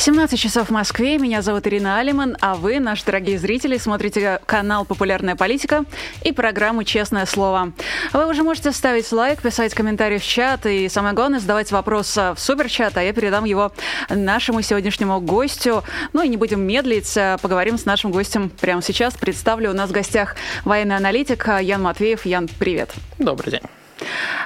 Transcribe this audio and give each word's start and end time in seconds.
17 0.00 0.40
часов 0.40 0.68
в 0.68 0.70
Москве. 0.72 1.18
Меня 1.18 1.42
зовут 1.42 1.66
Ирина 1.66 1.98
Алиман, 1.98 2.34
а 2.40 2.54
вы, 2.54 2.80
наши 2.80 3.04
дорогие 3.04 3.38
зрители, 3.38 3.76
смотрите 3.76 4.40
канал 4.46 4.86
«Популярная 4.86 5.36
политика» 5.36 5.84
и 6.24 6.32
программу 6.32 6.84
«Честное 6.84 7.26
слово». 7.26 7.74
Вы 8.14 8.26
уже 8.26 8.42
можете 8.42 8.72
ставить 8.72 9.12
лайк, 9.12 9.42
писать 9.42 9.74
комментарии 9.74 10.16
в 10.16 10.24
чат 10.24 10.64
и, 10.64 10.88
самое 10.88 11.14
главное, 11.14 11.38
задавать 11.38 11.70
вопрос 11.70 12.16
в 12.16 12.36
суперчат, 12.38 12.96
а 12.96 13.02
я 13.02 13.12
передам 13.12 13.44
его 13.44 13.72
нашему 14.08 14.62
сегодняшнему 14.62 15.20
гостю. 15.20 15.84
Ну 16.14 16.22
и 16.22 16.28
не 16.28 16.38
будем 16.38 16.62
медлить, 16.62 17.18
поговорим 17.42 17.76
с 17.76 17.84
нашим 17.84 18.10
гостем 18.10 18.48
прямо 18.48 18.80
сейчас. 18.80 19.12
Представлю, 19.18 19.70
у 19.70 19.74
нас 19.74 19.90
в 19.90 19.92
гостях 19.92 20.34
военный 20.64 20.96
аналитик 20.96 21.46
Ян 21.60 21.82
Матвеев. 21.82 22.24
Ян, 22.24 22.48
привет. 22.58 22.94
Добрый 23.18 23.50
день. 23.50 23.79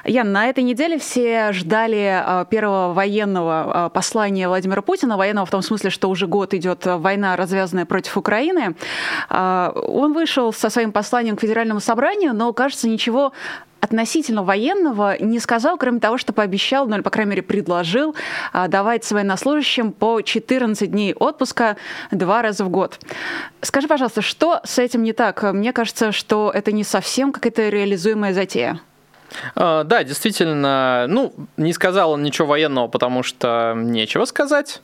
Ян, 0.05 0.33
на 0.33 0.49
этой 0.49 0.63
неделе 0.65 0.99
все 0.99 1.53
ждали 1.53 2.23
а, 2.25 2.45
первого 2.45 2.93
военного 2.93 3.87
а, 3.87 3.89
послания 3.89 4.49
Владимира 4.49 4.83
Путина, 4.83 5.17
военного 5.17 5.47
в 5.47 5.51
том 5.51 5.63
смысле, 5.63 5.91
что 5.91 6.11
уже 6.11 6.27
год 6.27 6.55
идет 6.55 6.85
война, 6.85 7.37
развязанная 7.37 7.87
против 7.87 8.17
Украины. 8.17 8.75
А, 9.29 9.73
он 9.75 10.13
вышел 10.13 10.53
со 10.53 10.71
своим 10.71 10.93
посланием 10.93 11.37
к 11.37 11.41
Федеральному 11.41 11.81
собранию, 11.81 12.35
но, 12.35 12.53
кажется, 12.53 12.89
ничего 12.89 13.33
относительно 13.81 14.43
военного 14.43 15.23
не 15.23 15.39
сказал, 15.39 15.77
кроме 15.77 16.01
того, 16.01 16.17
что 16.17 16.33
пообещал, 16.33 16.87
ну 16.87 16.95
или, 16.97 17.03
по 17.03 17.11
крайней 17.11 17.33
мере, 17.33 17.43
предложил 17.43 18.15
давать 18.69 19.11
военнослужащим 19.13 19.93
по 19.93 20.23
14 20.23 20.91
дней 20.91 21.13
отпуска 21.13 21.77
два 22.11 22.41
раза 22.41 22.65
в 22.65 22.71
год. 22.71 22.99
Скажи, 23.61 23.87
пожалуйста, 23.87 24.23
что 24.23 24.61
с 24.65 24.79
этим 24.79 25.03
не 25.03 25.13
так? 25.13 25.43
Мне 25.53 25.75
кажется, 25.75 26.13
что 26.13 26.51
это 26.55 26.73
не 26.73 26.83
совсем 26.83 27.31
какая-то 27.31 27.69
реализуемая 27.69 28.33
затея. 28.33 28.81
А, 29.55 29.85
да, 29.85 30.05
действительно, 30.05 31.07
ну, 31.09 31.33
не 31.57 31.73
сказал 31.73 32.13
он 32.13 32.23
ничего 32.23 32.49
военного, 32.49 32.89
потому 32.89 33.23
что 33.23 33.75
нечего 33.77 34.25
сказать. 34.25 34.83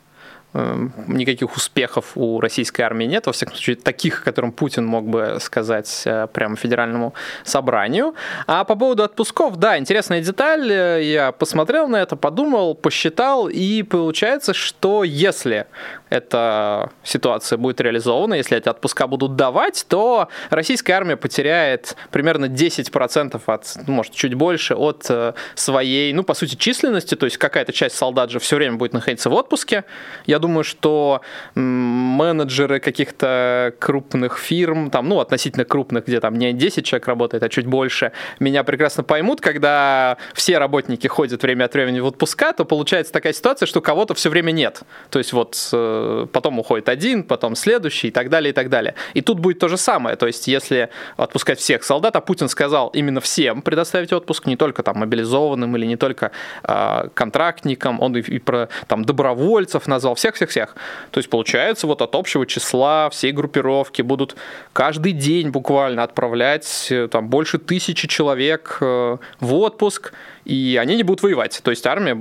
Эм, 0.53 0.91
никаких 1.07 1.55
успехов 1.55 2.11
у 2.15 2.41
российской 2.41 2.81
армии 2.81 3.05
нет, 3.05 3.25
во 3.25 3.31
всяком 3.31 3.55
случае, 3.55 3.77
таких, 3.77 4.21
которым 4.21 4.51
Путин 4.51 4.85
мог 4.85 5.07
бы 5.07 5.37
сказать 5.39 6.03
э, 6.03 6.27
прямо 6.27 6.57
федеральному 6.57 7.13
собранию. 7.45 8.15
А 8.47 8.65
по 8.65 8.75
поводу 8.75 9.03
отпусков, 9.03 9.55
да, 9.55 9.77
интересная 9.77 10.19
деталь, 10.19 10.69
я 11.03 11.31
посмотрел 11.31 11.87
на 11.87 12.01
это, 12.01 12.17
подумал, 12.17 12.75
посчитал, 12.75 13.47
и 13.47 13.81
получается, 13.83 14.53
что 14.53 15.05
если 15.05 15.67
эта 16.09 16.91
ситуация 17.01 17.57
будет 17.57 17.79
реализована, 17.79 18.33
если 18.33 18.57
эти 18.57 18.67
отпуска 18.67 19.07
будут 19.07 19.37
давать, 19.37 19.85
то 19.87 20.27
российская 20.49 20.93
армия 20.93 21.15
потеряет 21.15 21.95
примерно 22.11 22.47
10% 22.47 23.41
от, 23.45 23.73
ну, 23.87 23.93
может, 23.93 24.13
чуть 24.13 24.33
больше 24.33 24.75
от 24.75 25.05
э, 25.07 25.31
своей, 25.55 26.11
ну, 26.11 26.23
по 26.23 26.33
сути, 26.33 26.55
численности, 26.55 27.15
то 27.15 27.25
есть 27.25 27.37
какая-то 27.37 27.71
часть 27.71 27.95
солдат 27.95 28.31
же 28.31 28.39
все 28.39 28.57
время 28.57 28.75
будет 28.75 28.91
находиться 28.91 29.29
в 29.29 29.33
отпуске. 29.33 29.85
Я 30.25 30.40
думаю, 30.41 30.63
что 30.63 31.21
менеджеры 31.55 32.79
каких-то 32.79 33.73
крупных 33.79 34.37
фирм, 34.37 34.89
там, 34.89 35.07
ну, 35.07 35.19
относительно 35.19 35.65
крупных, 35.65 36.05
где 36.07 36.19
там 36.19 36.37
не 36.37 36.53
10 36.53 36.85
человек 36.85 37.07
работает, 37.07 37.43
а 37.43 37.49
чуть 37.49 37.65
больше, 37.65 38.11
меня 38.39 38.63
прекрасно 38.63 39.03
поймут, 39.03 39.41
когда 39.41 40.17
все 40.33 40.57
работники 40.57 41.07
ходят 41.07 41.43
время 41.43 41.65
от 41.65 41.73
времени 41.73 41.99
в 41.99 42.05
отпуска, 42.05 42.53
то 42.53 42.65
получается 42.65 43.13
такая 43.13 43.33
ситуация, 43.33 43.65
что 43.65 43.81
кого-то 43.81 44.13
все 44.13 44.29
время 44.29 44.51
нет. 44.51 44.81
То 45.09 45.19
есть 45.19 45.33
вот 45.33 45.69
э, 45.71 46.27
потом 46.31 46.59
уходит 46.59 46.89
один, 46.89 47.23
потом 47.23 47.55
следующий 47.55 48.07
и 48.07 48.11
так 48.11 48.29
далее, 48.29 48.51
и 48.51 48.53
так 48.53 48.69
далее. 48.69 48.95
И 49.13 49.21
тут 49.21 49.39
будет 49.39 49.59
то 49.59 49.67
же 49.67 49.77
самое. 49.77 50.15
То 50.15 50.27
есть 50.27 50.47
если 50.47 50.89
отпускать 51.17 51.59
всех 51.59 51.83
солдат, 51.83 52.15
а 52.15 52.21
Путин 52.21 52.49
сказал 52.49 52.89
именно 52.89 53.21
всем 53.21 53.61
предоставить 53.61 54.13
отпуск, 54.13 54.45
не 54.47 54.55
только 54.55 54.83
там 54.83 54.97
мобилизованным 54.97 55.75
или 55.77 55.85
не 55.85 55.97
только 55.97 56.31
э, 56.63 57.07
контрактникам, 57.13 57.99
он 58.01 58.17
и, 58.17 58.21
и 58.21 58.39
про 58.39 58.69
там 58.87 59.05
добровольцев 59.05 59.87
назвал, 59.87 60.15
всех 60.15 60.30
всех-всех. 60.35 60.75
То 61.11 61.19
есть 61.19 61.29
получается 61.29 61.87
вот 61.87 62.01
от 62.01 62.15
общего 62.15 62.45
числа 62.45 63.09
всей 63.09 63.31
группировки 63.31 64.01
будут 64.01 64.35
каждый 64.73 65.11
день 65.11 65.49
буквально 65.49 66.03
отправлять 66.03 66.87
э, 66.89 67.07
там 67.07 67.29
больше 67.29 67.57
тысячи 67.57 68.07
человек 68.07 68.77
э, 68.81 69.17
в 69.39 69.53
отпуск, 69.53 70.13
и 70.45 70.77
они 70.81 70.95
не 70.95 71.03
будут 71.03 71.23
воевать. 71.23 71.61
То 71.63 71.71
есть 71.71 71.85
армия, 71.85 72.17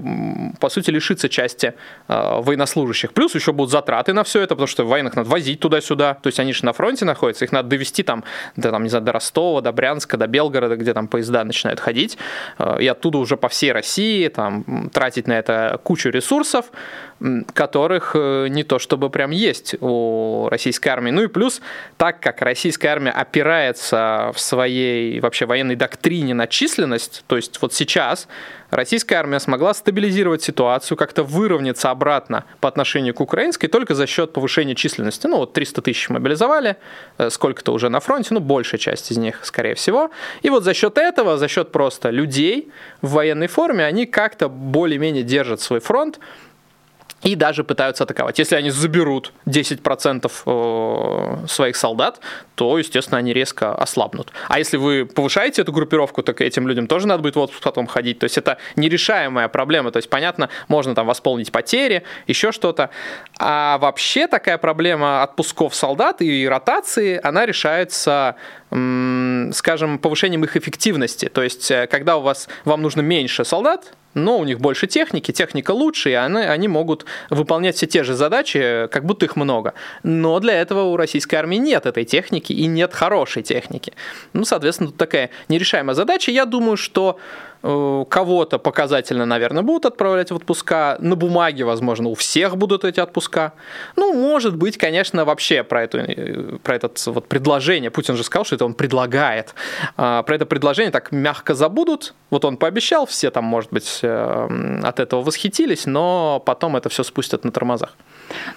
по 0.61 0.69
сути, 0.69 0.91
лишится 0.91 1.29
части 1.29 1.75
э, 2.09 2.41
военнослужащих. 2.41 3.13
Плюс 3.13 3.35
еще 3.35 3.53
будут 3.53 3.71
затраты 3.71 4.13
на 4.13 4.25
все 4.25 4.41
это, 4.41 4.55
потому 4.55 4.67
что 4.67 4.85
военных 4.85 5.17
надо 5.17 5.29
возить 5.29 5.61
туда-сюда. 5.61 6.15
То 6.15 6.29
есть 6.29 6.41
они 6.41 6.53
же 6.53 6.65
на 6.65 6.73
фронте 6.73 7.05
находятся, 7.05 7.45
их 7.45 7.53
надо 7.53 7.69
довести 7.69 8.03
там, 8.03 8.25
до, 8.57 8.71
там, 8.71 8.83
не 8.83 8.89
знаю, 8.89 9.05
до 9.05 9.13
Ростова, 9.13 9.61
до 9.61 9.73
Брянска, 9.73 10.17
до 10.17 10.27
Белгорода, 10.27 10.77
где 10.77 10.93
там 10.93 11.09
поезда 11.09 11.45
начинают 11.45 11.81
ходить. 11.81 12.19
Э, 12.59 12.77
и 12.81 12.87
оттуда 12.87 13.19
уже 13.19 13.37
по 13.37 13.49
всей 13.49 13.73
России 13.73 14.29
там, 14.29 14.91
тратить 14.93 15.27
на 15.27 15.39
это 15.39 15.81
кучу 15.83 16.11
ресурсов, 16.11 16.67
которых 17.55 18.13
э, 18.15 18.49
не 18.49 18.65
то 18.65 18.79
чтобы 18.79 19.11
прям 19.11 19.31
есть 19.31 19.75
у 19.81 20.49
российской 20.51 20.89
армии. 20.89 21.11
Ну 21.11 21.23
и 21.23 21.27
плюс, 21.27 21.61
так 21.97 22.21
как 22.21 22.41
российская 22.43 22.89
армия 22.89 23.11
опирается 23.11 24.33
в 24.35 24.41
своей 24.41 25.21
вообще 25.21 25.47
военной 25.47 25.77
доктрине 25.77 26.35
на 26.35 26.47
численность, 26.47 27.25
то 27.27 27.37
есть 27.37 27.61
вот 27.61 27.75
сейчас 27.75 28.10
сейчас 28.11 28.29
российская 28.71 29.17
армия 29.17 29.41
смогла 29.41 29.75
стабилизировать 29.75 30.43
ситуацию, 30.43 30.97
как-то 30.97 31.23
выровняться 31.23 31.91
обратно 31.91 32.45
по 32.61 32.69
отношению 32.69 33.15
к 33.15 33.21
украинской 33.21 33.69
только 33.69 33.95
за 33.95 34.07
счет 34.07 34.33
повышения 34.33 34.75
численности. 34.75 35.27
Ну, 35.27 35.39
вот 35.39 35.53
300 35.53 35.83
тысяч 35.83 36.09
мобилизовали, 36.09 36.77
э, 37.19 37.31
сколько-то 37.31 37.73
уже 37.73 37.89
на 37.89 38.01
фронте, 38.01 38.35
ну, 38.35 38.41
большая 38.41 38.79
часть 38.79 39.13
из 39.13 39.19
них, 39.19 39.41
скорее 39.45 39.75
всего. 39.75 40.11
И 40.43 40.51
вот 40.51 40.65
за 40.65 40.75
счет 40.75 40.99
этого, 40.99 41.39
за 41.39 41.49
счет 41.49 41.73
просто 41.73 42.11
людей 42.11 42.71
в 43.03 43.13
военной 43.13 43.49
форме, 43.49 43.85
они 43.85 44.07
как-то 44.07 44.49
более-менее 44.49 45.23
держат 45.23 45.61
свой 45.61 45.81
фронт, 45.81 46.19
и 47.23 47.35
даже 47.35 47.65
пытаются 47.65 48.05
атаковать. 48.05 48.39
Если 48.39 48.55
они 48.57 48.71
заберут 48.71 49.33
10% 49.47 50.31
э, 50.47 51.47
своих 51.47 51.77
солдат, 51.77 52.21
то, 52.55 52.79
естественно, 52.79 53.19
они 53.19 53.33
резко 53.33 53.75
ослабнут. 53.75 54.33
А 54.49 54.59
если 54.59 54.77
вы 54.77 55.07
повышаете 55.07 55.63
эту 55.63 55.73
группировку, 55.73 56.23
так 56.23 56.41
этим 56.41 56.67
людям 56.67 56.87
тоже 56.87 57.07
надо 57.07 57.23
будет 57.23 57.37
в 57.37 57.41
отпуск 57.41 57.63
потом 57.63 57.87
ходить. 57.87 58.19
То 58.19 58.25
есть 58.25 58.39
это 58.39 58.59
нерешаемая 58.77 59.49
проблема. 59.49 59.91
То 59.91 59.99
есть, 59.99 60.09
понятно, 60.09 60.49
можно 60.69 60.95
там 60.95 61.07
восполнить 61.07 61.53
потери, 61.53 62.05
еще 62.27 62.53
что-то. 62.53 62.91
А 63.39 63.79
вообще 63.79 64.27
такая 64.27 64.59
проблема 64.59 65.23
отпусков 65.23 65.75
солдат 65.75 66.23
и 66.23 66.49
ротации, 66.49 67.21
она 67.23 67.47
решается 67.47 68.37
скажем, 69.53 69.99
повышением 69.99 70.45
их 70.45 70.57
эффективности. 70.57 71.29
То 71.29 71.43
есть, 71.43 71.69
э, 71.73 71.89
когда 71.89 72.19
у 72.19 72.21
вас, 72.21 72.49
вам 72.65 72.83
нужно 72.83 73.01
меньше 73.01 73.45
солдат, 73.45 73.95
но 74.15 74.39
у 74.39 74.45
них 74.45 74.61
больше 74.61 74.87
техники, 74.87 75.31
техника 75.33 75.71
лучше, 75.71 76.11
и 76.11 76.15
они, 76.15 76.39
они 76.39 76.69
могут 76.69 77.05
выполнять 77.31 77.77
все 77.77 77.87
те 77.87 78.03
же 78.03 78.15
задачи, 78.15 78.89
как 78.91 79.05
будто 79.05 79.27
их 79.27 79.37
много. 79.37 79.75
Но 80.03 80.41
для 80.41 80.55
этого 80.61 80.85
у 80.85 80.97
российской 80.97 81.37
армии 81.37 81.57
нет 81.57 81.87
этой 81.87 82.05
техники 82.05 82.53
и 82.53 82.67
нет 82.67 82.93
хорошей 82.93 83.43
техники. 83.43 83.93
Ну, 84.33 84.45
соответственно, 84.45 84.91
тут 84.91 84.99
такая 84.99 85.31
нерешаемая 85.49 85.95
задача. 85.95 86.31
Я 86.31 86.45
думаю, 86.45 86.77
что 86.77 87.19
кого-то 87.63 88.59
показательно, 88.59 89.27
наверное, 89.27 89.63
будут 89.63 89.85
отправлять 89.85 90.31
в 90.31 90.37
отпуска. 90.37 90.97
На 91.01 91.15
бумаге, 91.15 91.65
возможно, 91.65 92.09
у 92.09 92.15
всех 92.15 92.57
будут 92.57 92.85
эти 92.85 93.01
отпуска. 93.01 93.53
Ну, 93.97 94.15
может 94.15 94.57
быть, 94.57 94.79
конечно, 94.79 95.25
вообще 95.25 95.63
про, 95.63 95.85
эту, 95.85 95.99
э, 95.99 96.59
про 96.63 96.77
это 96.77 96.91
вот 97.07 97.29
предложение. 97.29 97.91
Путин 97.91 98.17
же 98.17 98.25
сказал, 98.25 98.45
что 98.45 98.55
это 98.57 98.65
он 98.65 98.75
предлагает. 98.75 99.55
А, 99.97 100.23
про 100.23 100.37
это 100.37 100.47
предложение 100.47 100.91
так 100.91 101.13
мягко 101.13 101.55
забудут. 101.55 102.15
Вот 102.31 102.45
он 102.45 102.57
пообещал, 102.57 103.05
все 103.07 103.31
там, 103.31 103.45
может 103.45 103.71
быть, 103.73 104.01
э, 104.03 104.81
от 104.83 104.99
этого 104.99 105.23
восхитились, 105.23 105.87
но 105.87 106.43
потом 106.45 106.77
это 106.77 106.89
все 106.89 107.03
спустят 107.03 107.45
на 107.45 107.53
тормозах. 107.53 107.95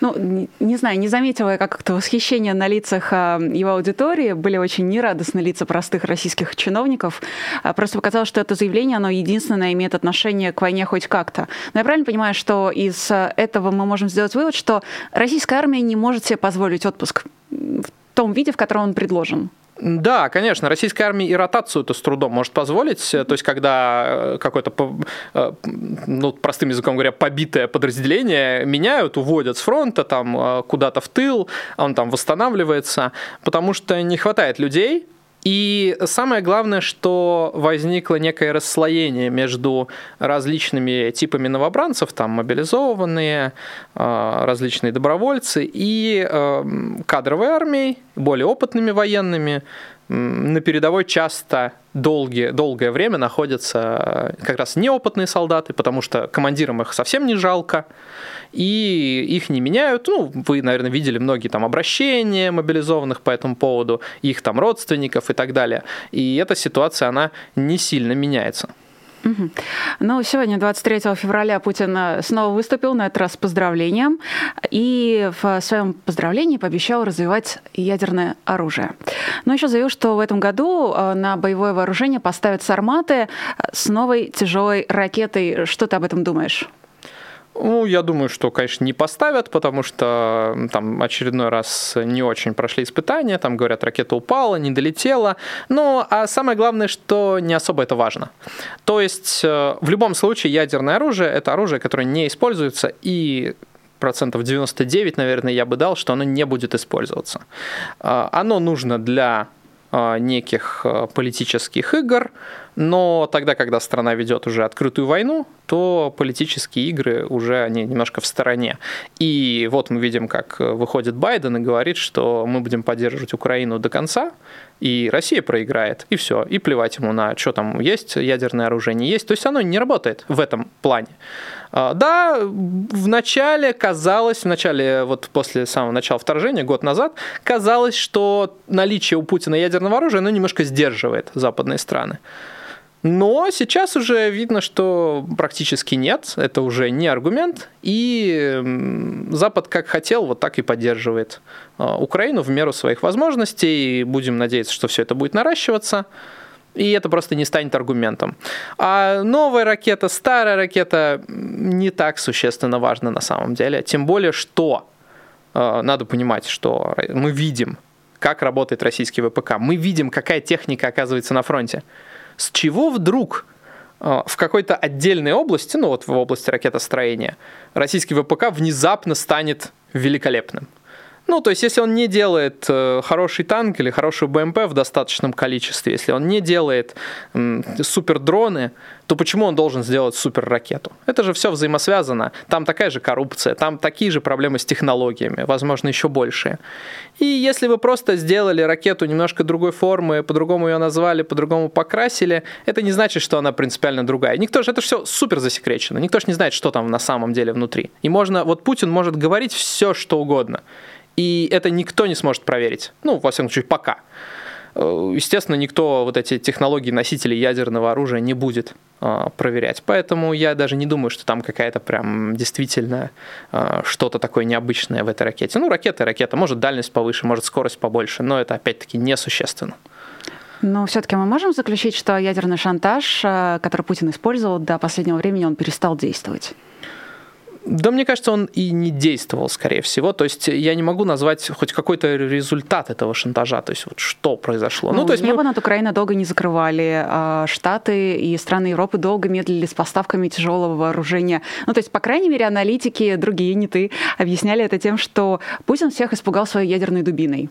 Ну, 0.01 0.47
не 0.59 0.77
знаю, 0.77 1.00
не 1.00 1.07
заметила 1.07 1.51
я 1.51 1.57
как-то 1.57 1.95
восхищение 1.95 2.53
на 2.53 2.68
лицах 2.68 3.09
а, 3.12 3.39
его 3.39 3.71
аудитории. 3.71 4.33
Были 4.33 4.57
очень 4.57 4.88
нерадостны 4.88 5.39
лица 5.39 5.65
простых 5.65 6.03
российских 6.03 6.56
чиновников. 6.56 7.21
А, 7.63 7.74
просто 7.74 7.97
показалось, 7.97 8.27
что 8.27 8.42
это 8.42 8.56
заявление, 8.56 8.97
оно 8.97 9.09
единственное 9.09 9.74
имеет 9.74 9.95
отношение 9.95 10.51
к 10.51 10.62
войне 10.62 10.86
хоть 10.86 11.07
как-то. 11.07 11.47
Но 11.74 11.80
я 11.80 11.83
правильно 11.83 12.06
понимаю, 12.06 12.33
что 12.33 12.71
из 12.71 13.09
а, 13.12 13.33
этого 13.36 13.71
мы 13.71 13.86
можем 13.86 14.09
сделать 14.09 14.36
вывод, 14.36 14.56
что 14.56 14.81
российская 15.12 15.56
армия 15.56 15.81
не 15.81 15.95
может 15.95 16.25
себе 16.25 16.38
позволить 16.38 16.86
отпуск 16.86 17.25
в 17.51 17.89
том 18.13 18.33
виде, 18.33 18.51
в 18.51 18.57
котором 18.57 18.83
он 18.83 18.94
предложен? 18.94 19.50
Да, 19.79 20.29
конечно, 20.29 20.69
российская 20.69 21.05
армия 21.05 21.27
и 21.27 21.33
ротацию 21.33 21.83
это 21.83 21.93
с 21.93 22.01
трудом 22.01 22.31
может 22.31 22.53
позволить. 22.53 23.09
То 23.11 23.25
есть, 23.29 23.43
когда 23.43 24.05
э, 24.07 24.37
какое-то, 24.39 24.71
э, 25.33 25.51
ну, 26.05 26.31
простым 26.31 26.69
языком 26.69 26.95
говоря, 26.95 27.11
побитое 27.11 27.67
подразделение 27.67 28.65
меняют, 28.65 29.17
уводят 29.17 29.57
с 29.57 29.61
фронта 29.61 30.03
там 30.03 30.37
э, 30.37 30.63
куда-то 30.67 31.01
в 31.01 31.07
тыл, 31.07 31.49
он 31.77 31.95
там 31.95 32.11
восстанавливается, 32.11 33.13
потому 33.43 33.73
что 33.73 33.99
не 34.01 34.17
хватает 34.17 34.59
людей, 34.59 35.07
И 35.44 35.98
самое 36.06 36.42
главное, 36.42 36.80
что 36.80 37.51
возникло 37.54 38.16
некое 38.16 38.54
расслоение 38.54 39.30
между 39.30 39.90
различными 40.19 41.12
типами 41.12 41.50
новобранцев, 41.50 42.13
там 42.13 42.31
мобилизованные, 42.31 43.51
э, 43.95 44.44
различные 44.45 44.94
добровольцы 44.94 45.69
и 45.72 46.25
э, 46.28 46.63
кадровой 47.06 47.48
армией, 47.48 47.98
более 48.16 48.45
опытными 48.45 48.92
военными, 48.92 49.63
на 50.10 50.60
передовой 50.62 51.06
часто 51.06 51.72
долгие, 51.94 52.51
долгое 52.51 52.92
время 52.92 53.18
находятся 53.18 54.36
как 54.44 54.57
раз 54.57 54.75
неопытные 54.75 55.28
солдаты, 55.28 55.74
потому 55.74 56.01
что 56.01 56.28
командирам 56.28 56.81
их 56.81 56.94
совсем 56.94 57.25
не 57.25 57.36
жалко, 57.36 57.86
и 58.53 59.25
их 59.27 59.50
не 59.50 59.59
меняют. 59.59 60.07
Ну, 60.07 60.31
вы, 60.33 60.61
наверное, 60.61 60.91
видели 60.91 61.17
многие 61.17 61.50
там 61.50 61.65
обращения 61.65 62.51
мобилизованных 62.51 63.21
по 63.21 63.31
этому 63.31 63.55
поводу, 63.55 64.01
их 64.21 64.41
там 64.41 64.59
родственников 64.59 65.29
и 65.29 65.33
так 65.33 65.53
далее. 65.53 65.83
И 66.11 66.35
эта 66.35 66.55
ситуация, 66.55 67.09
она 67.09 67.31
не 67.55 67.77
сильно 67.77 68.13
меняется. 68.13 68.69
Ну, 70.00 70.21
сегодня, 70.23 70.57
23 70.57 71.15
февраля, 71.15 71.59
Путин 71.59 71.95
э, 71.95 72.21
снова 72.21 72.53
выступил, 72.53 72.94
на 72.94 73.07
этот 73.07 73.19
раз 73.19 73.33
с 73.33 73.38
поздравлением, 73.38 74.19
и 74.69 75.31
в 75.41 75.61
своем 75.61 75.94
поздравлении 75.94 76.57
пообещал 76.57 77.06
развивать 77.06 77.59
ядерное 77.73 78.35
оружие. 78.45 78.91
Но 79.45 79.53
еще 79.53 79.67
заявил, 79.67 79.89
что 79.89 80.15
в 80.15 80.19
этом 80.19 80.39
году 80.39 80.94
э, 80.94 81.13
на 81.13 81.38
боевое 81.38 81.73
вооружение 81.73 82.19
поставят 82.19 82.63
«Сарматы» 82.63 83.13
э, 83.13 83.27
с 83.71 83.88
новой 83.88 84.29
тяжелой 84.29 84.85
ракетой. 84.89 85.65
Что 85.65 85.88
ты 85.88 85.95
об 85.95 86.03
этом 86.03 86.23
думаешь? 86.23 86.69
Ну, 87.55 87.85
я 87.85 88.01
думаю, 88.01 88.29
что, 88.29 88.51
конечно, 88.51 88.83
не 88.85 88.94
поставят, 88.94 89.50
потому 89.50 89.83
что 89.83 90.55
там 90.71 91.01
очередной 91.01 91.50
раз 91.50 91.94
не 91.95 92.23
очень 92.23 92.53
прошли 92.53 92.83
испытания, 92.83 93.38
там 93.38 93.57
говорят, 93.57 93.83
ракета 93.83 94.15
упала, 94.15 94.55
не 94.55 94.71
долетела. 94.71 95.35
Ну, 95.69 96.05
а 96.09 96.27
самое 96.27 96.57
главное, 96.57 96.88
что 96.88 97.39
не 97.39 97.53
особо 97.53 97.83
это 97.83 97.95
важно. 97.95 98.29
То 98.85 99.01
есть, 99.01 99.41
э, 99.44 99.75
в 99.81 99.89
любом 99.89 100.15
случае, 100.15 100.53
ядерное 100.53 100.95
оружие– 100.95 101.29
это 101.33 101.53
оружие, 101.53 101.79
которое 101.79 102.05
не 102.05 102.27
используется, 102.27 102.91
и 103.01 103.56
процентов 103.99 104.44
99, 104.44 105.17
наверное, 105.17 105.53
я 105.53 105.65
бы 105.65 105.77
дал, 105.77 105.95
что 105.95 106.13
оно 106.13 106.23
не 106.23 106.45
будет 106.45 106.75
использоваться. 106.75 107.41
Э, 107.99 108.29
оно 108.31 108.59
нужно 108.59 108.97
для 108.97 109.47
неких 110.19 110.86
политических 111.13 111.94
игр, 111.94 112.31
но 112.75 113.30
тогда, 113.31 113.54
когда 113.54 113.80
страна 113.80 114.16
ведет 114.16 114.48
уже 114.48 114.66
открытую 114.66 115.06
войну, 115.06 115.45
то 115.68 116.13
политические 116.18 116.88
игры 116.90 117.25
уже 117.28 117.63
они 117.63 117.84
немножко 117.84 118.19
в 118.19 118.25
стороне. 118.25 118.80
И 119.19 119.69
вот 119.72 119.92
мы 119.92 120.00
видим, 120.00 120.28
как 120.28 120.60
выходит 120.60 121.13
Байден 121.13 121.57
и 121.57 121.60
говорит, 121.60 121.98
что 121.98 122.45
мы 122.48 122.62
будем 122.62 122.81
поддерживать 122.81 123.34
Украину 123.34 123.78
до 123.78 123.90
конца, 123.90 124.31
и 124.80 125.10
Россия 125.12 125.44
проиграет, 125.44 126.07
и 126.10 126.16
все, 126.16 126.44
и 126.44 126.57
плевать 126.57 126.98
ему 126.98 127.13
на 127.13 127.38
что 127.38 127.51
там 127.51 127.80
есть, 127.80 128.16
ядерное 128.16 128.66
оружие 128.66 128.95
не 128.95 129.07
есть. 129.07 129.28
То 129.28 129.34
есть 129.34 129.45
оно 129.45 129.62
не 129.62 129.78
работает 129.78 130.25
в 130.28 130.40
этом 130.40 130.72
плане. 130.81 131.10
А, 131.75 131.95
да, 131.95 132.37
в 132.39 133.07
начале 133.07 133.73
казалось, 133.73 134.43
в 134.43 134.45
начале, 134.45 135.03
вот 135.05 135.27
после 135.33 135.65
самого 135.65 135.91
начала 135.91 136.19
вторжения, 136.19 136.63
год 136.63 136.83
назад, 136.83 137.13
казалось, 137.43 137.95
что 137.95 138.55
наличие 138.67 139.17
у 139.17 139.23
Путина 139.23 139.55
ядерного 139.55 139.97
оружия, 139.97 140.19
оно 140.19 140.29
немножко 140.29 140.63
сдерживает 140.63 141.31
западные 141.33 141.79
страны. 141.79 142.19
Но 143.01 143.49
сейчас 143.51 143.95
уже 143.95 144.29
видно, 144.29 144.61
что 144.61 145.25
практически 145.35 145.95
нет, 145.95 146.35
это 146.37 146.61
уже 146.61 146.91
не 146.91 147.07
аргумент, 147.07 147.69
и 147.81 149.25
Запад 149.31 149.67
как 149.67 149.87
хотел, 149.87 150.27
вот 150.27 150.39
так 150.39 150.59
и 150.59 150.61
поддерживает 150.61 151.41
а, 151.79 151.97
Украину 151.97 152.43
в 152.43 152.49
меру 152.49 152.71
своих 152.71 153.01
возможностей, 153.01 154.03
будем 154.03 154.37
надеяться, 154.37 154.71
что 154.71 154.87
все 154.87 155.01
это 155.01 155.15
будет 155.15 155.33
наращиваться, 155.33 156.05
и 156.75 156.91
это 156.91 157.09
просто 157.09 157.35
не 157.35 157.45
станет 157.45 157.75
аргументом. 157.75 158.35
А 158.77 159.23
новая 159.23 159.63
ракета, 159.63 160.09
старая 160.09 160.55
ракета 160.55 161.21
не 161.27 161.89
так 161.89 162.17
существенно 162.19 162.79
важна 162.79 163.11
на 163.11 163.21
самом 163.21 163.53
деле, 163.53 163.81
тем 163.83 164.05
более, 164.05 164.31
что 164.31 164.89
а, 165.53 165.81
надо 165.81 166.05
понимать, 166.05 166.45
что 166.45 166.95
мы 167.09 167.31
видим, 167.31 167.77
как 168.19 168.41
работает 168.41 168.81
российский 168.83 169.21
ВПК, 169.21 169.57
мы 169.59 169.75
видим, 169.75 170.09
какая 170.09 170.39
техника 170.39 170.87
оказывается 170.87 171.33
на 171.33 171.41
фронте. 171.41 171.83
С 172.37 172.49
чего 172.51 172.89
вдруг 172.89 173.45
э, 173.99 174.21
в 174.25 174.37
какой-то 174.37 174.75
отдельной 174.75 175.33
области, 175.33 175.75
ну 175.77 175.89
вот 175.89 176.07
в 176.07 176.11
области 176.11 176.49
ракетостроения, 176.49 177.35
российский 177.73 178.15
ВПК 178.15 178.45
внезапно 178.49 179.13
станет 179.13 179.73
великолепным? 179.91 180.67
Ну, 181.27 181.41
то 181.41 181.49
есть, 181.49 181.63
если 181.63 181.81
он 181.81 181.95
не 181.95 182.07
делает 182.07 182.65
э, 182.67 183.01
хороший 183.03 183.45
танк 183.45 183.79
или 183.79 183.89
хорошую 183.89 184.29
БМП 184.29 184.65
в 184.67 184.73
достаточном 184.73 185.31
количестве, 185.31 185.93
если 185.93 186.11
он 186.11 186.27
не 186.27 186.41
делает 186.41 186.95
супердроны, 187.81 188.71
то 189.07 189.15
почему 189.15 189.45
он 189.45 189.55
должен 189.55 189.83
сделать 189.83 190.15
суперракету? 190.15 190.91
Это 191.05 191.23
же 191.23 191.33
все 191.33 191.51
взаимосвязано. 191.51 192.31
Там 192.47 192.65
такая 192.65 192.89
же 192.89 192.99
коррупция, 192.99 193.55
там 193.55 193.77
такие 193.77 194.11
же 194.11 194.21
проблемы 194.21 194.59
с 194.59 194.65
технологиями, 194.65 195.43
возможно, 195.47 195.89
еще 195.89 196.07
большие. 196.07 196.59
И 197.19 197.25
если 197.25 197.67
вы 197.67 197.77
просто 197.77 198.15
сделали 198.15 198.61
ракету 198.61 199.05
немножко 199.05 199.43
другой 199.43 199.71
формы, 199.71 200.23
по-другому 200.23 200.67
ее 200.67 200.77
назвали, 200.77 201.21
по-другому 201.21 201.69
покрасили, 201.69 202.43
это 202.65 202.81
не 202.81 202.91
значит, 202.91 203.23
что 203.23 203.37
она 203.37 203.51
принципиально 203.51 204.05
другая. 204.05 204.37
Никто 204.37 204.63
же, 204.63 204.71
это 204.71 204.81
все 204.81 205.05
супер 205.05 205.39
засекречено. 205.39 205.99
Никто 205.99 206.19
же 206.19 206.25
не 206.27 206.33
знает, 206.33 206.53
что 206.53 206.71
там 206.71 206.87
на 206.87 206.99
самом 206.99 207.33
деле 207.33 207.53
внутри. 207.53 207.91
И 208.01 208.09
можно, 208.09 208.43
вот 208.43 208.63
Путин 208.63 208.89
может 208.89 209.15
говорить 209.15 209.53
все, 209.53 209.93
что 209.93 210.19
угодно. 210.19 210.61
И 211.15 211.48
это 211.51 211.69
никто 211.69 212.07
не 212.07 212.15
сможет 212.15 212.44
проверить. 212.44 212.92
Ну, 213.04 213.19
во 213.19 213.31
всяком 213.31 213.50
случае, 213.50 213.65
пока. 213.65 214.00
Э, 214.75 215.12
естественно, 215.15 215.56
никто 215.56 216.06
вот 216.06 216.18
эти 216.18 216.39
технологии 216.39 216.92
носителей 216.92 217.38
ядерного 217.38 217.92
оружия 217.92 218.19
не 218.19 218.33
будет 218.33 218.74
э, 219.01 219.25
проверять. 219.38 219.83
Поэтому 219.86 220.33
я 220.33 220.56
даже 220.56 220.75
не 220.75 220.86
думаю, 220.86 221.10
что 221.10 221.25
там 221.25 221.42
какая-то 221.42 221.80
прям 221.80 222.36
действительно 222.36 223.12
э, 223.51 223.81
что-то 223.86 224.19
такое 224.19 224.45
необычное 224.45 225.04
в 225.04 225.07
этой 225.07 225.24
ракете. 225.24 225.60
Ну, 225.60 225.69
ракета 225.69 226.06
ракета. 226.06 226.38
Может, 226.38 226.60
дальность 226.60 226.92
повыше, 226.92 227.27
может, 227.27 227.45
скорость 227.45 227.77
побольше, 227.77 228.24
но 228.24 228.39
это 228.39 228.56
опять-таки 228.56 228.98
несущественно. 228.98 229.75
Но 230.62 230.86
все-таки 230.86 231.16
мы 231.18 231.25
можем 231.25 231.51
заключить, 231.51 231.94
что 231.94 232.18
ядерный 232.18 232.56
шантаж, 232.56 233.19
который 233.21 233.81
Путин 233.81 234.09
использовал 234.09 234.59
до 234.59 234.80
последнего 234.80 235.18
времени, 235.18 235.44
он 235.44 235.57
перестал 235.57 235.98
действовать? 235.98 236.54
Да, 237.65 237.92
мне 237.92 238.06
кажется, 238.06 238.31
он 238.31 238.50
и 238.54 238.71
не 238.71 238.89
действовал, 238.89 239.50
скорее 239.50 239.81
всего. 239.81 240.13
То 240.13 240.24
есть 240.25 240.48
я 240.48 240.75
не 240.75 240.83
могу 240.83 241.06
назвать 241.06 241.50
хоть 241.50 241.71
какой-то 241.71 242.15
результат 242.15 242.89
этого 242.89 243.13
шантажа. 243.13 243.62
То 243.62 243.71
есть 243.71 243.86
вот 243.86 244.00
что 244.00 244.36
произошло. 244.36 244.92
Ну, 244.92 245.01
ну 245.01 245.06
то 245.06 245.13
есть 245.13 245.24
небо 245.24 245.38
мы... 245.38 245.44
над 245.44 245.57
Украиной 245.57 245.92
долго 245.94 246.15
не 246.15 246.25
закрывали. 246.25 247.06
А 247.06 247.45
Штаты 247.48 248.15
и 248.15 248.38
страны 248.38 248.68
Европы 248.68 248.98
долго 248.98 249.30
медлили 249.30 249.65
с 249.65 249.74
поставками 249.74 250.27
тяжелого 250.27 250.75
вооружения. 250.75 251.42
Ну, 251.68 251.74
то 251.74 251.80
есть, 251.80 251.92
по 251.92 252.00
крайней 252.00 252.30
мере, 252.30 252.45
аналитики, 252.45 253.15
другие, 253.15 253.56
не 253.56 253.68
ты, 253.68 253.92
объясняли 254.18 254.63
это 254.66 254.77
тем, 254.77 254.98
что 254.98 255.39
Путин 255.66 255.90
всех 255.90 256.14
испугал 256.14 256.45
своей 256.45 256.69
ядерной 256.69 257.02
дубиной. 257.02 257.49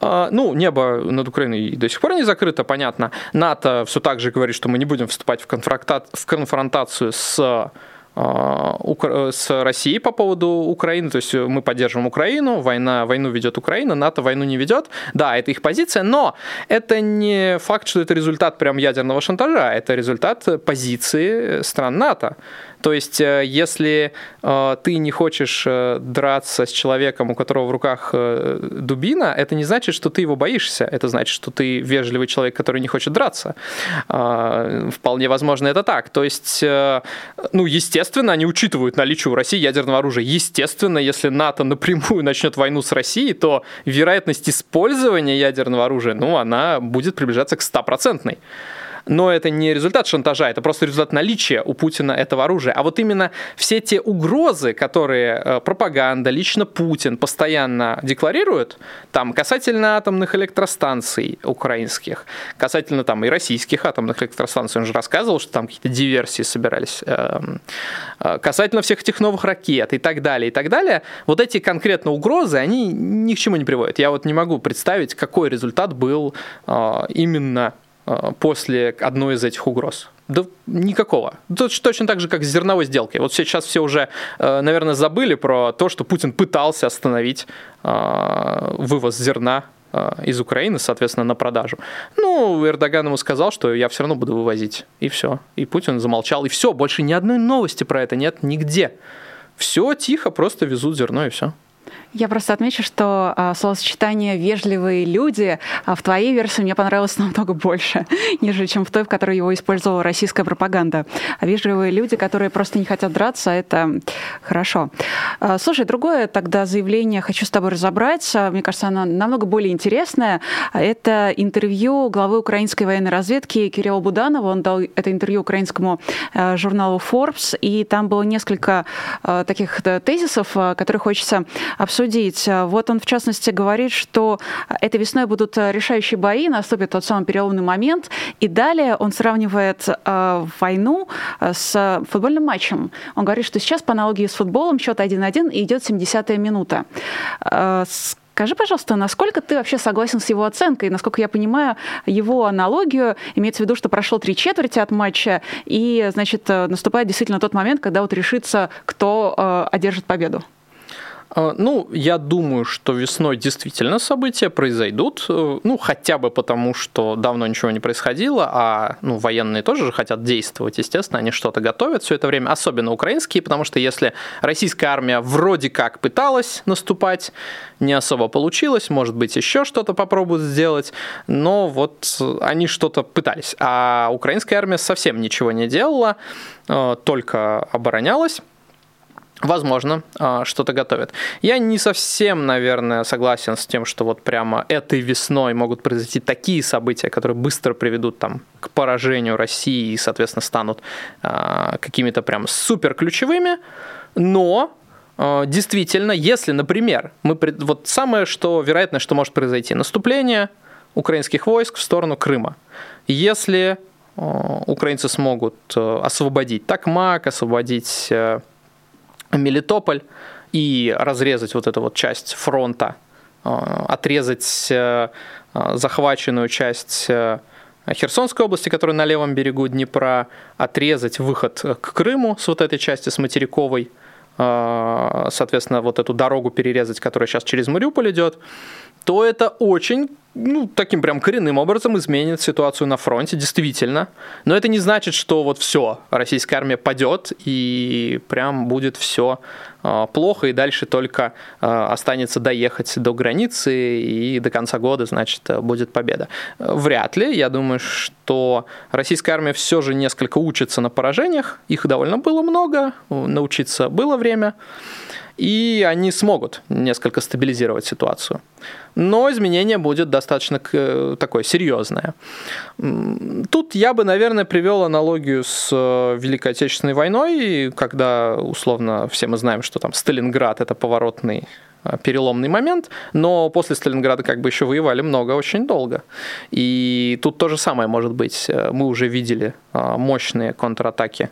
А, 0.00 0.28
ну, 0.30 0.54
небо 0.54 1.02
над 1.04 1.28
Украиной 1.28 1.76
до 1.76 1.88
сих 1.88 2.00
пор 2.00 2.14
не 2.14 2.22
закрыто, 2.22 2.64
понятно. 2.64 3.10
НАТО 3.32 3.84
все 3.86 4.00
так 4.00 4.20
же 4.20 4.30
говорит, 4.30 4.54
что 4.54 4.68
мы 4.68 4.78
не 4.78 4.84
будем 4.84 5.08
вступать 5.08 5.42
в, 5.42 5.46
конфронтацию 5.46 7.12
с 7.12 7.70
с 8.16 9.62
Россией 9.64 9.98
по 9.98 10.12
поводу 10.12 10.48
Украины, 10.48 11.10
то 11.10 11.16
есть 11.16 11.34
мы 11.34 11.62
поддерживаем 11.62 12.06
Украину, 12.06 12.60
война, 12.60 13.06
войну 13.06 13.30
ведет 13.30 13.58
Украина, 13.58 13.94
НАТО 13.94 14.22
войну 14.22 14.44
не 14.44 14.56
ведет. 14.56 14.90
Да, 15.14 15.36
это 15.36 15.50
их 15.50 15.62
позиция, 15.62 16.02
но 16.02 16.34
это 16.68 17.00
не 17.00 17.58
факт, 17.58 17.88
что 17.88 18.00
это 18.00 18.14
результат 18.14 18.58
прям 18.58 18.78
ядерного 18.78 19.20
шантажа, 19.20 19.72
это 19.72 19.94
результат 19.94 20.64
позиции 20.64 21.62
стран 21.62 21.98
НАТО. 21.98 22.36
То 22.80 22.92
есть, 22.92 23.20
э, 23.20 23.42
если 23.44 24.12
э, 24.42 24.76
ты 24.82 24.98
не 24.98 25.10
хочешь 25.10 25.64
э, 25.66 25.98
драться 26.00 26.64
с 26.64 26.72
человеком, 26.72 27.30
у 27.30 27.34
которого 27.34 27.66
в 27.66 27.70
руках 27.70 28.10
дубина, 28.12 29.34
это 29.36 29.54
не 29.54 29.64
значит, 29.64 29.94
что 29.94 30.10
ты 30.10 30.22
его 30.22 30.36
боишься. 30.36 30.84
Это 30.84 31.08
значит, 31.08 31.34
что 31.34 31.50
ты 31.50 31.80
вежливый 31.80 32.26
человек, 32.26 32.56
который 32.56 32.80
не 32.80 32.88
хочет 32.88 33.12
драться. 33.12 33.54
Вполне 34.08 35.28
возможно, 35.28 35.68
это 35.68 35.82
так. 35.82 36.08
То 36.08 36.24
есть, 36.24 36.62
ну, 36.62 37.66
естественно, 37.66 37.99
они 38.32 38.46
учитывают 38.46 38.96
наличие 38.96 39.32
у 39.32 39.34
России 39.34 39.58
ядерного 39.58 39.98
оружия. 39.98 40.24
Естественно, 40.24 40.98
если 40.98 41.28
НАТО 41.28 41.64
напрямую 41.64 42.24
начнет 42.24 42.56
войну 42.56 42.82
с 42.82 42.92
Россией, 42.92 43.34
то 43.34 43.64
вероятность 43.84 44.48
использования 44.48 45.38
ядерного 45.38 45.84
оружия, 45.84 46.14
ну, 46.14 46.36
она 46.36 46.80
будет 46.80 47.14
приближаться 47.14 47.56
к 47.56 47.62
стопроцентной. 47.62 48.38
Но 49.10 49.32
это 49.32 49.50
не 49.50 49.74
результат 49.74 50.06
шантажа, 50.06 50.48
это 50.48 50.62
просто 50.62 50.86
результат 50.86 51.12
наличия 51.12 51.62
у 51.62 51.74
Путина 51.74 52.12
этого 52.12 52.44
оружия. 52.44 52.72
А 52.72 52.84
вот 52.84 53.00
именно 53.00 53.32
все 53.56 53.80
те 53.80 54.00
угрозы, 54.00 54.72
которые 54.72 55.42
э, 55.44 55.60
пропаганда, 55.60 56.30
лично 56.30 56.64
Путин 56.64 57.16
постоянно 57.16 57.98
декларирует, 58.04 58.78
там 59.10 59.32
касательно 59.32 59.96
атомных 59.96 60.36
электростанций 60.36 61.40
украинских, 61.42 62.24
касательно 62.56 63.02
там 63.02 63.24
и 63.24 63.28
российских 63.28 63.84
атомных 63.84 64.22
электростанций, 64.22 64.80
он 64.80 64.86
же 64.86 64.92
рассказывал, 64.92 65.40
что 65.40 65.52
там 65.52 65.66
какие-то 65.66 65.88
диверсии 65.88 66.42
собирались, 66.42 67.02
эм, 67.04 67.60
э, 68.20 68.38
касательно 68.38 68.80
всех 68.80 69.00
этих 69.00 69.18
новых 69.18 69.42
ракет 69.42 69.92
и 69.92 69.98
так 69.98 70.22
далее, 70.22 70.50
и 70.50 70.52
так 70.52 70.68
далее, 70.68 71.02
вот 71.26 71.40
эти 71.40 71.58
конкретно 71.58 72.12
угрозы, 72.12 72.58
они 72.58 72.86
ни 72.92 73.34
к 73.34 73.38
чему 73.38 73.56
не 73.56 73.64
приводят. 73.64 73.98
Я 73.98 74.10
вот 74.10 74.24
не 74.24 74.32
могу 74.32 74.60
представить, 74.60 75.16
какой 75.16 75.48
результат 75.48 75.94
был 75.94 76.32
э, 76.68 77.00
именно 77.08 77.74
после 78.38 78.94
одной 79.00 79.34
из 79.34 79.44
этих 79.44 79.66
угроз? 79.66 80.10
Да 80.28 80.44
никакого. 80.66 81.34
Точно 81.56 82.06
так 82.06 82.20
же, 82.20 82.28
как 82.28 82.44
с 82.44 82.46
зерновой 82.46 82.84
сделкой. 82.84 83.20
Вот 83.20 83.32
сейчас 83.32 83.64
все 83.64 83.82
уже, 83.82 84.08
э, 84.38 84.60
наверное, 84.60 84.94
забыли 84.94 85.34
про 85.34 85.72
то, 85.72 85.88
что 85.88 86.04
Путин 86.04 86.32
пытался 86.32 86.86
остановить 86.86 87.46
э, 87.82 88.74
вывоз 88.78 89.18
зерна 89.18 89.64
из 90.24 90.40
Украины, 90.40 90.78
соответственно, 90.78 91.24
на 91.24 91.34
продажу. 91.34 91.76
Ну, 92.16 92.64
Эрдоган 92.64 93.06
ему 93.06 93.16
сказал, 93.16 93.50
что 93.50 93.74
я 93.74 93.88
все 93.88 94.04
равно 94.04 94.14
буду 94.14 94.36
вывозить. 94.36 94.86
И 95.00 95.08
все. 95.08 95.40
И 95.56 95.66
Путин 95.66 95.98
замолчал. 95.98 96.44
И 96.44 96.48
все, 96.48 96.72
больше 96.72 97.02
ни 97.02 97.12
одной 97.12 97.38
новости 97.38 97.82
про 97.82 98.00
это 98.00 98.14
нет 98.14 98.44
нигде. 98.44 98.92
Все 99.56 99.94
тихо, 99.94 100.30
просто 100.30 100.64
везут 100.64 100.96
зерно 100.96 101.26
и 101.26 101.28
все. 101.28 101.54
Я 102.12 102.28
просто 102.28 102.52
отмечу, 102.52 102.82
что 102.82 103.34
а, 103.36 103.54
словосочетание 103.54 104.36
«вежливые 104.36 105.04
люди» 105.04 105.58
а 105.84 105.94
в 105.94 106.02
твоей 106.02 106.34
версии 106.34 106.62
мне 106.62 106.74
понравилось 106.74 107.18
намного 107.18 107.54
больше, 107.54 108.06
нежели 108.40 108.66
чем 108.66 108.84
в 108.84 108.90
той, 108.90 109.04
в 109.04 109.08
которой 109.08 109.36
его 109.36 109.52
использовала 109.52 110.02
российская 110.02 110.44
пропаганда. 110.44 111.06
А 111.38 111.46
вежливые 111.46 111.90
люди, 111.90 112.16
которые 112.16 112.50
просто 112.50 112.78
не 112.78 112.84
хотят 112.84 113.12
драться, 113.12 113.50
это 113.50 114.00
хорошо. 114.42 114.90
А, 115.40 115.58
слушай, 115.58 115.84
другое 115.84 116.26
тогда 116.26 116.66
заявление 116.66 117.20
хочу 117.20 117.44
с 117.44 117.50
тобой 117.50 117.70
разобрать. 117.70 118.30
А, 118.34 118.50
мне 118.50 118.62
кажется, 118.62 118.88
оно 118.88 119.04
намного 119.04 119.46
более 119.46 119.72
интересное. 119.72 120.40
Это 120.72 121.32
интервью 121.36 122.10
главы 122.10 122.38
украинской 122.38 122.84
военной 122.84 123.10
разведки 123.10 123.68
Кирилла 123.68 124.00
Буданова. 124.00 124.50
Он 124.50 124.62
дал 124.62 124.80
это 124.80 125.10
интервью 125.10 125.40
украинскому 125.40 126.00
а, 126.34 126.56
журналу 126.56 126.98
Forbes, 126.98 127.56
и 127.60 127.84
там 127.84 128.08
было 128.08 128.22
несколько 128.22 128.84
а, 129.22 129.44
таких 129.44 129.80
тезисов, 130.04 130.52
которые 130.52 131.00
хочется 131.00 131.44
обсудить. 131.80 132.46
Вот 132.46 132.90
он, 132.90 133.00
в 133.00 133.06
частности, 133.06 133.50
говорит, 133.50 133.92
что 133.92 134.38
этой 134.80 135.00
весной 135.00 135.26
будут 135.26 135.56
решающие 135.56 136.18
бои, 136.18 136.48
наступит 136.48 136.90
тот 136.90 137.04
самый 137.04 137.24
переломный 137.24 137.62
момент. 137.62 138.10
И 138.38 138.48
далее 138.48 138.96
он 138.96 139.12
сравнивает 139.12 139.88
э, 139.88 140.46
войну 140.60 141.08
с 141.40 142.02
футбольным 142.10 142.44
матчем. 142.44 142.90
Он 143.14 143.24
говорит, 143.24 143.46
что 143.46 143.58
сейчас 143.58 143.82
по 143.82 143.92
аналогии 143.92 144.26
с 144.26 144.34
футболом 144.34 144.78
счет 144.78 145.00
1-1 145.00 145.52
и 145.52 145.62
идет 145.62 145.88
70-я 145.88 146.36
минута. 146.36 146.84
Э, 147.40 147.84
Скажи, 148.40 148.54
пожалуйста, 148.54 148.96
насколько 148.96 149.42
ты 149.42 149.56
вообще 149.56 149.76
согласен 149.76 150.18
с 150.18 150.30
его 150.30 150.44
оценкой? 150.44 150.88
Насколько 150.88 151.20
я 151.20 151.28
понимаю, 151.28 151.76
его 152.06 152.46
аналогию 152.46 153.16
имеется 153.34 153.62
в 153.62 153.64
виду, 153.66 153.76
что 153.76 153.90
прошло 153.90 154.18
три 154.18 154.34
четверти 154.34 154.78
от 154.78 154.90
матча, 154.90 155.42
и, 155.66 156.08
значит, 156.14 156.48
наступает 156.48 157.06
действительно 157.06 157.38
тот 157.38 157.52
момент, 157.52 157.82
когда 157.82 158.00
вот 158.00 158.14
решится, 158.14 158.70
кто 158.86 159.34
э, 159.36 159.66
одержит 159.72 160.06
победу. 160.06 160.42
А, 161.32 161.54
ну, 161.56 161.88
я 161.92 162.18
думаю, 162.18 162.64
что 162.64 162.92
весной 162.92 163.36
действительно 163.36 164.00
события 164.00 164.50
произойдут, 164.50 165.26
э, 165.28 165.60
ну, 165.62 165.78
хотя 165.78 166.18
бы 166.18 166.30
потому, 166.30 166.74
что 166.74 167.14
давно 167.14 167.46
ничего 167.46 167.70
не 167.70 167.78
происходило, 167.78 168.50
а 168.52 168.96
ну, 169.00 169.16
военные 169.16 169.62
тоже 169.62 169.86
же 169.86 169.92
хотят 169.92 170.24
действовать, 170.24 170.78
естественно, 170.78 171.20
они 171.20 171.30
что-то 171.30 171.60
готовят 171.60 172.02
все 172.02 172.16
это 172.16 172.26
время, 172.26 172.50
особенно 172.50 172.90
украинские, 172.90 173.42
потому 173.42 173.62
что 173.62 173.78
если 173.78 174.12
российская 174.42 174.88
армия 174.88 175.20
вроде 175.20 175.70
как 175.70 176.00
пыталась 176.00 176.62
наступать, 176.66 177.32
не 177.78 177.92
особо 177.92 178.26
получилось, 178.26 178.90
может 178.90 179.14
быть, 179.14 179.36
еще 179.36 179.64
что-то 179.64 179.94
попробуют 179.94 180.42
сделать, 180.42 180.92
но 181.28 181.68
вот 181.68 182.20
они 182.40 182.66
что-то 182.66 183.04
пытались, 183.04 183.54
а 183.60 184.08
украинская 184.12 184.58
армия 184.58 184.78
совсем 184.78 185.20
ничего 185.20 185.52
не 185.52 185.68
делала, 185.68 186.16
э, 186.68 186.96
только 187.04 187.60
оборонялась. 187.60 188.40
Возможно, 189.42 190.02
а, 190.18 190.44
что-то 190.44 190.74
готовят. 190.74 191.12
Я 191.40 191.58
не 191.58 191.78
совсем, 191.78 192.44
наверное, 192.44 193.04
согласен 193.04 193.56
с 193.56 193.66
тем, 193.66 193.86
что 193.86 194.04
вот 194.04 194.22
прямо 194.22 194.66
этой 194.68 195.00
весной 195.00 195.54
могут 195.54 195.82
произойти 195.82 196.20
такие 196.20 196.62
события, 196.62 197.08
которые 197.08 197.36
быстро 197.36 197.72
приведут 197.72 198.18
там, 198.18 198.42
к 198.60 198.68
поражению 198.70 199.38
России 199.38 199.92
и, 199.92 199.96
соответственно, 199.96 200.42
станут 200.42 200.82
а, 201.22 201.78
какими-то 201.78 202.20
прям 202.20 202.46
супер 202.46 202.92
ключевыми. 202.92 203.56
Но 204.14 204.76
а, 205.16 205.46
действительно, 205.46 206.12
если, 206.12 206.52
например, 206.52 207.12
мы 207.22 207.38
вот 207.60 207.86
самое, 207.86 208.26
что 208.26 208.60
вероятно, 208.60 208.98
что 208.98 209.14
может 209.14 209.32
произойти, 209.32 209.74
наступление 209.74 210.50
украинских 210.94 211.46
войск 211.46 211.76
в 211.76 211.82
сторону 211.82 212.14
Крыма. 212.16 212.56
Если 213.06 213.78
украинцы 214.16 215.08
смогут 215.08 215.54
освободить 215.74 216.66
Такмак, 216.66 217.26
освободить 217.26 218.08
э, 218.10 218.40
Мелитополь 219.32 220.02
и 220.52 220.94
разрезать 220.98 221.54
вот 221.54 221.66
эту 221.66 221.80
вот 221.80 221.94
часть 221.94 222.34
фронта, 222.34 222.96
э, 223.44 223.48
отрезать 223.88 224.68
э, 224.70 225.08
захваченную 225.54 226.48
часть 226.48 227.06
э, 227.08 227.38
Херсонской 227.92 228.44
области, 228.44 228.68
которая 228.68 228.96
на 228.96 229.04
левом 229.04 229.34
берегу 229.34 229.66
Днепра, 229.68 230.28
отрезать 230.56 231.18
выход 231.18 231.60
к 231.80 231.92
Крыму 231.92 232.36
с 232.38 232.46
вот 232.48 232.60
этой 232.60 232.78
части, 232.78 233.08
с 233.08 233.18
материковой, 233.18 233.90
соответственно, 234.36 235.82
вот 235.82 235.98
эту 235.98 236.14
дорогу 236.14 236.50
перерезать, 236.50 237.00
которая 237.00 237.26
сейчас 237.26 237.42
через 237.44 237.66
Мариуполь 237.66 238.10
идет, 238.10 238.38
то 239.04 239.24
это 239.24 239.48
очень 239.48 240.08
ну, 240.34 240.68
таким 240.68 241.02
прям 241.02 241.20
коренным 241.20 241.58
образом 241.58 241.98
изменит 241.98 242.40
ситуацию 242.40 242.86
на 242.86 242.96
фронте, 242.96 243.36
действительно. 243.36 244.08
Но 244.44 244.56
это 244.56 244.68
не 244.68 244.78
значит, 244.78 245.14
что 245.14 245.42
вот 245.42 245.58
все, 245.58 246.00
российская 246.10 246.56
армия 246.56 246.76
падет 246.76 247.32
и 247.44 248.20
прям 248.28 248.68
будет 248.68 248.96
все 248.96 249.40
а, 249.82 250.06
плохо, 250.06 250.46
и 250.46 250.52
дальше 250.52 250.86
только 250.86 251.32
а, 251.60 251.92
останется 251.92 252.38
доехать 252.38 252.92
до 252.96 253.12
границы, 253.12 254.00
и 254.00 254.38
до 254.38 254.50
конца 254.50 254.78
года, 254.78 255.04
значит, 255.06 255.42
будет 255.62 255.92
победа. 255.92 256.28
Вряд 256.58 257.16
ли. 257.16 257.34
Я 257.36 257.48
думаю, 257.48 257.80
что 257.80 258.66
российская 258.92 259.32
армия 259.32 259.52
все 259.52 259.80
же 259.80 259.94
несколько 259.94 260.38
учится 260.38 260.80
на 260.80 260.90
поражениях. 260.90 261.58
Их 261.66 261.86
довольно 261.86 262.18
было 262.18 262.42
много, 262.42 262.92
научиться 263.08 263.88
было 263.88 264.16
время 264.16 264.54
и 265.36 265.86
они 265.88 266.12
смогут 266.12 266.62
несколько 266.68 267.20
стабилизировать 267.20 267.84
ситуацию. 267.84 268.40
Но 268.94 269.30
изменение 269.30 269.78
будет 269.78 270.10
достаточно 270.10 270.60
э, 270.72 271.16
такое 271.18 271.42
серьезное. 271.42 272.14
Тут 273.50 273.74
я 273.74 273.94
бы, 273.94 274.04
наверное, 274.04 274.44
привел 274.44 274.82
аналогию 274.82 275.44
с 275.44 275.70
э, 275.72 276.18
Великой 276.20 276.52
Отечественной 276.52 276.94
войной, 276.94 277.72
когда, 277.74 278.34
условно, 278.34 279.08
все 279.08 279.26
мы 279.26 279.36
знаем, 279.36 279.62
что 279.62 279.78
там 279.78 279.92
Сталинград– 279.92 280.60
это 280.62 280.74
поворотный 280.74 281.48
э, 281.84 281.96
переломный 282.02 282.48
момент, 282.48 282.90
но 283.12 283.48
после 283.50 283.76
Сталинграда 283.76 284.22
как 284.22 284.40
бы 284.40 284.48
еще 284.48 284.64
воевали 284.64 285.02
много, 285.02 285.32
очень 285.32 285.66
долго. 285.66 286.02
И 286.50 287.18
тут 287.22 287.38
то 287.38 287.48
же 287.48 287.56
самое 287.56 287.88
может 287.88 288.12
быть. 288.12 288.50
Мы 288.72 288.86
уже 288.86 289.08
видели 289.08 289.54
мощные 289.72 290.52
контратаки 290.52 291.30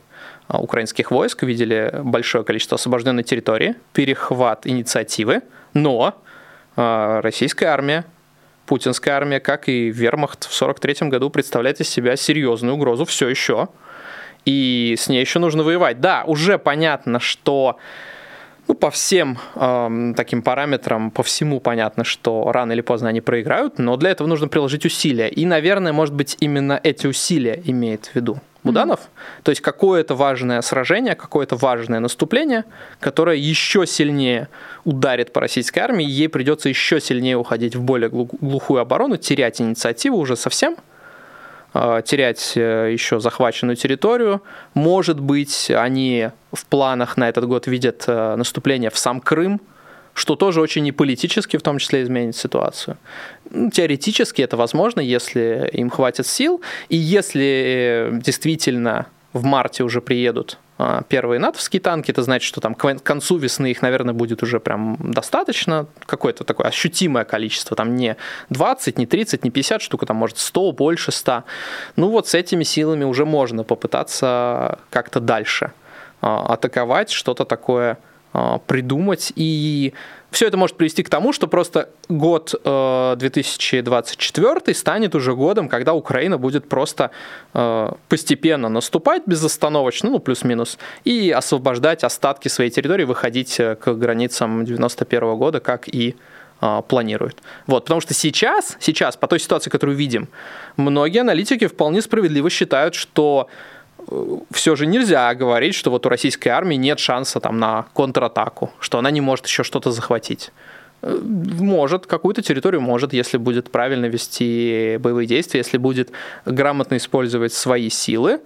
украинских 0.48 1.10
войск, 1.10 1.42
видели 1.42 1.92
большое 2.02 2.44
количество 2.44 2.76
освобожденной 2.76 3.22
территории, 3.22 3.74
перехват 3.92 4.66
инициативы, 4.66 5.42
но 5.74 6.14
а, 6.76 7.20
российская 7.22 7.66
армия, 7.66 8.04
путинская 8.66 9.14
армия, 9.14 9.40
как 9.40 9.68
и 9.68 9.90
вермахт 9.90 10.44
в 10.44 10.62
1943 10.62 11.08
году 11.08 11.30
представляет 11.30 11.80
из 11.80 11.88
себя 11.88 12.16
серьезную 12.16 12.74
угрозу 12.74 13.04
все 13.04 13.28
еще. 13.28 13.68
И 14.44 14.94
с 14.96 15.08
ней 15.08 15.20
еще 15.20 15.40
нужно 15.40 15.62
воевать. 15.62 16.00
Да, 16.00 16.24
уже 16.26 16.58
понятно, 16.58 17.20
что 17.20 17.78
ну, 18.68 18.74
по 18.74 18.90
всем 18.90 19.38
э, 19.54 20.12
таким 20.16 20.42
параметрам, 20.42 21.10
по 21.10 21.22
всему 21.22 21.58
понятно, 21.58 22.04
что 22.04 22.52
рано 22.52 22.72
или 22.72 22.82
поздно 22.82 23.08
они 23.08 23.20
проиграют, 23.20 23.78
но 23.78 23.96
для 23.96 24.10
этого 24.10 24.28
нужно 24.28 24.48
приложить 24.48 24.84
усилия. 24.84 25.28
И, 25.28 25.44
наверное, 25.46 25.92
может 25.92 26.14
быть, 26.14 26.36
именно 26.40 26.78
эти 26.82 27.06
усилия 27.06 27.60
имеет 27.64 28.06
в 28.06 28.14
виду 28.14 28.38
Буданов. 28.64 29.00
Mm-hmm. 29.00 29.42
То 29.44 29.50
есть 29.50 29.60
какое-то 29.60 30.14
важное 30.14 30.60
сражение, 30.62 31.14
какое-то 31.14 31.56
важное 31.56 32.00
наступление, 32.00 32.64
которое 33.00 33.36
еще 33.36 33.86
сильнее 33.86 34.48
ударит 34.84 35.32
по 35.32 35.40
российской 35.40 35.78
армии, 35.78 36.04
ей 36.04 36.28
придется 36.28 36.68
еще 36.68 37.00
сильнее 37.00 37.36
уходить 37.36 37.76
в 37.76 37.82
более 37.82 38.10
глухую 38.10 38.80
оборону, 38.80 39.16
терять 39.16 39.60
инициативу 39.60 40.18
уже 40.18 40.36
совсем, 40.36 40.76
а, 41.74 42.02
терять 42.02 42.54
э, 42.56 42.90
еще 42.92 43.20
захваченную 43.20 43.76
территорию. 43.76 44.42
Может 44.74 45.20
быть, 45.20 45.70
они 45.70 46.30
в 46.52 46.66
планах 46.66 47.16
на 47.16 47.28
этот 47.28 47.46
год 47.46 47.66
видят 47.66 48.04
э, 48.06 48.36
наступление 48.36 48.90
в 48.90 48.98
сам 48.98 49.20
Крым, 49.20 49.60
что 50.14 50.34
тоже 50.34 50.60
очень 50.60 50.86
и 50.86 50.92
политически 50.92 51.56
в 51.56 51.62
том 51.62 51.78
числе 51.78 52.02
изменит 52.02 52.34
ситуацию. 52.34 52.96
Ну, 53.50 53.70
теоретически 53.70 54.42
это 54.42 54.56
возможно, 54.56 55.00
если 55.00 55.68
им 55.72 55.90
хватит 55.90 56.26
сил, 56.26 56.60
и 56.88 56.96
если 56.96 58.10
действительно 58.24 59.06
в 59.32 59.44
марте 59.44 59.84
уже 59.84 60.00
приедут 60.00 60.58
а, 60.78 61.02
первые 61.08 61.38
натовские 61.38 61.80
танки, 61.80 62.10
это 62.10 62.22
значит, 62.22 62.46
что 62.46 62.60
там 62.60 62.74
к 62.74 63.02
концу 63.02 63.36
весны 63.36 63.70
их, 63.70 63.82
наверное, 63.82 64.14
будет 64.14 64.42
уже 64.42 64.60
прям 64.60 64.96
достаточно, 65.00 65.86
какое-то 66.06 66.44
такое 66.44 66.68
ощутимое 66.68 67.24
количество, 67.24 67.76
там 67.76 67.96
не 67.96 68.16
20, 68.50 68.98
не 68.98 69.06
30, 69.06 69.44
не 69.44 69.50
50 69.50 69.82
штук, 69.82 70.06
там 70.06 70.16
может 70.16 70.38
100, 70.38 70.72
больше 70.72 71.12
100. 71.12 71.44
Ну 71.96 72.08
вот 72.08 72.28
с 72.28 72.34
этими 72.34 72.64
силами 72.64 73.04
уже 73.04 73.24
можно 73.24 73.64
попытаться 73.64 74.78
как-то 74.90 75.20
дальше 75.20 75.72
а, 76.20 76.54
атаковать, 76.54 77.10
что-то 77.10 77.44
такое 77.44 77.98
придумать. 78.66 79.32
И 79.36 79.94
все 80.30 80.46
это 80.46 80.56
может 80.56 80.76
привести 80.76 81.02
к 81.02 81.08
тому, 81.08 81.32
что 81.32 81.46
просто 81.46 81.88
год 82.08 82.54
2024 82.62 84.54
э, 84.66 84.74
станет 84.74 85.14
уже 85.14 85.34
годом, 85.34 85.68
когда 85.68 85.94
Украина 85.94 86.36
будет 86.38 86.68
просто 86.68 87.10
э, 87.54 87.90
постепенно 88.08 88.68
наступать 88.68 89.22
безостановочно, 89.26 90.10
ну, 90.10 90.18
плюс-минус, 90.18 90.78
и 91.04 91.30
освобождать 91.30 92.04
остатки 92.04 92.48
своей 92.48 92.70
территории, 92.70 93.04
выходить 93.04 93.58
э, 93.58 93.76
к 93.76 93.94
границам 93.94 94.64
91 94.64 95.36
года, 95.36 95.60
как 95.60 95.88
и 95.88 96.16
планирует. 96.88 97.40
Вот, 97.68 97.84
потому 97.84 98.00
что 98.00 98.14
сейчас, 98.14 98.76
сейчас, 98.80 99.16
по 99.16 99.28
той 99.28 99.38
ситуации, 99.38 99.70
которую 99.70 99.96
видим, 99.96 100.26
многие 100.76 101.20
аналитики 101.20 101.68
вполне 101.68 102.02
справедливо 102.02 102.50
считают, 102.50 102.96
что 102.96 103.46
все 104.50 104.76
же 104.76 104.86
нельзя 104.86 105.34
говорить, 105.34 105.74
что 105.74 105.90
вот 105.90 106.06
у 106.06 106.08
российской 106.08 106.48
армии 106.48 106.76
нет 106.76 106.98
шанса 106.98 107.40
там 107.40 107.58
на 107.58 107.86
контратаку, 107.94 108.70
что 108.80 108.98
она 108.98 109.10
не 109.10 109.20
может 109.20 109.46
еще 109.46 109.62
что-то 109.62 109.90
захватить. 109.90 110.50
Э, 111.02 111.18
может, 111.22 112.06
какую-то 112.06 112.42
территорию 112.42 112.80
может, 112.80 113.12
если 113.12 113.38
будет 113.38 113.70
правильно 113.70 114.06
вести 114.06 114.96
боевые 115.00 115.26
действия, 115.26 115.58
если 115.58 115.78
будет 115.78 116.10
грамотно 116.44 116.96
использовать 116.96 117.52
свои 117.52 117.90
силы. 117.90 118.40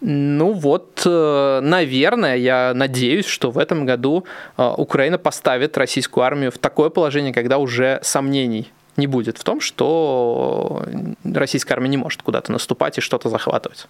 Ну 0.00 0.52
вот, 0.52 1.02
э, 1.04 1.60
наверное, 1.62 2.36
я 2.36 2.72
надеюсь, 2.74 3.26
что 3.26 3.50
в 3.50 3.58
этом 3.58 3.84
году 3.84 4.24
э, 4.56 4.74
Украина 4.78 5.18
поставит 5.18 5.76
российскую 5.76 6.24
армию 6.24 6.50
в 6.50 6.58
такое 6.58 6.88
положение, 6.88 7.34
когда 7.34 7.58
уже 7.58 8.00
сомнений 8.02 8.72
не 9.00 9.06
будет 9.06 9.38
в 9.38 9.44
том, 9.44 9.60
что 9.60 10.84
российская 11.24 11.74
армия 11.74 11.88
не 11.88 11.96
может 11.96 12.22
куда-то 12.22 12.52
наступать 12.52 12.98
и 12.98 13.00
что-то 13.00 13.28
захватывать. 13.28 13.88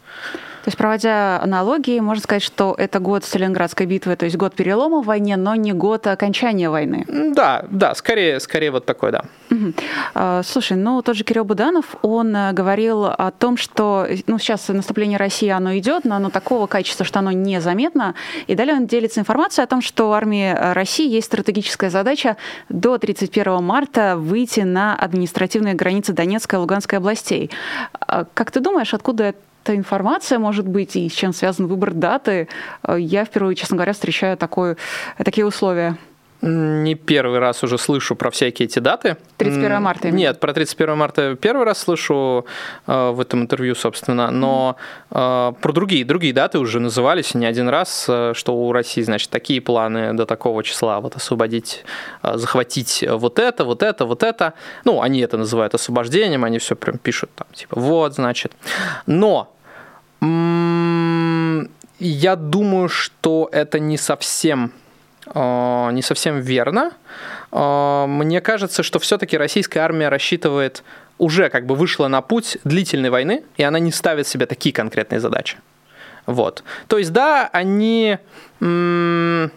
То 0.63 0.69
есть, 0.69 0.77
проводя 0.77 1.41
аналогии, 1.41 2.01
можно 2.01 2.23
сказать, 2.23 2.43
что 2.43 2.75
это 2.77 3.01
год 3.01 3.25
Сталинградской 3.25 3.87
битвы, 3.87 4.17
то 4.17 4.25
есть 4.27 4.37
год 4.37 4.55
перелома 4.55 5.03
в 5.03 5.07
войне, 5.07 5.37
но 5.37 5.55
не 5.55 5.73
год 5.73 6.07
окончания 6.07 6.69
войны. 6.69 7.05
Да, 7.35 7.65
да, 7.71 7.95
скорее, 7.95 8.41
скорее 8.41 8.71
вот 8.71 8.85
такой, 8.85 9.11
да. 9.11 9.25
Угу. 9.51 10.43
Слушай, 10.45 10.77
ну 10.77 11.03
тот 11.03 11.17
же 11.17 11.25
Кирилл 11.25 11.45
Буданов, 11.45 11.97
он 12.03 12.37
э, 12.37 12.53
говорил 12.53 13.07
о 13.07 13.33
том, 13.33 13.57
что 13.57 14.07
ну, 14.27 14.39
сейчас 14.39 14.69
наступление 14.69 15.19
России, 15.19 15.49
оно 15.49 15.77
идет, 15.79 16.05
но 16.05 16.17
оно 16.17 16.31
такого 16.31 16.67
качества, 16.67 17.05
что 17.05 17.19
оно 17.19 17.33
незаметно. 17.33 18.15
И 18.47 18.55
далее 18.55 18.77
он 18.77 18.87
делится 18.87 19.21
информацией 19.21 19.65
о 19.65 19.67
том, 19.67 19.83
что 19.83 20.11
у 20.11 20.13
армии 20.13 20.55
России 20.73 21.09
есть 21.09 21.27
стратегическая 21.27 21.91
задача 21.91 22.37
до 22.69 22.99
31 22.99 23.63
марта 23.63 24.17
выйти 24.17 24.61
на 24.61 24.95
административные 25.01 25.75
границы 25.75 26.13
Донецкой 26.13 26.59
и 26.59 26.61
Луганской 26.61 26.99
областей. 26.99 27.51
А 28.01 28.27
как 28.35 28.51
ты 28.51 28.61
думаешь, 28.61 28.93
откуда 28.95 29.35
эта 29.63 29.77
информация 29.77 30.39
может 30.39 30.69
быть 30.69 30.97
и 30.97 31.09
с 31.09 31.13
чем 31.13 31.33
связан 31.33 31.67
выбор 31.67 31.93
даты? 31.93 32.49
Я 32.87 33.25
впервые, 33.25 33.57
честно 33.57 33.77
говоря, 33.77 33.93
встречаю 33.93 34.37
такое, 34.37 34.77
такие 35.17 35.47
условия. 35.47 35.97
Не 36.43 36.95
первый 36.95 37.39
раз 37.39 37.63
уже 37.63 37.77
слышу 37.77 38.17
про 38.17 38.31
всякие 38.31 38.67
эти 38.67 38.79
даты. 38.79 39.19
31 39.37 39.83
марта? 39.83 40.09
Именно. 40.09 40.19
Нет, 40.19 40.41
про 40.41 40.55
31 40.55 40.97
марта 40.97 41.37
первый 41.37 41.65
раз 41.67 41.81
слышу 41.81 42.47
э, 42.87 43.11
в 43.11 43.21
этом 43.21 43.43
интервью, 43.43 43.75
собственно, 43.75 44.31
но 44.31 44.77
э, 45.11 45.53
про 45.61 45.73
другие, 45.73 46.05
другие 46.05 46.33
даты 46.33 46.59
уже 46.59 46.81
назывались 46.81 47.35
не 47.35 47.45
один 47.45 47.69
раз, 47.69 48.07
э, 48.09 48.33
что 48.35 48.57
у 48.57 48.73
России, 48.73 49.03
значит, 49.03 49.29
такие 49.29 49.61
планы 49.61 50.15
до 50.15 50.25
такого 50.25 50.65
числа, 50.65 51.01
вот 51.01 51.15
освободить, 51.15 51.85
э, 52.23 52.33
захватить 52.37 53.05
вот 53.07 53.39
это, 53.39 53.65
вот 53.65 53.83
это, 53.83 54.07
вот 54.07 54.23
это. 54.23 54.55
Ну, 54.85 55.03
они 55.03 55.21
это 55.21 55.37
называют 55.37 55.75
освобождением, 55.75 56.45
они 56.45 56.59
все 56.59 56.75
прям 56.75 56.97
пишут 56.97 57.31
там, 57.35 57.49
типа, 57.53 57.79
вот, 57.79 58.15
значит. 58.15 58.53
Но 59.07 59.55
я 62.01 62.37
думаю, 62.37 62.89
что 62.89 63.49
это 63.53 63.79
не 63.79 63.99
совсем 63.99 64.73
не 65.35 66.03
совсем 66.03 66.41
верно. 66.41 66.93
Э, 67.53 68.07
мне 68.07 68.41
кажется, 68.41 68.83
что 68.83 68.99
все-таки 68.99 69.37
российская 69.37 69.81
армия 69.81 70.09
рассчитывает, 70.09 70.83
уже 71.19 71.51
как 71.51 71.67
бы 71.67 71.75
вышла 71.75 72.09
на 72.09 72.23
путь 72.23 72.59
длительной 72.65 73.11
войны, 73.11 73.45
и 73.57 73.63
она 73.63 73.79
не 73.79 73.93
ставит 73.93 74.27
себе 74.27 74.47
такие 74.47 74.73
конкретные 74.73 75.21
задачи. 75.21 75.59
Вот. 76.27 76.65
То 76.87 76.99
есть, 76.99 77.13
да, 77.13 77.49
они, 77.53 78.19
они, 78.61 79.49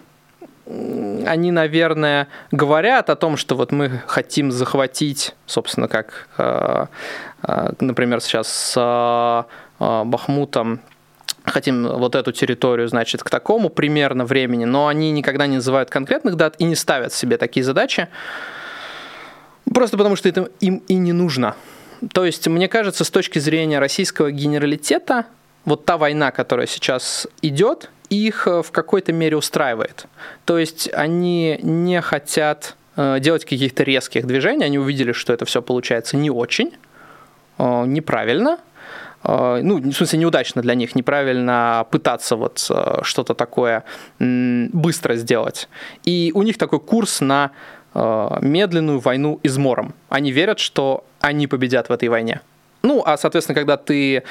наверное, 1.51 2.27
говорят 2.51 3.09
о 3.09 3.15
том, 3.15 3.37
что 3.37 3.55
вот 3.55 3.71
мы 3.71 4.01
хотим 4.07 4.51
захватить, 4.51 5.35
собственно, 5.45 5.87
как, 5.87 6.27
э, 6.37 6.87
например, 7.79 8.21
сейчас 8.21 8.47
с 8.47 9.45
Бахмутом 9.79 10.81
хотим 11.45 11.87
вот 11.87 12.15
эту 12.15 12.31
территорию, 12.31 12.87
значит, 12.87 13.23
к 13.23 13.29
такому 13.29 13.69
примерно 13.69 14.25
времени, 14.25 14.65
но 14.65 14.87
они 14.87 15.11
никогда 15.11 15.47
не 15.47 15.55
называют 15.55 15.89
конкретных 15.89 16.35
дат 16.35 16.55
и 16.59 16.63
не 16.63 16.75
ставят 16.75 17.13
себе 17.13 17.37
такие 17.37 17.63
задачи, 17.63 18.07
просто 19.73 19.97
потому 19.97 20.15
что 20.15 20.29
это 20.29 20.49
им 20.59 20.77
и 20.87 20.95
не 20.95 21.13
нужно. 21.13 21.55
То 22.11 22.25
есть, 22.25 22.47
мне 22.47 22.67
кажется, 22.67 23.03
с 23.03 23.09
точки 23.09 23.39
зрения 23.39 23.79
российского 23.79 24.31
генералитета, 24.31 25.25
вот 25.65 25.85
та 25.85 25.97
война, 25.97 26.31
которая 26.31 26.67
сейчас 26.67 27.27
идет, 27.41 27.89
их 28.09 28.47
э, 28.47 28.61
в 28.61 28.71
какой-то 28.71 29.13
мере 29.13 29.37
устраивает. 29.37 30.05
То 30.45 30.57
есть 30.57 30.89
они 30.93 31.59
не 31.61 32.01
хотят 32.01 32.75
э, 32.95 33.19
делать 33.19 33.45
каких-то 33.45 33.83
резких 33.83 34.27
движений, 34.27 34.65
они 34.65 34.77
увидели, 34.77 35.13
что 35.13 35.33
это 35.33 35.45
все 35.45 35.61
получается 35.61 36.17
не 36.17 36.29
очень, 36.29 36.73
э, 37.57 37.85
неправильно, 37.85 38.59
ну, 39.25 39.77
в 39.77 39.93
смысле, 39.93 40.19
неудачно 40.19 40.61
для 40.61 40.75
них, 40.75 40.95
неправильно 40.95 41.85
пытаться 41.91 42.35
вот 42.35 42.65
э, 42.69 42.99
что-то 43.03 43.33
такое 43.33 43.83
быстро 44.19 45.15
сделать. 45.15 45.69
И 46.03 46.31
у 46.35 46.43
них 46.43 46.57
такой 46.57 46.79
курс 46.79 47.21
на 47.21 47.51
э, 47.93 48.37
медленную 48.41 48.99
войну 48.99 49.39
измором. 49.43 49.93
Они 50.09 50.31
верят, 50.31 50.59
что 50.59 51.03
они 51.21 51.47
победят 51.47 51.89
в 51.89 51.91
этой 51.91 52.09
войне. 52.09 52.41
Ну, 52.81 53.01
а, 53.05 53.17
соответственно, 53.17 53.55
когда 53.55 53.77
ты 53.77 54.17
э, 54.17 54.23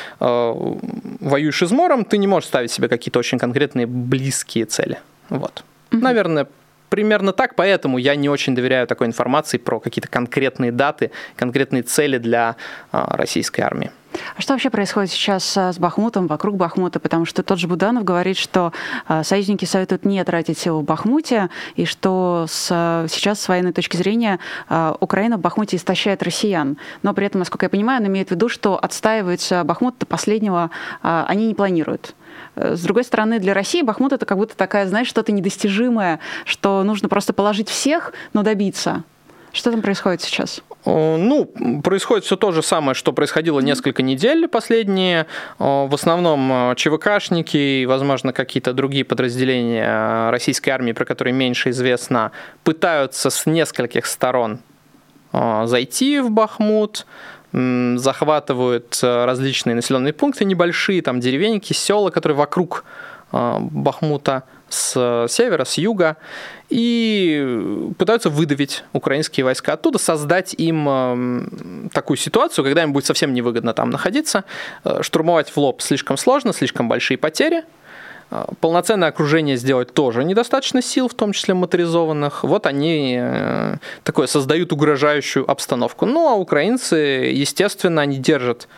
воюешь 1.20 1.62
измором, 1.62 2.05
ты 2.05 2.18
не 2.18 2.26
можешь 2.26 2.48
ставить 2.48 2.70
себе 2.70 2.88
какие-то 2.88 3.18
очень 3.18 3.38
конкретные 3.38 3.87
близкие 3.87 4.66
цели. 4.66 4.98
Вот. 5.31 5.64
Mm-hmm. 5.90 6.00
Наверное, 6.00 6.46
примерно 6.92 7.33
так, 7.33 7.55
поэтому 7.55 7.96
я 7.96 8.14
не 8.16 8.28
очень 8.28 8.55
доверяю 8.55 8.87
такой 8.87 9.07
информации 9.07 9.57
про 9.57 9.81
какие-то 9.81 10.09
конкретные 10.09 10.72
даты, 10.72 11.11
конкретные 11.37 11.83
цели 11.83 12.18
для 12.18 12.57
э, 12.92 13.05
российской 13.16 13.62
армии. 13.62 13.90
А 14.37 14.42
что 14.42 14.52
вообще 14.52 14.68
происходит 14.68 15.11
сейчас 15.11 15.57
с 15.57 15.78
Бахмутом, 15.78 16.26
вокруг 16.26 16.57
Бахмута? 16.57 17.00
Потому 17.00 17.24
что 17.24 17.42
тот 17.42 17.59
же 17.59 17.66
Буданов 17.66 18.05
говорит, 18.05 18.37
что 18.37 18.74
а, 19.09 19.24
союзники 19.24 19.64
советуют 19.64 20.05
не 20.05 20.22
тратить 20.22 20.59
силы 20.59 20.81
в 20.81 20.85
Бахмуте, 20.85 21.48
и 21.76 21.87
что 21.87 22.44
с, 22.46 23.07
сейчас, 23.09 23.40
с 23.40 23.48
военной 23.48 23.72
точки 23.72 23.96
зрения, 23.96 24.38
а, 24.68 24.94
Украина 25.00 25.38
в 25.38 25.40
Бахмуте 25.40 25.78
истощает 25.78 26.22
россиян. 26.22 26.76
Но 27.02 27.14
при 27.14 27.26
этом, 27.26 27.38
насколько 27.38 27.64
я 27.64 27.70
понимаю, 27.70 28.02
он 28.02 28.09
имеет 28.09 28.28
в 28.28 28.33
виду, 28.33 28.50
что 28.50 28.78
отстаивается 28.78 29.64
Бахмут 29.64 29.96
до 29.98 30.05
последнего 30.05 30.70
а, 31.02 31.24
они 31.26 31.46
не 31.46 31.55
планируют. 31.55 32.14
С 32.55 32.83
другой 32.83 33.05
стороны, 33.05 33.38
для 33.38 33.55
России 33.55 33.83
Бахмут 33.83 34.12
это 34.12 34.27
как 34.27 34.37
будто 34.38 34.57
такая, 34.57 34.87
знаешь, 34.87 35.09
что-то 35.09 35.33
недостижимое, 35.33 36.21
что 36.45 36.83
нужно 36.83 37.09
просто 37.09 37.33
положить 37.33 37.69
всех, 37.69 38.12
но 38.33 38.43
добиться. 38.43 39.05
Что 39.53 39.71
там 39.71 39.83
происходит 39.83 40.23
сейчас? 40.23 40.62
Ну, 40.85 41.45
происходит 41.85 42.25
все 42.25 42.37
то 42.37 42.53
же 42.53 42.62
самое, 42.62 42.95
что 42.95 43.12
происходило 43.12 43.61
несколько 43.61 44.03
недель 44.03 44.49
последние. 44.49 45.27
В 45.59 45.95
основном 45.95 46.75
ЧВКшники 46.75 47.57
и, 47.83 47.87
возможно, 47.87 48.33
какие-то 48.33 48.73
другие 48.73 49.05
подразделения 49.05 50.31
российской 50.31 50.71
армии, 50.71 50.93
про 50.93 51.05
которые 51.05 51.35
меньше 51.35 51.71
известно, 51.71 52.33
пытаются 52.65 53.29
с 53.31 53.45
нескольких 53.47 54.07
сторон 54.07 54.61
зайти 55.33 56.21
в 56.21 56.31
Бахмут, 56.31 57.07
захватывают 57.53 58.99
различные 59.03 59.75
населенные 59.75 60.12
пункты 60.12 60.45
небольшие, 60.45 61.03
там 61.03 61.21
деревеньки, 61.21 61.73
села, 61.73 62.11
которые 62.11 62.37
вокруг 62.37 62.85
Бахмута 63.31 64.45
с 64.69 65.27
севера, 65.29 65.65
с 65.65 65.79
юга, 65.79 66.17
и 66.71 67.91
пытаются 67.99 68.31
выдавить 68.31 68.85
украинские 68.93 69.45
войска 69.45 69.75
оттуда, 69.75 69.99
создать 69.99 70.55
им 70.55 71.91
такую 71.93 72.17
ситуацию, 72.17 72.65
когда 72.65 72.83
им 72.83 72.93
будет 72.93 73.05
совсем 73.05 73.35
невыгодно 73.35 73.75
там 73.75 73.91
находиться. 73.91 74.45
Э, 74.85 75.03
штурмовать 75.03 75.51
в 75.51 75.57
лоб 75.59 75.83
слишком 75.83 76.17
сложно, 76.17 76.53
слишком 76.53 76.88
большие 76.88 77.19
потери. 77.19 77.65
Э, 78.33 78.47
полноценное 78.61 79.09
окружение 79.09 79.57
сделать 79.57 79.92
тоже 79.92 80.25
недостаточно 80.25 80.81
сил, 80.81 81.09
в 81.09 81.14
том 81.14 81.33
числе 81.33 81.53
моторизованных. 81.55 82.45
Вот 82.45 82.66
они 82.66 83.18
э, 83.21 83.77
такое 84.05 84.27
создают 84.27 84.73
угрожающую 84.73 85.49
обстановку. 85.49 86.07
Ну 86.07 86.29
а 86.29 86.35
украинцы, 86.35 86.97
естественно, 86.97 88.03
они 88.03 88.16
держат 88.18 88.68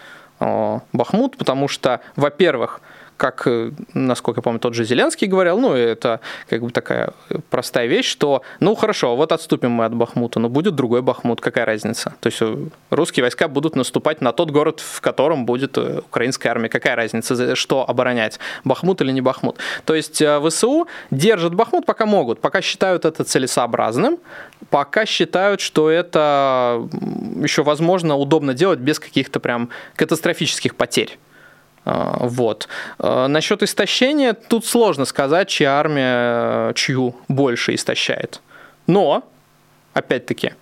Бахмут, 0.93 1.37
потому 1.39 1.69
что, 1.69 2.01
во-первых, 2.17 2.81
как, 3.17 3.47
э, 3.47 3.71
насколько 3.95 4.39
я 4.39 4.43
помню, 4.43 4.59
тот 4.59 4.75
же 4.75 4.85
Зеленский 4.85 5.27
говорил, 5.27 5.59
ну, 5.59 5.73
это 5.73 6.21
как 6.49 6.63
бы 6.63 6.71
такая 6.71 7.13
простая 7.51 7.87
вещь, 7.87 8.07
что, 8.07 8.43
ну, 8.61 8.75
хорошо, 8.75 9.17
вот 9.17 9.33
отступим 9.33 9.71
мы 9.71 9.85
от 9.85 9.95
Бахмута, 9.95 10.41
но 10.41 10.49
будет 10.49 10.75
другой 10.75 11.03
Бахмут, 11.03 11.41
какая 11.41 11.65
разница? 11.65 12.15
То 12.21 12.27
есть 12.27 12.43
э, 12.43 12.57
русские 12.91 13.23
войска 13.23 13.49
будут 13.49 13.77
наступать 13.77 14.21
на 14.21 14.33
тот 14.33 14.51
город, 14.51 14.81
в 14.81 15.01
котором 15.01 15.47
будет 15.47 15.79
э, 15.79 16.01
украинская 16.01 16.53
армия, 16.53 16.69
какая 16.69 16.97
разница, 16.97 17.55
что 17.55 17.89
оборонять, 17.89 18.39
Бахмут 18.65 19.01
или 19.01 19.13
не 19.13 19.21
Бахмут? 19.21 19.59
То 19.85 19.95
есть 19.95 20.23
ВСУ 20.23 20.87
держат 21.11 21.55
Бахмут, 21.55 21.87
пока 21.87 22.07
могут, 22.07 22.41
пока 22.41 22.61
считают 22.61 23.05
это 23.05 23.25
целесообразным, 23.25 24.19
пока 24.71 25.07
считают, 25.07 25.61
что 25.61 25.91
это 25.91 26.89
еще 27.43 27.63
возможно 27.63 28.17
удобно 28.17 28.55
делать 28.55 28.81
без 28.81 28.99
каких-то 28.99 29.41
прям 29.41 29.69
катастрофических 29.97 30.75
потерь. 30.75 31.19
А, 31.85 32.19
вот. 32.21 32.69
А, 32.99 33.29
насчет 33.29 33.63
истощения 33.63 34.33
тут 34.33 34.67
сложно 34.67 35.05
сказать, 35.05 35.49
чья 35.49 35.79
армия 35.79 36.73
чью 36.75 37.15
больше 37.29 37.75
истощает. 37.75 38.41
Но, 38.87 39.25
опять-таки, 39.93 40.53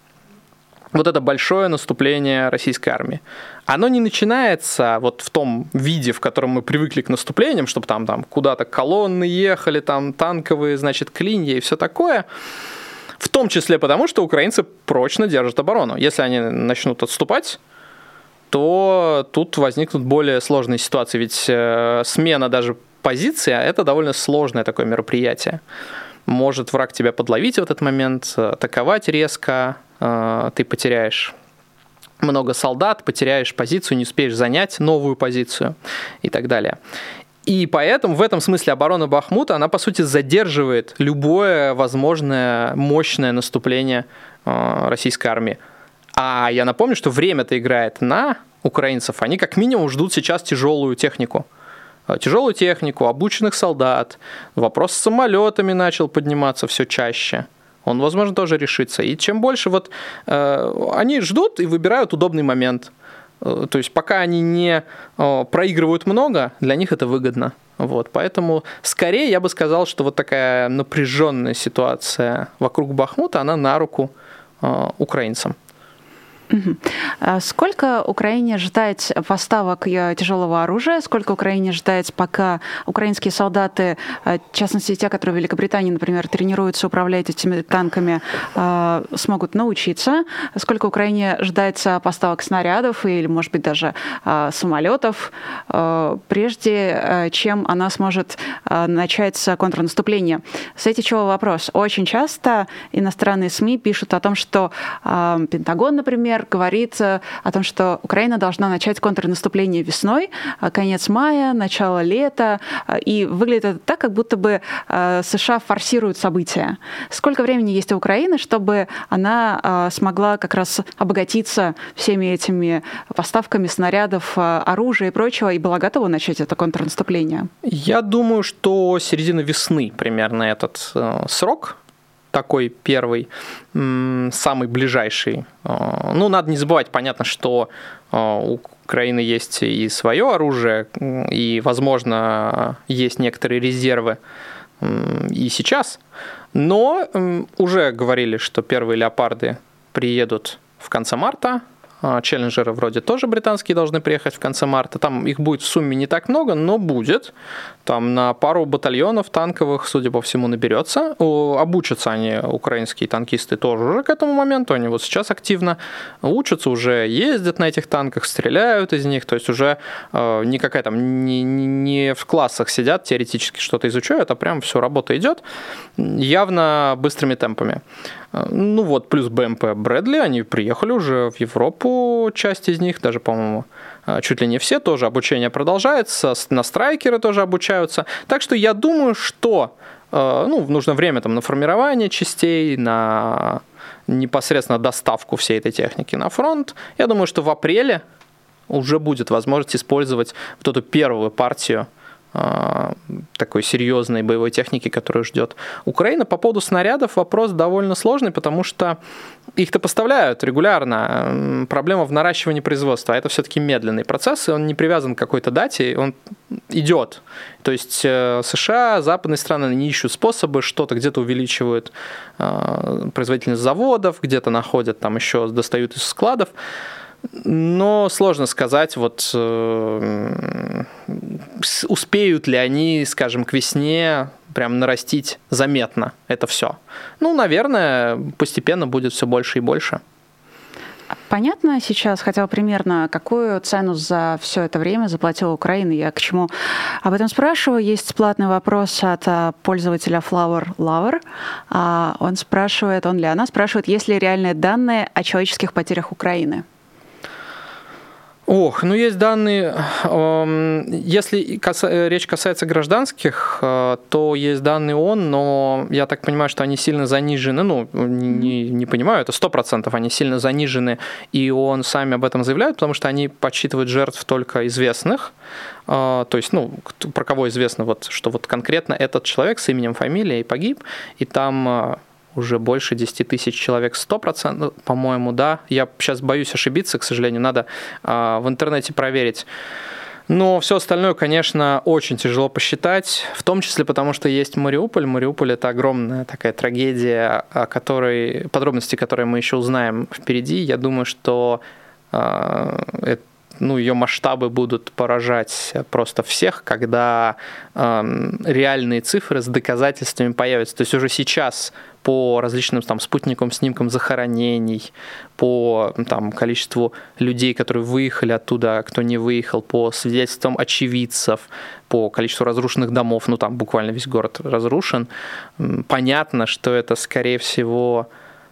вот 0.93 1.07
это 1.07 1.21
большое 1.21 1.69
наступление 1.69 2.49
российской 2.49 2.91
армии. 2.91 3.21
Оно 3.65 3.89
не 3.89 4.01
начинается 4.01 4.99
вот 5.01 5.23
в 5.23 5.31
том 5.31 5.69
виде, 5.73 6.13
в 6.13 6.21
котором 6.21 6.51
мы 6.51 6.63
привыкли 6.63 7.01
к 7.01 7.09
наступлениям, 7.09 7.67
чтобы 7.67 7.87
там, 7.87 8.07
там 8.07 8.25
куда-то 8.25 8.65
колонны 8.65 9.25
ехали, 9.25 9.81
там 9.81 10.13
танковые, 10.13 10.77
значит, 10.77 11.11
клинья 11.11 11.57
и 11.57 11.61
все 11.61 11.77
такое. 11.77 12.27
В 13.19 13.29
том 13.29 13.49
числе 13.49 13.79
потому, 13.79 14.09
что 14.09 14.25
украинцы 14.25 14.65
прочно 14.65 15.29
держат 15.29 15.59
оборону. 15.59 15.97
Если 15.97 16.23
они 16.23 16.41
начнут 16.41 17.03
отступать, 17.03 17.61
то 18.53 19.27
тут 19.33 19.57
возникнут 19.57 20.03
более 20.03 20.43
сложные 20.43 20.77
ситуации. 20.77 21.17
Ведь 21.17 21.47
э, 21.49 22.03
смена 22.05 22.51
даже 22.51 22.77
позиции, 23.01 23.51
а 23.51 23.63
это 23.63 23.83
довольно 23.83 24.13
сложное 24.13 24.63
такое 24.63 24.85
мероприятие. 24.85 25.63
Может 26.27 26.75
враг 26.75 26.93
тебя 26.93 27.13
подловить 27.13 27.57
в 27.57 27.63
этот 27.63 27.81
момент, 27.81 28.35
атаковать 28.37 29.09
резко, 29.09 29.79
э, 30.01 30.51
ты 30.55 30.65
потеряешь 30.65 31.35
много 32.21 32.53
солдат, 32.53 33.05
потеряешь 33.05 33.55
позицию, 33.55 33.97
не 33.97 34.03
успеешь 34.05 34.35
занять 34.35 34.81
новую 34.81 35.17
позицию 35.17 35.75
и 36.21 36.29
так 36.29 36.47
далее. 36.47 36.77
И 37.47 37.65
поэтому 37.65 38.15
в 38.15 38.21
этом 38.21 38.43
смысле 38.43 38.75
оборона 38.75 39.09
Бахмута, 39.09 39.57
она 39.57 39.69
по 39.69 39.79
сути 39.79 40.03
задерживает 40.03 40.95
любое 40.99 41.73
возможное 41.73 42.75
мощное 42.75 43.33
наступление 43.33 44.05
э, 44.45 44.89
российской 44.89 45.29
армии. 45.29 45.57
А 46.15 46.49
я 46.53 46.65
напомню, 46.65 46.97
что 46.97 47.11
время-то 47.11 47.59
играет 47.59 48.01
на 48.01 48.37
украинцев. 48.63 49.23
Они 49.23 49.37
как 49.37 49.57
минимум 49.57 49.89
ждут 49.89 50.13
сейчас 50.13 50.43
тяжелую 50.43 50.95
технику. 50.97 51.47
Э, 52.09 52.19
тяжелую 52.19 52.55
технику, 52.55 53.07
обученных 53.07 53.55
солдат. 53.55 54.19
Вопрос 54.55 54.93
с 54.93 55.01
самолетами 55.01 55.73
начал 55.73 56.09
подниматься 56.09 56.67
все 56.67 56.85
чаще. 56.85 57.47
Он, 57.85 58.01
возможно, 58.01 58.35
тоже 58.35 58.59
решится. 58.59 59.03
И 59.03 59.17
чем 59.17 59.41
больше 59.41 59.71
вот 59.71 59.91
э, 60.27 60.73
они 60.95 61.21
ждут 61.21 61.61
и 61.61 61.67
выбирают 61.67 62.13
удобный 62.13 62.43
момент. 62.43 62.93
Э, 63.41 63.67
то 63.69 63.79
есть 63.79 63.93
пока 63.93 64.21
они 64.21 64.41
не 64.41 64.83
э, 65.19 65.45
проигрывают 65.51 66.07
много, 66.07 66.53
для 66.61 66.77
них 66.77 66.93
это 66.93 67.07
выгодно. 67.07 67.53
Вот, 67.79 68.11
поэтому 68.13 68.63
скорее 68.83 69.29
я 69.31 69.41
бы 69.41 69.49
сказал, 69.49 69.87
что 69.87 70.05
вот 70.05 70.15
такая 70.15 70.69
напряженная 70.69 71.55
ситуация 71.55 72.49
вокруг 72.61 72.95
Бахмута, 72.95 73.41
она 73.41 73.57
на 73.57 73.79
руку 73.79 74.11
э, 74.61 74.89
украинцам. 74.99 75.57
А 77.21 77.41
сколько 77.41 78.03
Украине 78.03 78.59
ждать 78.59 79.13
поставок 79.27 79.87
э, 79.87 80.15
тяжелого 80.17 80.63
оружия? 80.63 81.01
Сколько 81.01 81.33
Украине 81.33 81.73
ждать, 81.73 82.13
пока 82.15 82.61
украинские 82.87 83.33
солдаты, 83.33 83.97
э, 84.25 84.39
в 84.51 84.57
частности 84.57 84.95
те, 84.95 85.09
которые 85.09 85.35
в 85.35 85.37
Великобритании, 85.39 85.91
например, 85.91 86.29
тренируются 86.29 86.87
управлять 86.87 87.31
этими 87.31 87.63
танками, 87.63 88.21
э, 88.55 89.05
смогут 89.15 89.55
научиться? 89.55 90.25
Сколько 90.57 90.87
Украине 90.87 91.37
ждать 91.41 91.87
поставок 92.03 92.43
снарядов 92.43 93.07
или, 93.07 93.27
может 93.27 93.53
быть, 93.53 93.63
даже 93.63 93.95
самолетов, 94.51 95.33
прежде 96.29 97.29
чем 97.33 97.65
она 97.69 97.91
сможет 97.91 98.39
начать 98.69 99.49
контрнаступление? 99.59 100.41
С 100.77 100.87
этим 100.87 101.03
чего 101.03 101.27
вопрос? 101.27 101.71
Очень 101.73 102.07
часто 102.07 102.67
иностранные 102.93 103.51
СМИ 103.51 103.79
пишут 103.79 104.15
о 104.15 104.21
том, 104.21 104.35
что 104.35 104.71
Пентагон, 105.05 105.97
например, 105.97 106.42
говорит 106.49 107.01
о 107.01 107.21
том, 107.53 107.63
что 107.63 108.01
Украина 108.03 108.39
должна 108.39 108.69
начать 108.69 109.01
контрнаступление 109.01 109.83
весной, 109.83 110.31
а 110.61 110.71
конец 110.71 111.09
мая, 111.09 111.53
начало 111.53 112.03
лета, 112.03 112.61
а, 112.87 112.97
и 112.97 113.25
выглядит 113.25 113.65
это 113.65 113.79
так, 113.79 114.01
как 114.01 114.13
будто 114.13 114.37
бы 114.37 114.61
а, 114.89 115.23
США 115.23 115.59
форсируют 115.59 116.17
события. 116.17 116.79
Сколько 117.11 117.43
времени 117.43 117.71
есть 117.71 117.93
у 117.93 117.97
Украины, 117.97 118.39
чтобы 118.39 118.89
она 119.09 119.89
смогла 119.93 120.37
как 120.37 120.55
раз 120.55 120.81
обогатиться 120.97 121.75
всеми 121.95 122.27
этими 122.27 122.83
поставками 123.15 123.67
снарядов, 123.67 124.33
оружия 124.37 125.09
и 125.09 125.11
прочего, 125.11 125.53
и 125.53 125.59
была 125.59 125.79
готова 125.79 126.09
начать 126.09 126.41
это 126.41 126.57
контрнаступление? 126.57 127.49
Я 127.63 128.03
думаю, 128.03 128.43
что 128.43 128.99
середина 128.99 129.41
весны 129.41 129.93
примерно 129.97 130.45
этот 130.45 130.93
э, 130.95 131.25
срок, 131.29 131.77
такой 132.33 132.69
первый, 132.71 133.29
самый 133.73 134.67
ближайший. 134.67 135.45
А, 135.63 136.13
ну, 136.15 136.29
надо 136.29 136.51
не 136.51 136.57
забывать, 136.57 136.91
понятно, 136.91 137.25
что 137.25 137.69
а, 138.11 138.39
у 138.39 138.61
Украины 138.85 139.21
есть 139.21 139.63
и 139.63 139.89
свое 139.89 140.35
оружие, 140.35 140.87
и, 141.31 141.63
возможно, 141.65 142.77
есть 142.89 143.19
некоторые 143.19 143.61
резервы 143.61 144.19
и 145.31 145.49
сейчас. 145.49 146.01
Но 146.53 147.09
уже 147.57 147.93
говорили, 147.93 148.37
что 148.37 148.63
первые 148.63 148.97
леопарды 148.97 149.57
приедут 149.93 150.59
в 150.79 150.89
конце 150.89 151.17
марта, 151.17 151.63
челленджеры 152.23 152.73
вроде 152.73 153.01
тоже 153.01 153.27
британские 153.27 153.75
должны 153.75 154.01
приехать 154.01 154.35
в 154.35 154.39
конце 154.39 154.67
марта. 154.67 154.99
Там 154.99 155.27
их 155.27 155.39
будет 155.39 155.63
в 155.63 155.67
сумме 155.67 155.97
не 155.97 156.07
так 156.07 156.29
много, 156.29 156.55
но 156.55 156.79
будет. 156.79 157.33
Там 157.85 158.15
на 158.15 158.35
пару 158.35 158.65
батальонов 158.65 159.31
танковых, 159.31 159.87
судя 159.87 160.11
по 160.11 160.21
всему, 160.21 160.49
наберется. 160.49 161.15
Обучатся 161.19 162.11
они, 162.11 162.39
украинские 162.43 163.09
танкисты, 163.09 163.57
тоже 163.57 163.85
уже 163.85 164.03
к 164.03 164.11
этому 164.11 164.33
моменту. 164.33 164.75
Они 164.75 164.89
вот 164.89 165.03
сейчас 165.03 165.31
активно 165.31 165.79
учатся, 166.23 166.71
уже 166.71 167.07
ездят 167.09 167.59
на 167.59 167.69
этих 167.69 167.87
танках, 167.87 168.25
стреляют 168.25 168.93
из 168.93 169.05
них. 169.05 169.25
То 169.25 169.35
есть 169.35 169.49
уже 169.49 169.79
э, 170.13 170.45
никакая 170.45 170.83
там 170.83 171.25
не, 171.25 171.43
не 171.43 172.15
в 172.15 172.27
классах 172.27 172.69
сидят, 172.69 173.05
теоретически 173.05 173.61
что-то 173.61 173.89
изучают, 173.89 174.31
а 174.31 174.35
прям 174.35 174.61
все, 174.61 174.81
работа 174.81 175.17
идет. 175.17 175.43
Явно 175.97 176.95
быстрыми 176.99 177.35
темпами. 177.35 177.81
Ну 178.33 178.83
вот, 178.83 179.09
плюс 179.09 179.29
БМП 179.29 179.75
Брэдли, 179.75 180.17
они 180.17 180.43
приехали 180.43 180.93
уже 180.93 181.31
в 181.31 181.41
Европу, 181.41 182.31
часть 182.35 182.69
из 182.69 182.81
них, 182.81 183.01
даже, 183.01 183.21
по-моему, 183.21 183.67
а, 184.07 184.23
чуть 184.23 184.41
ли 184.41 184.47
не 184.47 184.59
все, 184.59 184.81
тоже 184.81 185.07
обучение 185.07 185.51
продолжается, 185.51 186.33
на 186.49 186.63
страйкеры 186.63 187.19
тоже 187.19 187.43
обучаются. 187.43 188.07
Так 188.29 188.41
что 188.41 188.55
я 188.55 188.73
думаю, 188.73 189.15
что 189.15 189.77
э, 190.13 190.47
ну, 190.49 190.67
нужно 190.67 190.95
время 190.95 191.21
там, 191.21 191.35
на 191.35 191.43
формирование 191.43 192.09
частей, 192.09 192.77
на 192.79 193.61
непосредственно 194.07 194.79
доставку 194.79 195.37
всей 195.37 195.59
этой 195.59 195.73
техники 195.73 196.17
на 196.17 196.31
фронт. 196.31 196.75
Я 196.97 197.07
думаю, 197.07 197.27
что 197.27 197.43
в 197.43 197.51
апреле 197.51 198.01
уже 198.69 198.99
будет 198.99 199.31
возможность 199.31 199.77
использовать 199.77 200.35
вот 200.59 200.69
эту 200.69 200.83
первую 200.83 201.31
партию 201.31 201.81
а, 201.83 202.02
такой 203.37 203.63
серьезной 203.63 204.23
боевой 204.23 204.51
техники, 204.51 204.89
которую 204.89 205.25
ждет 205.25 205.55
Украина. 205.85 206.25
По 206.25 206.39
поводу 206.39 206.61
снарядов 206.61 207.17
вопрос 207.17 207.51
довольно 207.51 207.95
сложный, 207.95 208.31
потому 208.31 208.65
что 208.65 208.99
их-то 209.57 209.79
поставляют 209.79 210.43
регулярно. 210.43 211.67
Проблема 211.69 212.05
в 212.05 212.13
наращивании 212.13 212.61
производства. 212.61 213.15
А 213.15 213.19
это 213.19 213.29
все-таки 213.29 213.61
медленный 213.61 214.05
процесс, 214.05 214.49
и 214.49 214.53
он 214.53 214.67
не 214.67 214.75
привязан 214.75 215.15
к 215.15 215.19
какой-то 215.19 215.51
дате, 215.51 215.97
он 215.99 216.15
идет. 216.71 217.21
То 217.63 217.73
есть 217.73 218.01
э, 218.05 218.41
США, 218.43 219.03
западные 219.03 219.37
страны 219.37 219.75
не 219.75 219.89
ищут 219.89 220.13
способы, 220.13 220.63
что-то 220.63 220.95
где-то 220.95 221.21
увеличивают 221.21 221.93
а, 222.39 223.09
производительность 223.15 223.63
заводов, 223.63 224.21
где-то 224.21 224.51
находят 224.51 224.99
там 225.01 225.17
еще, 225.17 225.49
достают 225.49 225.97
из 225.97 226.03
складов. 226.03 226.49
Но 227.45 228.09
сложно 228.09 228.47
сказать, 228.47 228.97
вот 228.97 229.31
э, 229.33 230.85
успеют 231.89 232.47
ли 232.49 232.57
они, 232.57 233.05
скажем, 233.05 233.45
к 233.45 233.53
весне 233.53 234.29
прям 234.55 234.79
нарастить 234.79 235.39
заметно 235.51 236.13
это 236.29 236.47
все. 236.47 236.77
Ну, 237.21 237.35
наверное, 237.35 238.19
постепенно 238.39 238.87
будет 238.87 239.13
все 239.13 239.27
больше 239.27 239.59
и 239.59 239.61
больше. 239.61 240.01
понятно 241.29 241.81
сейчас, 241.81 242.21
хотя 242.21 242.43
бы 242.43 242.49
примерно, 242.49 243.09
какую 243.11 243.61
цену 243.61 243.95
за 243.95 244.39
все 244.43 244.63
это 244.63 244.79
время 244.79 245.09
заплатила 245.09 245.53
Украина? 245.53 245.93
Я 245.93 246.11
к 246.11 246.21
чему 246.21 246.49
об 247.03 247.13
этом 247.13 247.29
спрашиваю. 247.29 247.83
Есть 247.83 248.15
платный 248.15 248.49
вопрос 248.49 249.03
от 249.05 249.23
а, 249.27 249.53
пользователя 249.63 250.19
Flower 250.19 250.77
Lover. 250.77 251.21
А, 251.71 252.17
он 252.19 252.37
спрашивает, 252.37 253.07
он 253.07 253.19
ли 253.19 253.25
она 253.25 253.47
спрашивает, 253.47 253.89
есть 253.89 254.09
ли 254.09 254.19
реальные 254.19 254.55
данные 254.55 255.09
о 255.15 255.23
человеческих 255.23 255.73
потерях 255.73 256.13
Украины? 256.13 256.65
Ох, 258.47 258.83
ну 258.83 258.93
есть 258.95 259.19
данные, 259.19 259.73
если 260.89 261.61
речь 262.09 262.27
касается 262.27 262.67
гражданских, 262.67 263.61
э, 263.63 263.97
то 264.09 264.35
есть 264.35 264.65
данные 264.65 264.97
ООН, 264.97 265.31
но 265.31 265.87
я 265.91 266.07
так 266.07 266.23
понимаю, 266.23 266.49
что 266.49 266.65
они 266.65 266.77
сильно 266.77 267.07
занижены, 267.07 267.63
ну, 267.63 267.89
не, 267.93 268.69
не 268.69 268.85
понимаю, 268.85 269.23
это 269.23 269.31
100% 269.31 269.89
они 269.93 270.11
сильно 270.11 270.41
занижены, 270.41 270.99
и 271.31 271.53
ООН 271.53 271.85
сами 271.85 272.15
об 272.17 272.25
этом 272.25 272.43
заявляют, 272.43 272.79
потому 272.79 272.95
что 272.95 273.07
они 273.07 273.29
подсчитывают 273.29 273.89
жертв 273.89 274.25
только 274.25 274.67
известных, 274.67 275.33
э, 275.87 276.25
то 276.29 276.37
есть, 276.37 276.53
ну, 276.53 276.73
про 277.15 277.25
кого 277.25 277.49
известно, 277.49 277.85
вот, 277.85 278.09
что 278.11 278.31
вот 278.31 278.49
конкретно 278.49 278.95
этот 278.95 279.23
человек 279.23 279.61
с 279.61 279.69
именем, 279.69 279.95
фамилией 279.95 280.43
погиб, 280.43 280.83
и 281.19 281.25
там 281.25 281.69
э, 281.69 281.95
уже 282.37 282.59
больше 282.59 282.95
10 282.95 283.29
тысяч 283.29 283.55
человек, 283.55 283.95
100%, 283.95 284.53
ну, 284.53 284.71
по-моему, 284.85 285.33
да. 285.33 285.61
Я 285.69 285.89
сейчас 285.99 286.21
боюсь 286.21 286.55
ошибиться, 286.55 286.99
к 286.99 287.03
сожалению, 287.03 287.41
надо 287.41 287.67
а, 288.03 288.41
в 288.41 288.49
интернете 288.49 288.93
проверить. 288.93 289.47
Но 290.29 290.61
все 290.61 290.77
остальное, 290.77 291.15
конечно, 291.15 291.83
очень 291.85 292.17
тяжело 292.17 292.49
посчитать, 292.49 293.27
в 293.35 293.43
том 293.43 293.61
числе 293.61 293.85
потому, 293.85 294.13
что 294.13 294.29
есть 294.29 294.57
Мариуполь. 294.57 295.05
Мариуполь– 295.05 295.53
это 295.55 295.69
огромная 295.69 296.25
такая 296.25 296.53
трагедия, 296.53 297.45
о 297.51 297.67
которой, 297.67 298.49
подробности 298.51 298.97
которой 298.97 299.27
мы 299.27 299.39
еще 299.39 299.57
узнаем 299.57 300.09
впереди. 300.13 300.59
Я 300.59 300.77
думаю, 300.77 301.05
что 301.05 301.61
э, 302.13 303.17
ну, 303.59 303.79
ее 303.79 303.95
масштабы 303.95 304.49
будут 304.49 304.93
поражать 304.93 305.75
просто 305.91 306.23
всех, 306.23 306.65
когда 306.65 307.37
э, 307.75 308.03
реальные 308.45 309.01
цифры 309.03 309.43
с 309.43 309.47
доказательствами 309.47 310.33
появятся. 310.33 310.77
То 310.77 310.83
есть 310.83 310.95
уже 310.95 311.09
сейчас 311.09 311.73
по 312.03 312.41
различным 312.41 312.83
там, 312.83 313.01
спутниковым 313.01 313.53
снимкам 313.53 313.91
захоронений, 313.91 314.93
по 315.37 315.95
там, 316.09 316.33
количеству 316.33 316.93
людей, 317.19 317.55
которые 317.55 317.85
выехали 317.85 318.33
оттуда, 318.33 318.83
кто 318.87 319.03
не 319.03 319.19
выехал, 319.19 319.63
по 319.63 319.93
свидетельствам 319.93 320.57
очевидцев, 320.59 321.49
по 321.89 322.11
количеству 322.11 322.45
разрушенных 322.45 322.91
домов, 322.91 323.29
ну 323.29 323.37
там 323.37 323.57
буквально 323.57 323.91
весь 323.91 324.07
город 324.07 324.41
разрушен, 324.43 325.09
понятно, 325.89 326.47
что 326.47 326.73
это, 326.73 326.97
скорее 326.97 327.39
всего, 327.39 328.09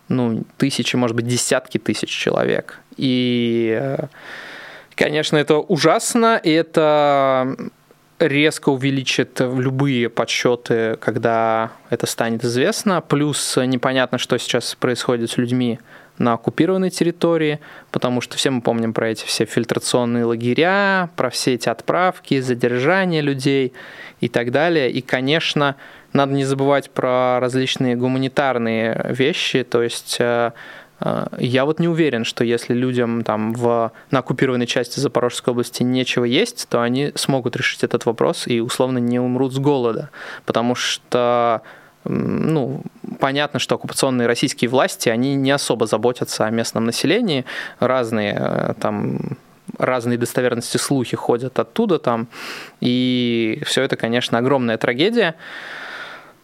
ну, 0.08 0.44
тысячи, 0.56 0.96
может 0.96 1.16
быть, 1.16 1.26
десятки 1.26 1.78
тысяч 1.78 2.10
человек. 2.10 2.80
И, 2.96 3.78
э, 3.80 4.06
конечно, 4.94 5.36
это 5.36 5.58
ужасно, 5.58 6.40
и 6.42 6.50
это 6.50 7.56
резко 8.20 8.68
увеличит 8.68 9.40
любые 9.40 10.08
подсчеты, 10.08 10.96
когда 11.00 11.72
это 11.88 12.06
станет 12.06 12.44
известно. 12.44 13.00
Плюс 13.00 13.56
непонятно, 13.56 14.18
что 14.18 14.38
сейчас 14.38 14.74
происходит 14.74 15.30
с 15.30 15.38
людьми 15.38 15.80
на 16.18 16.34
оккупированной 16.34 16.90
территории, 16.90 17.60
потому 17.90 18.20
что 18.20 18.36
все 18.36 18.50
мы 18.50 18.60
помним 18.60 18.92
про 18.92 19.08
эти 19.08 19.24
все 19.24 19.46
фильтрационные 19.46 20.24
лагеря, 20.24 21.08
про 21.16 21.30
все 21.30 21.54
эти 21.54 21.70
отправки, 21.70 22.40
задержания 22.40 23.22
людей 23.22 23.72
и 24.20 24.28
так 24.28 24.52
далее. 24.52 24.90
И, 24.90 25.00
конечно, 25.00 25.76
надо 26.12 26.34
не 26.34 26.44
забывать 26.44 26.90
про 26.90 27.40
различные 27.40 27.96
гуманитарные 27.96 29.06
вещи, 29.08 29.64
то 29.64 29.82
есть 29.82 30.18
э, 30.20 30.52
я 31.38 31.64
вот 31.64 31.80
не 31.80 31.88
уверен, 31.88 32.24
что 32.24 32.44
если 32.44 32.74
людям 32.74 33.24
там 33.24 33.54
в, 33.54 33.92
на 34.10 34.18
оккупированной 34.18 34.66
части 34.66 35.00
Запорожской 35.00 35.52
области 35.52 35.82
нечего 35.82 36.24
есть, 36.24 36.68
то 36.68 36.82
они 36.82 37.12
смогут 37.14 37.56
решить 37.56 37.82
этот 37.84 38.06
вопрос 38.06 38.46
и 38.46 38.60
условно 38.60 38.98
не 38.98 39.18
умрут 39.18 39.54
с 39.54 39.58
голода. 39.58 40.10
Потому 40.44 40.74
что 40.74 41.62
ну, 42.04 42.82
понятно, 43.18 43.60
что 43.60 43.74
оккупационные 43.74 44.26
российские 44.26 44.70
власти, 44.70 45.08
они 45.08 45.34
не 45.34 45.50
особо 45.50 45.86
заботятся 45.86 46.46
о 46.46 46.50
местном 46.50 46.86
населении. 46.86 47.44
Разные 47.78 48.34
э, 48.38 48.74
там 48.80 49.36
разные 49.78 50.18
достоверности 50.18 50.76
слухи 50.76 51.16
ходят 51.16 51.58
оттуда 51.58 51.98
там. 51.98 52.28
И 52.80 53.62
все 53.66 53.82
это, 53.82 53.96
конечно, 53.96 54.38
огромная 54.38 54.78
трагедия. 54.78 55.34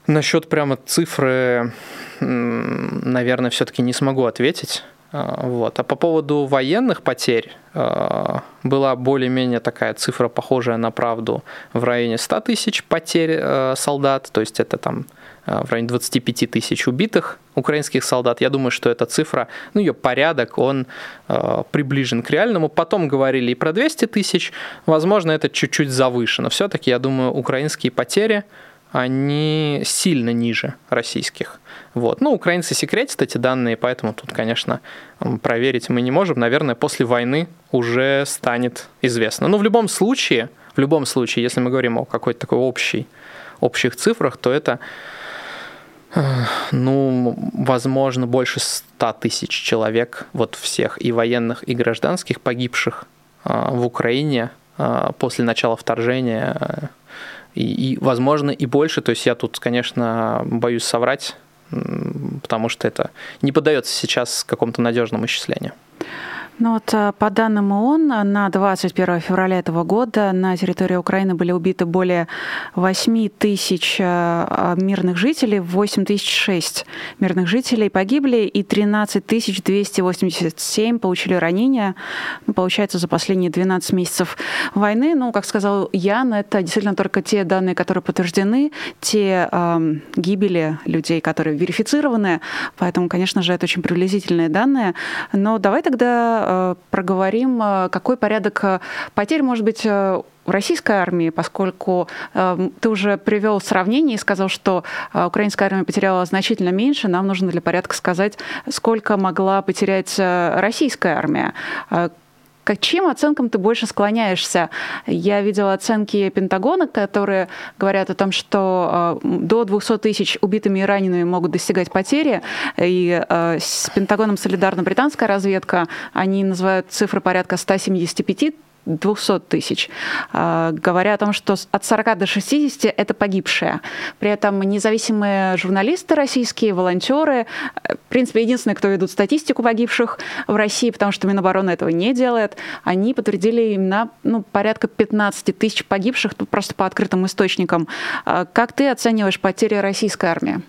Насчет 0.06 0.48
прямо 0.48 0.76
цифры 0.76 1.72
наверное, 2.20 3.50
все-таки 3.50 3.82
не 3.82 3.92
смогу 3.92 4.24
ответить. 4.24 4.82
А, 5.12 5.46
вот. 5.46 5.78
А 5.78 5.82
по 5.82 5.96
поводу 5.96 6.46
военных 6.46 7.02
потерь 7.02 7.52
а, 7.74 8.42
была 8.62 8.96
более-менее 8.96 9.60
такая 9.60 9.94
цифра, 9.94 10.28
похожая 10.28 10.76
на 10.76 10.90
правду, 10.90 11.44
в 11.72 11.84
районе 11.84 12.18
100 12.18 12.40
тысяч 12.40 12.84
потерь 12.84 13.38
а, 13.40 13.74
солдат, 13.76 14.28
то 14.32 14.40
есть 14.40 14.60
это 14.60 14.76
там 14.76 15.06
в 15.46 15.70
районе 15.70 15.86
25 15.86 16.50
тысяч 16.50 16.88
убитых 16.88 17.38
украинских 17.54 18.02
солдат. 18.02 18.40
Я 18.40 18.50
думаю, 18.50 18.72
что 18.72 18.90
эта 18.90 19.06
цифра, 19.06 19.46
ну, 19.74 19.80
ее 19.80 19.94
порядок, 19.94 20.58
он 20.58 20.88
приближен 21.70 22.24
к 22.24 22.30
реальному. 22.30 22.68
Потом 22.68 23.06
говорили 23.06 23.52
и 23.52 23.54
про 23.54 23.72
200 23.72 24.06
тысяч, 24.06 24.52
возможно, 24.86 25.30
это 25.30 25.48
чуть-чуть 25.48 25.90
завышено. 25.90 26.48
Все-таки, 26.48 26.90
я 26.90 26.98
думаю, 26.98 27.30
украинские 27.30 27.92
потери, 27.92 28.42
они 28.92 29.82
сильно 29.84 30.30
ниже 30.30 30.74
российских. 30.88 31.60
Вот. 31.94 32.20
Ну, 32.20 32.32
украинцы 32.32 32.74
секретят 32.74 33.20
эти 33.22 33.38
данные, 33.38 33.76
поэтому 33.76 34.12
тут, 34.12 34.32
конечно, 34.32 34.80
проверить 35.42 35.88
мы 35.88 36.02
не 36.02 36.10
можем. 36.10 36.38
Наверное, 36.38 36.74
после 36.74 37.06
войны 37.06 37.48
уже 37.72 38.24
станет 38.26 38.88
известно. 39.02 39.48
Но 39.48 39.58
в 39.58 39.62
любом 39.62 39.88
случае, 39.88 40.50
в 40.74 40.80
любом 40.80 41.06
случае, 41.06 41.42
если 41.42 41.60
мы 41.60 41.70
говорим 41.70 41.98
о 41.98 42.04
какой-то 42.04 42.40
такой 42.40 42.58
общей, 42.58 43.06
общих 43.60 43.96
цифрах, 43.96 44.36
то 44.36 44.52
это, 44.52 44.78
э, 46.14 46.22
ну, 46.70 47.50
возможно, 47.54 48.26
больше 48.26 48.60
100 48.60 49.12
тысяч 49.14 49.50
человек, 49.50 50.26
вот 50.32 50.54
всех 50.54 51.02
и 51.02 51.12
военных, 51.12 51.64
и 51.66 51.74
гражданских, 51.74 52.40
погибших 52.40 53.04
э, 53.44 53.68
в 53.70 53.84
Украине 53.86 54.50
э, 54.78 55.10
после 55.18 55.44
начала 55.44 55.76
вторжения 55.76 56.90
и, 57.56 57.92
и, 57.92 57.98
возможно, 57.98 58.50
и 58.50 58.66
больше. 58.66 59.00
То 59.00 59.10
есть 59.10 59.26
я 59.26 59.34
тут, 59.34 59.58
конечно, 59.58 60.42
боюсь 60.44 60.84
соврать, 60.84 61.36
потому 62.42 62.68
что 62.68 62.86
это 62.86 63.10
не 63.42 63.50
поддается 63.50 63.92
сейчас 63.92 64.44
какому-то 64.44 64.82
надежному 64.82 65.24
исчислению. 65.24 65.72
Ну 66.58 66.72
вот 66.72 66.94
э, 66.94 67.12
по 67.18 67.28
данным 67.28 67.70
ООН, 67.70 68.08
на 68.32 68.48
21 68.48 69.20
февраля 69.20 69.58
этого 69.58 69.84
года 69.84 70.32
на 70.32 70.56
территории 70.56 70.96
Украины 70.96 71.34
были 71.34 71.52
убиты 71.52 71.84
более 71.84 72.28
8 72.74 73.28
тысяч 73.28 73.96
э, 73.98 74.74
мирных 74.78 75.18
жителей, 75.18 75.60
8 75.60 76.06
тысяч 76.06 76.30
6 76.30 76.86
мирных 77.20 77.46
жителей 77.46 77.90
погибли 77.90 78.46
и 78.46 78.62
13 78.62 79.26
тысяч 79.26 79.62
287 79.62 80.98
получили 80.98 81.34
ранения. 81.34 81.94
Ну, 82.46 82.54
получается, 82.54 82.96
за 82.96 83.06
последние 83.06 83.50
12 83.50 83.92
месяцев 83.92 84.38
войны. 84.74 85.14
Ну, 85.14 85.32
как 85.32 85.44
сказал 85.44 85.90
Ян, 85.92 86.32
это 86.32 86.62
действительно 86.62 86.96
только 86.96 87.20
те 87.20 87.44
данные, 87.44 87.74
которые 87.74 88.00
подтверждены, 88.00 88.72
те 89.00 89.46
э, 89.52 89.94
гибели 90.16 90.78
людей, 90.86 91.20
которые 91.20 91.54
верифицированы. 91.58 92.40
Поэтому, 92.78 93.10
конечно 93.10 93.42
же, 93.42 93.52
это 93.52 93.64
очень 93.64 93.82
приблизительные 93.82 94.48
данные. 94.48 94.94
Но 95.34 95.58
давай 95.58 95.82
тогда 95.82 96.45
Э, 96.48 96.74
проговорим, 96.90 97.60
э, 97.60 97.88
какой 97.88 98.16
порядок 98.16 98.60
э, 98.62 98.78
потерь 99.14 99.42
может 99.42 99.64
быть 99.64 99.84
в 99.84 100.24
российской 100.46 100.96
армии, 100.96 101.30
поскольку 101.30 102.08
э, 102.34 102.68
ты 102.80 102.88
уже 102.88 103.16
привел 103.16 103.60
сравнение 103.60 104.14
и 104.14 104.18
сказал, 104.18 104.48
что 104.48 104.84
э, 105.12 105.26
украинская 105.26 105.68
армия 105.68 105.84
потеряла 105.84 106.24
значительно 106.24 106.68
меньше, 106.68 107.08
нам 107.08 107.26
нужно 107.26 107.50
для 107.50 107.60
порядка 107.60 107.96
сказать, 107.96 108.38
сколько 108.68 109.16
могла 109.16 109.60
потерять 109.60 110.14
э, 110.18 110.60
российская 110.60 111.16
армия. 111.16 111.52
К 112.66 112.76
чьим 112.78 113.06
оценкам 113.06 113.48
ты 113.48 113.58
больше 113.58 113.86
склоняешься? 113.86 114.70
Я 115.06 115.40
видела 115.40 115.72
оценки 115.72 116.28
Пентагона, 116.30 116.88
которые 116.88 117.46
говорят 117.78 118.10
о 118.10 118.16
том, 118.16 118.32
что 118.32 119.20
э, 119.22 119.28
до 119.28 119.64
200 119.64 119.98
тысяч 119.98 120.36
убитыми 120.40 120.80
и 120.80 120.82
ранеными 120.82 121.22
могут 121.22 121.52
достигать 121.52 121.92
потери. 121.92 122.42
И 122.76 123.24
э, 123.28 123.58
с 123.60 123.88
Пентагоном 123.94 124.36
солидарна 124.36 124.82
британская 124.82 125.26
разведка. 125.26 125.86
Они 126.12 126.42
называют 126.42 126.86
цифры 126.90 127.20
порядка 127.20 127.56
175 127.56 128.52
200 128.86 129.40
тысяч, 129.40 129.90
а, 130.32 130.72
говоря 130.72 131.14
о 131.14 131.18
том, 131.18 131.32
что 131.32 131.56
от 131.70 131.84
40 131.84 132.18
до 132.18 132.26
60 132.26 132.92
это 132.96 133.14
погибшие. 133.14 133.80
При 134.18 134.30
этом 134.30 134.60
независимые 134.62 135.56
журналисты 135.56 136.14
российские, 136.14 136.72
волонтеры, 136.72 137.46
э, 137.84 137.94
в 137.94 138.08
принципе, 138.08 138.42
единственные, 138.42 138.76
кто 138.76 138.88
ведут 138.88 139.10
статистику 139.10 139.62
погибших 139.62 140.18
в 140.46 140.54
России, 140.54 140.90
потому 140.90 141.12
что 141.12 141.26
Минобороны 141.26 141.70
этого 141.70 141.88
не 141.88 142.14
делает, 142.14 142.56
они 142.84 143.12
подтвердили 143.12 143.74
именно 143.74 144.10
ну, 144.22 144.42
порядка 144.42 144.86
15 144.86 145.58
тысяч 145.58 145.84
погибших, 145.84 146.36
просто 146.36 146.74
по 146.74 146.86
открытым 146.86 147.26
источникам. 147.26 147.88
А 148.24 148.44
как 148.44 148.72
ты 148.72 148.88
оцениваешь 148.88 149.40
потери 149.40 149.74
российской 149.74 150.26
армии? 150.26 150.60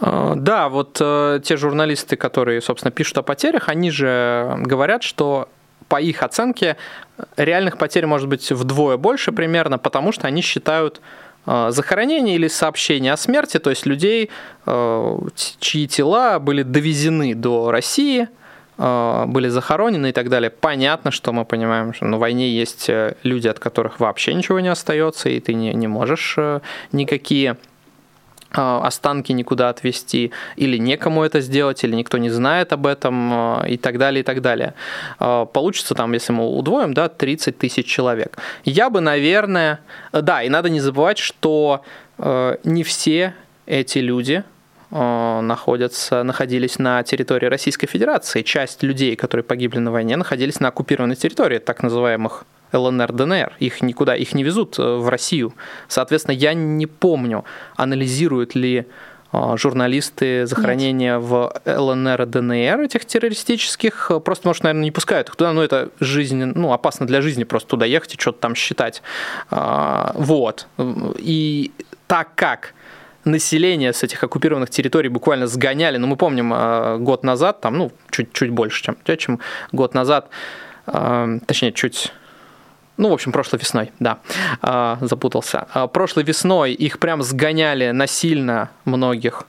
Да, 0.00 0.68
вот 0.68 0.94
те 0.94 1.56
журналисты, 1.56 2.16
которые, 2.16 2.60
собственно, 2.60 2.90
пишут 2.90 3.18
о 3.18 3.22
потерях, 3.22 3.70
они 3.70 3.90
же 3.90 4.56
говорят, 4.58 5.02
что 5.02 5.48
по 5.94 6.00
их 6.00 6.24
оценке 6.24 6.76
реальных 7.36 7.78
потерь 7.78 8.06
может 8.06 8.28
быть 8.28 8.50
вдвое 8.50 8.96
больше 8.96 9.30
примерно, 9.30 9.78
потому 9.78 10.12
что 10.12 10.26
они 10.26 10.42
считают 10.42 11.00
Э, 11.46 11.70
захоронение 11.70 12.36
или 12.36 12.48
сообщение 12.48 13.12
о 13.12 13.16
смерти, 13.16 13.58
то 13.58 13.70
есть 13.70 13.86
людей, 13.86 14.30
э, 14.66 15.18
чьи 15.58 15.86
тела 15.86 16.38
были 16.38 16.62
довезены 16.62 17.34
до 17.34 17.70
России, 17.70 18.28
э, 18.78 19.24
были 19.26 19.48
захоронены 19.48 20.08
и 20.08 20.12
так 20.12 20.30
далее. 20.30 20.50
Понятно, 20.50 21.10
что 21.10 21.32
мы 21.32 21.44
понимаем, 21.44 21.92
что 21.92 22.06
на 22.06 22.18
войне 22.18 22.48
есть 22.48 22.90
люди, 23.22 23.48
от 23.48 23.58
которых 23.58 24.00
вообще 24.00 24.34
ничего 24.34 24.60
не 24.60 24.68
остается, 24.68 25.28
и 25.28 25.38
ты 25.38 25.54
не, 25.54 25.74
не 25.74 25.86
можешь 25.86 26.38
никакие 26.92 27.56
останки 28.54 29.32
никуда 29.32 29.68
отвезти, 29.68 30.32
или 30.56 30.78
некому 30.78 31.24
это 31.24 31.40
сделать, 31.40 31.84
или 31.84 31.94
никто 31.94 32.18
не 32.18 32.30
знает 32.30 32.72
об 32.72 32.86
этом, 32.86 33.30
а, 33.32 33.64
и 33.66 33.76
так 33.76 33.98
далее, 33.98 34.20
и 34.20 34.24
так 34.24 34.40
далее. 34.40 34.74
А, 35.18 35.44
получится 35.44 35.94
там, 35.94 36.12
если 36.12 36.32
мы 36.32 36.48
удвоим, 36.48 36.94
да, 36.94 37.08
30 37.08 37.58
тысяч 37.58 37.86
человек. 37.86 38.38
Я 38.64 38.90
бы, 38.90 39.00
наверное... 39.00 39.80
Да, 40.12 40.42
и 40.42 40.48
надо 40.48 40.70
не 40.70 40.80
забывать, 40.80 41.18
что 41.18 41.82
не 42.64 42.84
все 42.84 43.34
эти 43.66 43.98
люди 43.98 44.44
находятся, 44.90 46.22
находились 46.22 46.78
на 46.78 47.02
территории 47.02 47.46
Российской 47.46 47.88
Федерации. 47.88 48.42
Часть 48.42 48.84
людей, 48.84 49.16
которые 49.16 49.42
погибли 49.42 49.80
на 49.80 49.90
войне, 49.90 50.16
находились 50.16 50.60
на 50.60 50.68
оккупированной 50.68 51.16
территории, 51.16 51.58
так 51.58 51.82
называемых 51.82 52.44
ЛНР, 52.74 53.12
ДНР. 53.12 53.52
Их 53.60 53.82
никуда, 53.82 54.16
их 54.16 54.34
не 54.34 54.42
везут 54.42 54.78
э, 54.78 54.82
в 54.82 55.08
Россию. 55.08 55.54
Соответственно, 55.88 56.34
я 56.34 56.54
не 56.54 56.86
помню, 56.86 57.44
анализируют 57.76 58.54
ли 58.54 58.86
э, 59.32 59.56
журналисты 59.56 60.46
захоронения 60.46 61.18
Нет. 61.18 61.22
в 61.22 61.52
ЛНР 61.64 62.22
и 62.22 62.26
ДНР 62.26 62.80
этих 62.80 63.04
террористических, 63.04 64.10
э, 64.10 64.20
просто, 64.20 64.48
может, 64.48 64.64
наверное, 64.64 64.84
не 64.84 64.90
пускают 64.90 65.28
их 65.28 65.36
туда, 65.36 65.52
но 65.52 65.62
это 65.62 65.90
жизнь, 66.00 66.44
ну, 66.44 66.72
опасно 66.72 67.06
для 67.06 67.20
жизни 67.20 67.44
просто 67.44 67.70
туда 67.70 67.86
ехать 67.86 68.14
и 68.14 68.20
что-то 68.20 68.38
там 68.40 68.54
считать. 68.54 69.02
А, 69.50 70.12
вот. 70.14 70.66
И 71.18 71.72
так 72.06 72.34
как 72.34 72.74
население 73.24 73.92
с 73.92 74.02
этих 74.02 74.22
оккупированных 74.22 74.68
территорий 74.68 75.08
буквально 75.08 75.46
сгоняли, 75.46 75.96
ну, 75.96 76.06
мы 76.06 76.16
помним, 76.16 77.04
год 77.04 77.24
назад, 77.24 77.60
там, 77.60 77.78
ну, 77.78 77.92
чуть-чуть 78.10 78.50
больше, 78.50 78.82
чем, 78.82 78.96
чем 79.16 79.40
год 79.72 79.94
назад, 79.94 80.28
точнее, 80.84 81.72
чуть 81.72 82.12
ну, 82.96 83.10
в 83.10 83.12
общем, 83.12 83.32
прошлой 83.32 83.58
весной, 83.58 83.92
да, 83.98 84.18
а, 84.62 84.98
запутался. 85.00 85.66
А, 85.72 85.86
прошлой 85.88 86.24
весной 86.24 86.72
их 86.72 86.98
прям 86.98 87.22
сгоняли 87.22 87.90
насильно 87.90 88.70
многих 88.84 89.44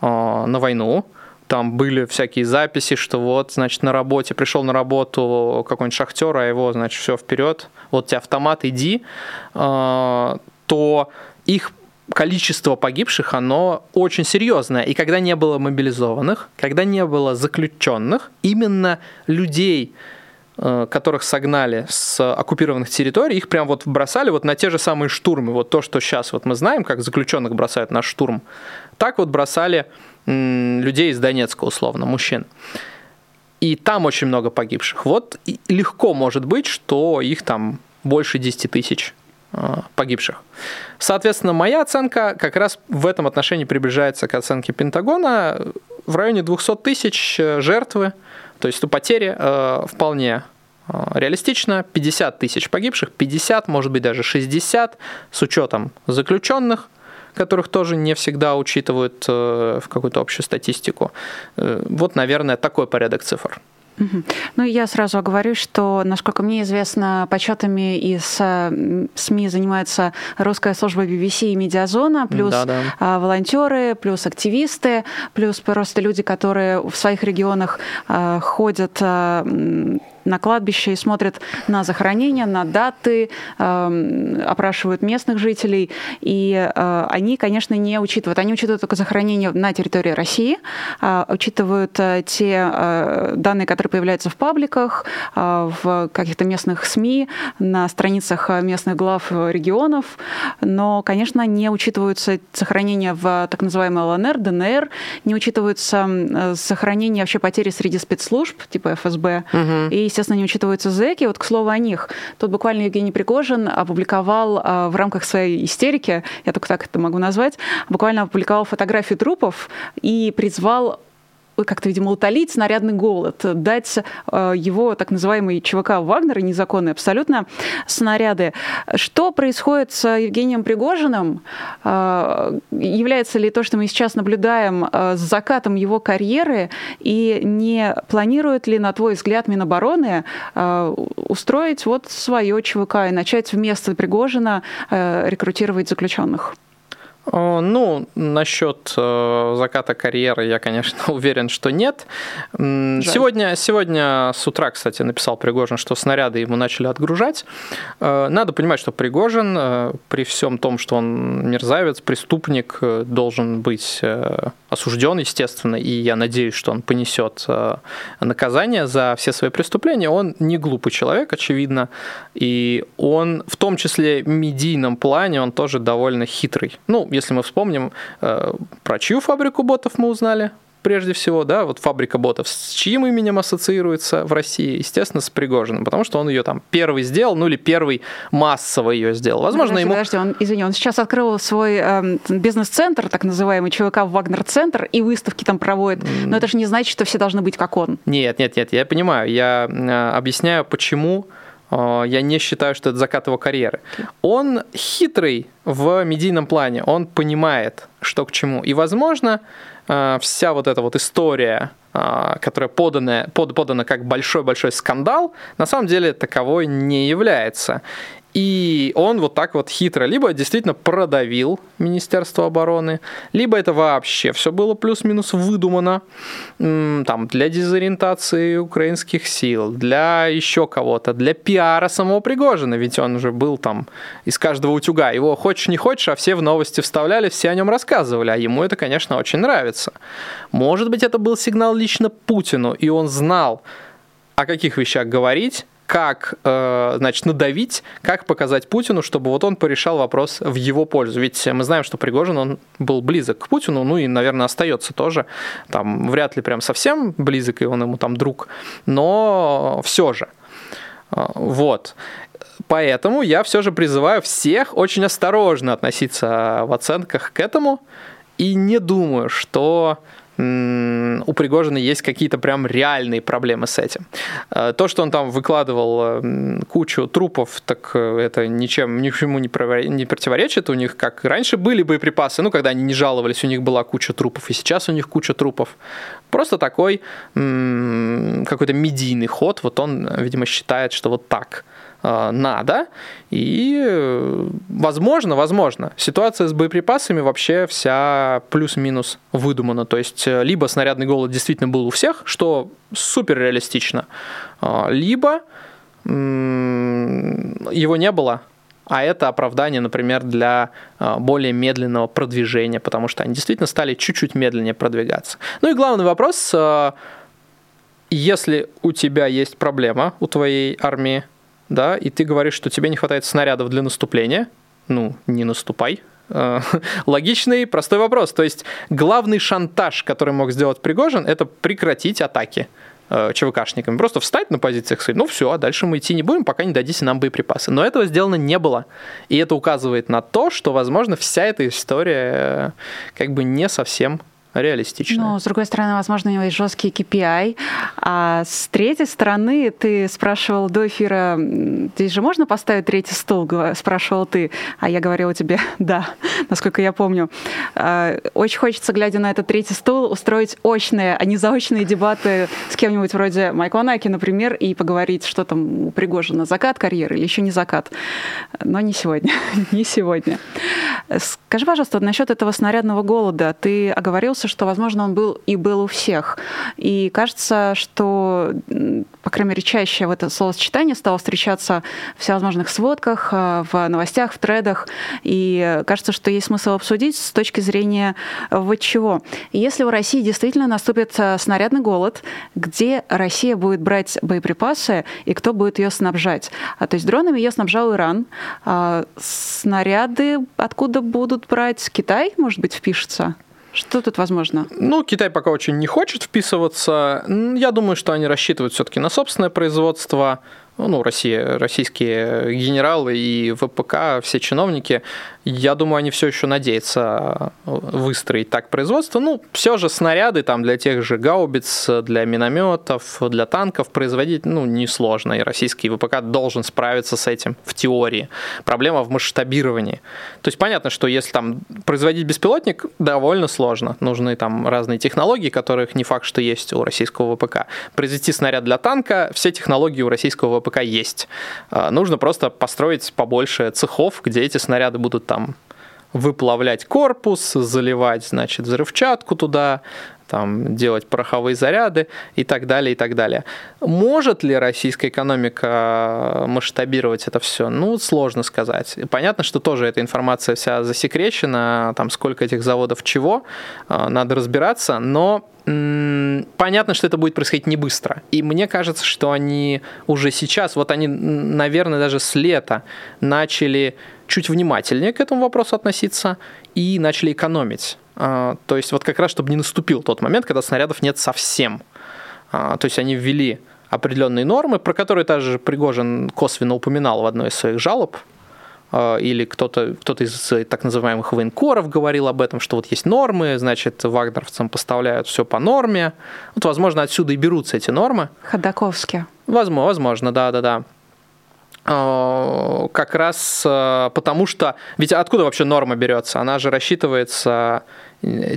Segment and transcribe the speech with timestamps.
[0.00, 1.06] а, на войну.
[1.48, 6.44] Там были всякие записи, что вот, значит, на работе, пришел на работу какой-нибудь шахтер, а
[6.44, 9.02] его, значит, все вперед, вот тебе автомат, иди,
[9.52, 11.08] то
[11.46, 11.72] их
[12.14, 14.82] количество погибших, оно очень серьезное.
[14.82, 19.92] И когда не было мобилизованных, когда не было заключенных, именно людей,
[20.60, 25.52] которых согнали с оккупированных территорий, их прям вот бросали вот на те же самые штурмы.
[25.52, 28.42] Вот то, что сейчас вот мы знаем, как заключенных бросают на штурм,
[28.98, 29.86] так вот бросали
[30.26, 32.44] людей из Донецка, условно, мужчин.
[33.60, 35.04] И там очень много погибших.
[35.04, 39.14] Вот легко может быть, что их там больше 10 тысяч
[39.52, 40.42] э, погибших.
[40.98, 45.72] Соответственно, моя оценка как раз в этом отношении приближается к оценке Пентагона
[46.06, 48.14] в районе 200 тысяч э, жертвы
[48.60, 50.44] то есть потери э, вполне
[50.88, 51.84] э, реалистично.
[51.92, 54.98] 50 тысяч погибших, 50, может быть даже 60,
[55.30, 56.88] с учетом заключенных,
[57.34, 61.12] которых тоже не всегда учитывают э, в какую-то общую статистику.
[61.56, 63.60] Э, вот, наверное, такой порядок цифр.
[64.56, 68.24] Ну, я сразу оговорю, что, насколько мне известно, подсчетами из
[69.14, 73.18] СМИ занимается русская служба BBC и Медиазона, плюс да, да.
[73.18, 79.44] Волонтеры, плюс активисты, плюс просто люди, которые в своих регионах а, ходят а,
[80.30, 85.90] на кладбище и смотрят на захоронения, на даты, э, опрашивают местных жителей.
[86.20, 88.38] И э, они, конечно, не учитывают.
[88.38, 90.58] Они учитывают только захоронения на территории России,
[91.02, 92.50] э, учитывают э, те
[93.34, 100.18] данные, которые появляются в пабликах, в каких-то местных СМИ, на страницах местных глав регионов.
[100.60, 104.90] Но, конечно, не учитываются захоронения в так называемой ЛНР, ДНР,
[105.24, 109.94] не учитываются захоронения вообще потери среди спецслужб, типа ФСБ, угу.
[109.94, 111.24] и естественно, не учитываются зэки.
[111.24, 112.10] Вот, к слову, о них.
[112.38, 117.18] Тут буквально Евгений Пригожин опубликовал а, в рамках своей истерики, я только так это могу
[117.18, 119.70] назвать, буквально опубликовал фотографии трупов
[120.02, 121.00] и призвал
[121.64, 123.98] как-то, видимо, утолить снарядный голод, дать
[124.30, 127.46] э, его так называемый ЧВК Вагнера, незаконные абсолютно,
[127.86, 128.52] снаряды.
[128.94, 131.42] Что происходит с Евгением Пригожиным?
[131.84, 136.70] Э, является ли то, что мы сейчас наблюдаем, э, с закатом его карьеры?
[136.98, 140.24] И не планирует ли, на твой взгляд, Минобороны
[141.16, 146.54] устроить вот свое ЧВК и начать вместо Пригожина рекрутировать заключенных?
[147.32, 152.06] Э, ну, насчет э, заката карьеры я, конечно, уверен, что нет.
[152.56, 157.44] Сегодня, сегодня с утра, кстати, написал Пригожин, что снаряды ему начали отгружать.
[158.00, 164.02] Э, надо понимать, что Пригожин, при всем том, что он мерзавец, преступник, должен быть
[164.68, 167.46] осужден, естественно, и я надеюсь, что он понесет
[168.20, 170.08] наказание за все свои преступления.
[170.08, 171.88] Он не глупый человек, очевидно,
[172.34, 176.78] и он в том числе в медийном плане, он тоже довольно хитрый.
[176.86, 178.52] Ну, если мы вспомним, э,
[178.82, 180.50] про чью фабрику ботов мы узнали?
[180.82, 184.78] прежде всего, да, вот фабрика ботов, с чьим именем ассоциируется в России?
[184.78, 189.14] Естественно, с Пригожиным, потому что он ее там первый сделал, ну или первый массово ее
[189.14, 189.42] сделал.
[189.42, 189.92] Возможно, подожди, ему...
[189.92, 195.44] Подожди, он, извини, он сейчас открыл свой э, бизнес-центр, так называемый ЧВК Вагнер-центр, и выставки
[195.44, 197.98] там проводит, но это же не значит, что все должны быть как он.
[198.06, 201.26] Нет, нет, нет, я понимаю, я э, объясняю, почему
[201.70, 203.80] я не считаю, что это закат его карьеры.
[204.22, 208.62] Он хитрый в медийном плане, он понимает, что к чему.
[208.62, 209.40] И, возможно,
[209.88, 215.66] э, вся вот эта вот история, э, которая подана, под, подана как большой-большой скандал, на
[215.66, 217.82] самом деле таковой не является.
[218.32, 223.00] И он вот так вот хитро либо действительно продавил Министерство обороны,
[223.32, 226.02] либо это вообще все было плюс-минус выдумано
[226.58, 233.32] там, для дезориентации украинских сил, для еще кого-то, для пиара самого Пригожина, ведь он уже
[233.32, 233.88] был там
[234.24, 235.10] из каждого утюга.
[235.10, 238.62] Его хочешь не хочешь, а все в новости вставляли, все о нем рассказывали, а ему
[238.62, 239.92] это, конечно, очень нравится.
[240.52, 243.62] Может быть, это был сигнал лично Путину, и он знал,
[244.36, 249.98] о каких вещах говорить, как, э, значит, надавить, как показать Путину, чтобы вот он порешал
[249.98, 251.20] вопрос в его пользу.
[251.20, 255.26] Ведь мы знаем, что Пригожин, он был близок к Путину, ну и, наверное, остается тоже.
[255.68, 258.46] Там вряд ли прям совсем близок, и он ему там друг,
[258.86, 260.28] но все же.
[261.10, 261.96] Э, вот.
[262.68, 267.80] Поэтому я все же призываю всех очень осторожно относиться в оценках к этому.
[268.38, 269.98] И не думаю, что
[271.26, 274.06] у Пригожина есть какие-то прям реальные проблемы с этим.
[274.50, 276.22] Э, то, что он там выкладывал
[276.68, 279.48] кучу трупов, так э, это ничем, ничему не
[280.06, 280.70] противоречит.
[280.70, 284.12] У них, как раньше были боеприпасы, ну, когда они не жаловались, у них была куча
[284.12, 285.76] трупов, и сейчас у них куча трупов.
[286.30, 287.00] Просто такой
[287.34, 291.69] какой-то медийный ход, вот он, видимо, считает, что вот так– Э,
[292.02, 292.86] надо.
[293.30, 299.84] И, возможно, возможно, ситуация с боеприпасами вообще вся плюс-минус выдумана.
[299.84, 304.06] То есть, э, либо снарядный голод действительно был у всех, что супер реалистично,
[304.62, 305.40] э, либо
[306.04, 308.40] его не было,
[308.86, 314.72] а это оправдание, например, для более медленного продвижения, потому что они действительно стали чуть-чуть медленнее
[314.72, 315.36] продвигаться.
[315.60, 316.54] Ну и главный вопрос,
[318.08, 321.24] если у тебя есть проблема у твоей армии,
[321.70, 324.48] да, и ты говоришь, что тебе не хватает снарядов для наступления,
[324.88, 326.00] ну, не наступай.
[326.28, 326.60] Э,
[327.06, 328.32] логичный, простой вопрос.
[328.32, 332.68] То есть главный шантаж, который мог сделать Пригожин, это прекратить атаки
[333.08, 333.96] э, ЧВКшниками.
[333.96, 336.72] Просто встать на позициях сказать, ну все, а дальше мы идти не будем, пока не
[336.72, 337.70] дадите нам боеприпасы.
[337.70, 338.86] Но этого сделано не было.
[339.28, 342.70] И это указывает на то, что, возможно, вся эта история э,
[343.14, 344.20] как бы не совсем
[344.54, 345.32] реалистично.
[345.32, 347.56] Ну, с другой стороны, возможно, у него есть жесткий KPI.
[347.96, 354.26] А с третьей стороны, ты спрашивал до эфира, здесь же можно поставить третий стол, спрашивал
[354.26, 356.10] ты, а я говорила тебе, да,
[356.48, 357.30] насколько я помню.
[357.74, 362.76] А, очень хочется, глядя на этот третий стол, устроить очные, а не заочные дебаты с
[362.76, 367.42] кем-нибудь вроде Майкла Наки, например, и поговорить, что там у Пригожина, закат карьеры или еще
[367.42, 367.90] не закат.
[368.62, 369.32] Но не сегодня,
[369.72, 370.38] не сегодня.
[371.18, 373.54] Скажи, пожалуйста, насчет этого снарядного голода.
[373.58, 376.38] Ты оговорился кажется, что, возможно, он был и был у всех.
[376.78, 378.54] И кажется, что,
[379.22, 381.82] по крайней мере, чаще в это словосочетание стало встречаться
[382.16, 384.88] в всевозможных сводках, э, в новостях, в тредах.
[385.24, 388.14] И кажется, что есть смысл обсудить с точки зрения
[388.50, 389.20] вот чего.
[389.52, 392.22] Если в России действительно наступит э, снарядный голод,
[392.54, 396.50] где Россия будет брать боеприпасы и кто будет ее снабжать?
[396.78, 398.24] А, то есть дронами ее снабжал Иран.
[398.64, 401.90] А снаряды откуда будут брать?
[401.92, 403.34] Китай, может быть, впишется?
[403.72, 404.66] Что тут возможно?
[404.70, 407.24] Ну, Китай пока очень не хочет вписываться.
[407.28, 410.40] Я думаю, что они рассчитывают все-таки на собственное производство
[410.78, 415.02] ну, Россия, российские генералы и ВПК, все чиновники,
[415.44, 419.20] я думаю, они все еще надеются выстроить так производство.
[419.20, 424.66] Ну, все же снаряды там для тех же гаубиц, для минометов, для танков производить, ну,
[424.66, 425.34] несложно.
[425.34, 428.28] И российский ВПК должен справиться с этим в теории.
[428.64, 430.00] Проблема в масштабировании.
[430.42, 433.96] То есть понятно, что если там производить беспилотник, довольно сложно.
[434.00, 437.66] Нужны там разные технологии, которых не факт, что есть у российского ВПК.
[437.94, 441.28] Произвести снаряд для танка, все технологии у российского ВПК есть.
[441.70, 445.54] А, нужно просто построить побольше цехов, где эти снаряды будут там
[446.12, 449.82] выплавлять корпус, заливать, значит, взрывчатку туда,
[450.30, 452.06] там, делать пороховые заряды
[452.36, 453.44] и так далее, и так далее.
[453.80, 457.68] Может ли российская экономика масштабировать это все?
[457.68, 458.96] Ну, сложно сказать.
[459.10, 463.42] Понятно, что тоже эта информация вся засекречена, там, сколько этих заводов чего,
[463.88, 465.48] а, надо разбираться, но
[466.56, 468.22] понятно, что это будет происходить не быстро.
[468.30, 472.82] И мне кажется, что они уже сейчас, вот они, наверное, даже с лета
[473.20, 473.94] начали
[474.26, 476.38] чуть внимательнее к этому вопросу относиться
[476.74, 477.98] и начали экономить.
[478.16, 481.82] А, то есть вот как раз, чтобы не наступил тот момент, когда снарядов нет совсем.
[482.52, 483.60] А, то есть они ввели
[483.90, 488.16] определенные нормы, про которые также Пригожин косвенно упоминал в одной из своих жалоб,
[488.92, 494.02] или кто-то кто из так называемых военкоров говорил об этом, что вот есть нормы, значит,
[494.02, 496.12] вагнеровцам поставляют все по норме.
[496.54, 498.28] Вот, возможно, отсюда и берутся эти нормы.
[498.42, 499.26] Ходаковски.
[499.46, 500.82] Возможно, возможно, да-да-да.
[501.84, 504.74] как раз потому что...
[504.98, 506.40] Ведь откуда вообще норма берется?
[506.40, 507.82] Она же рассчитывается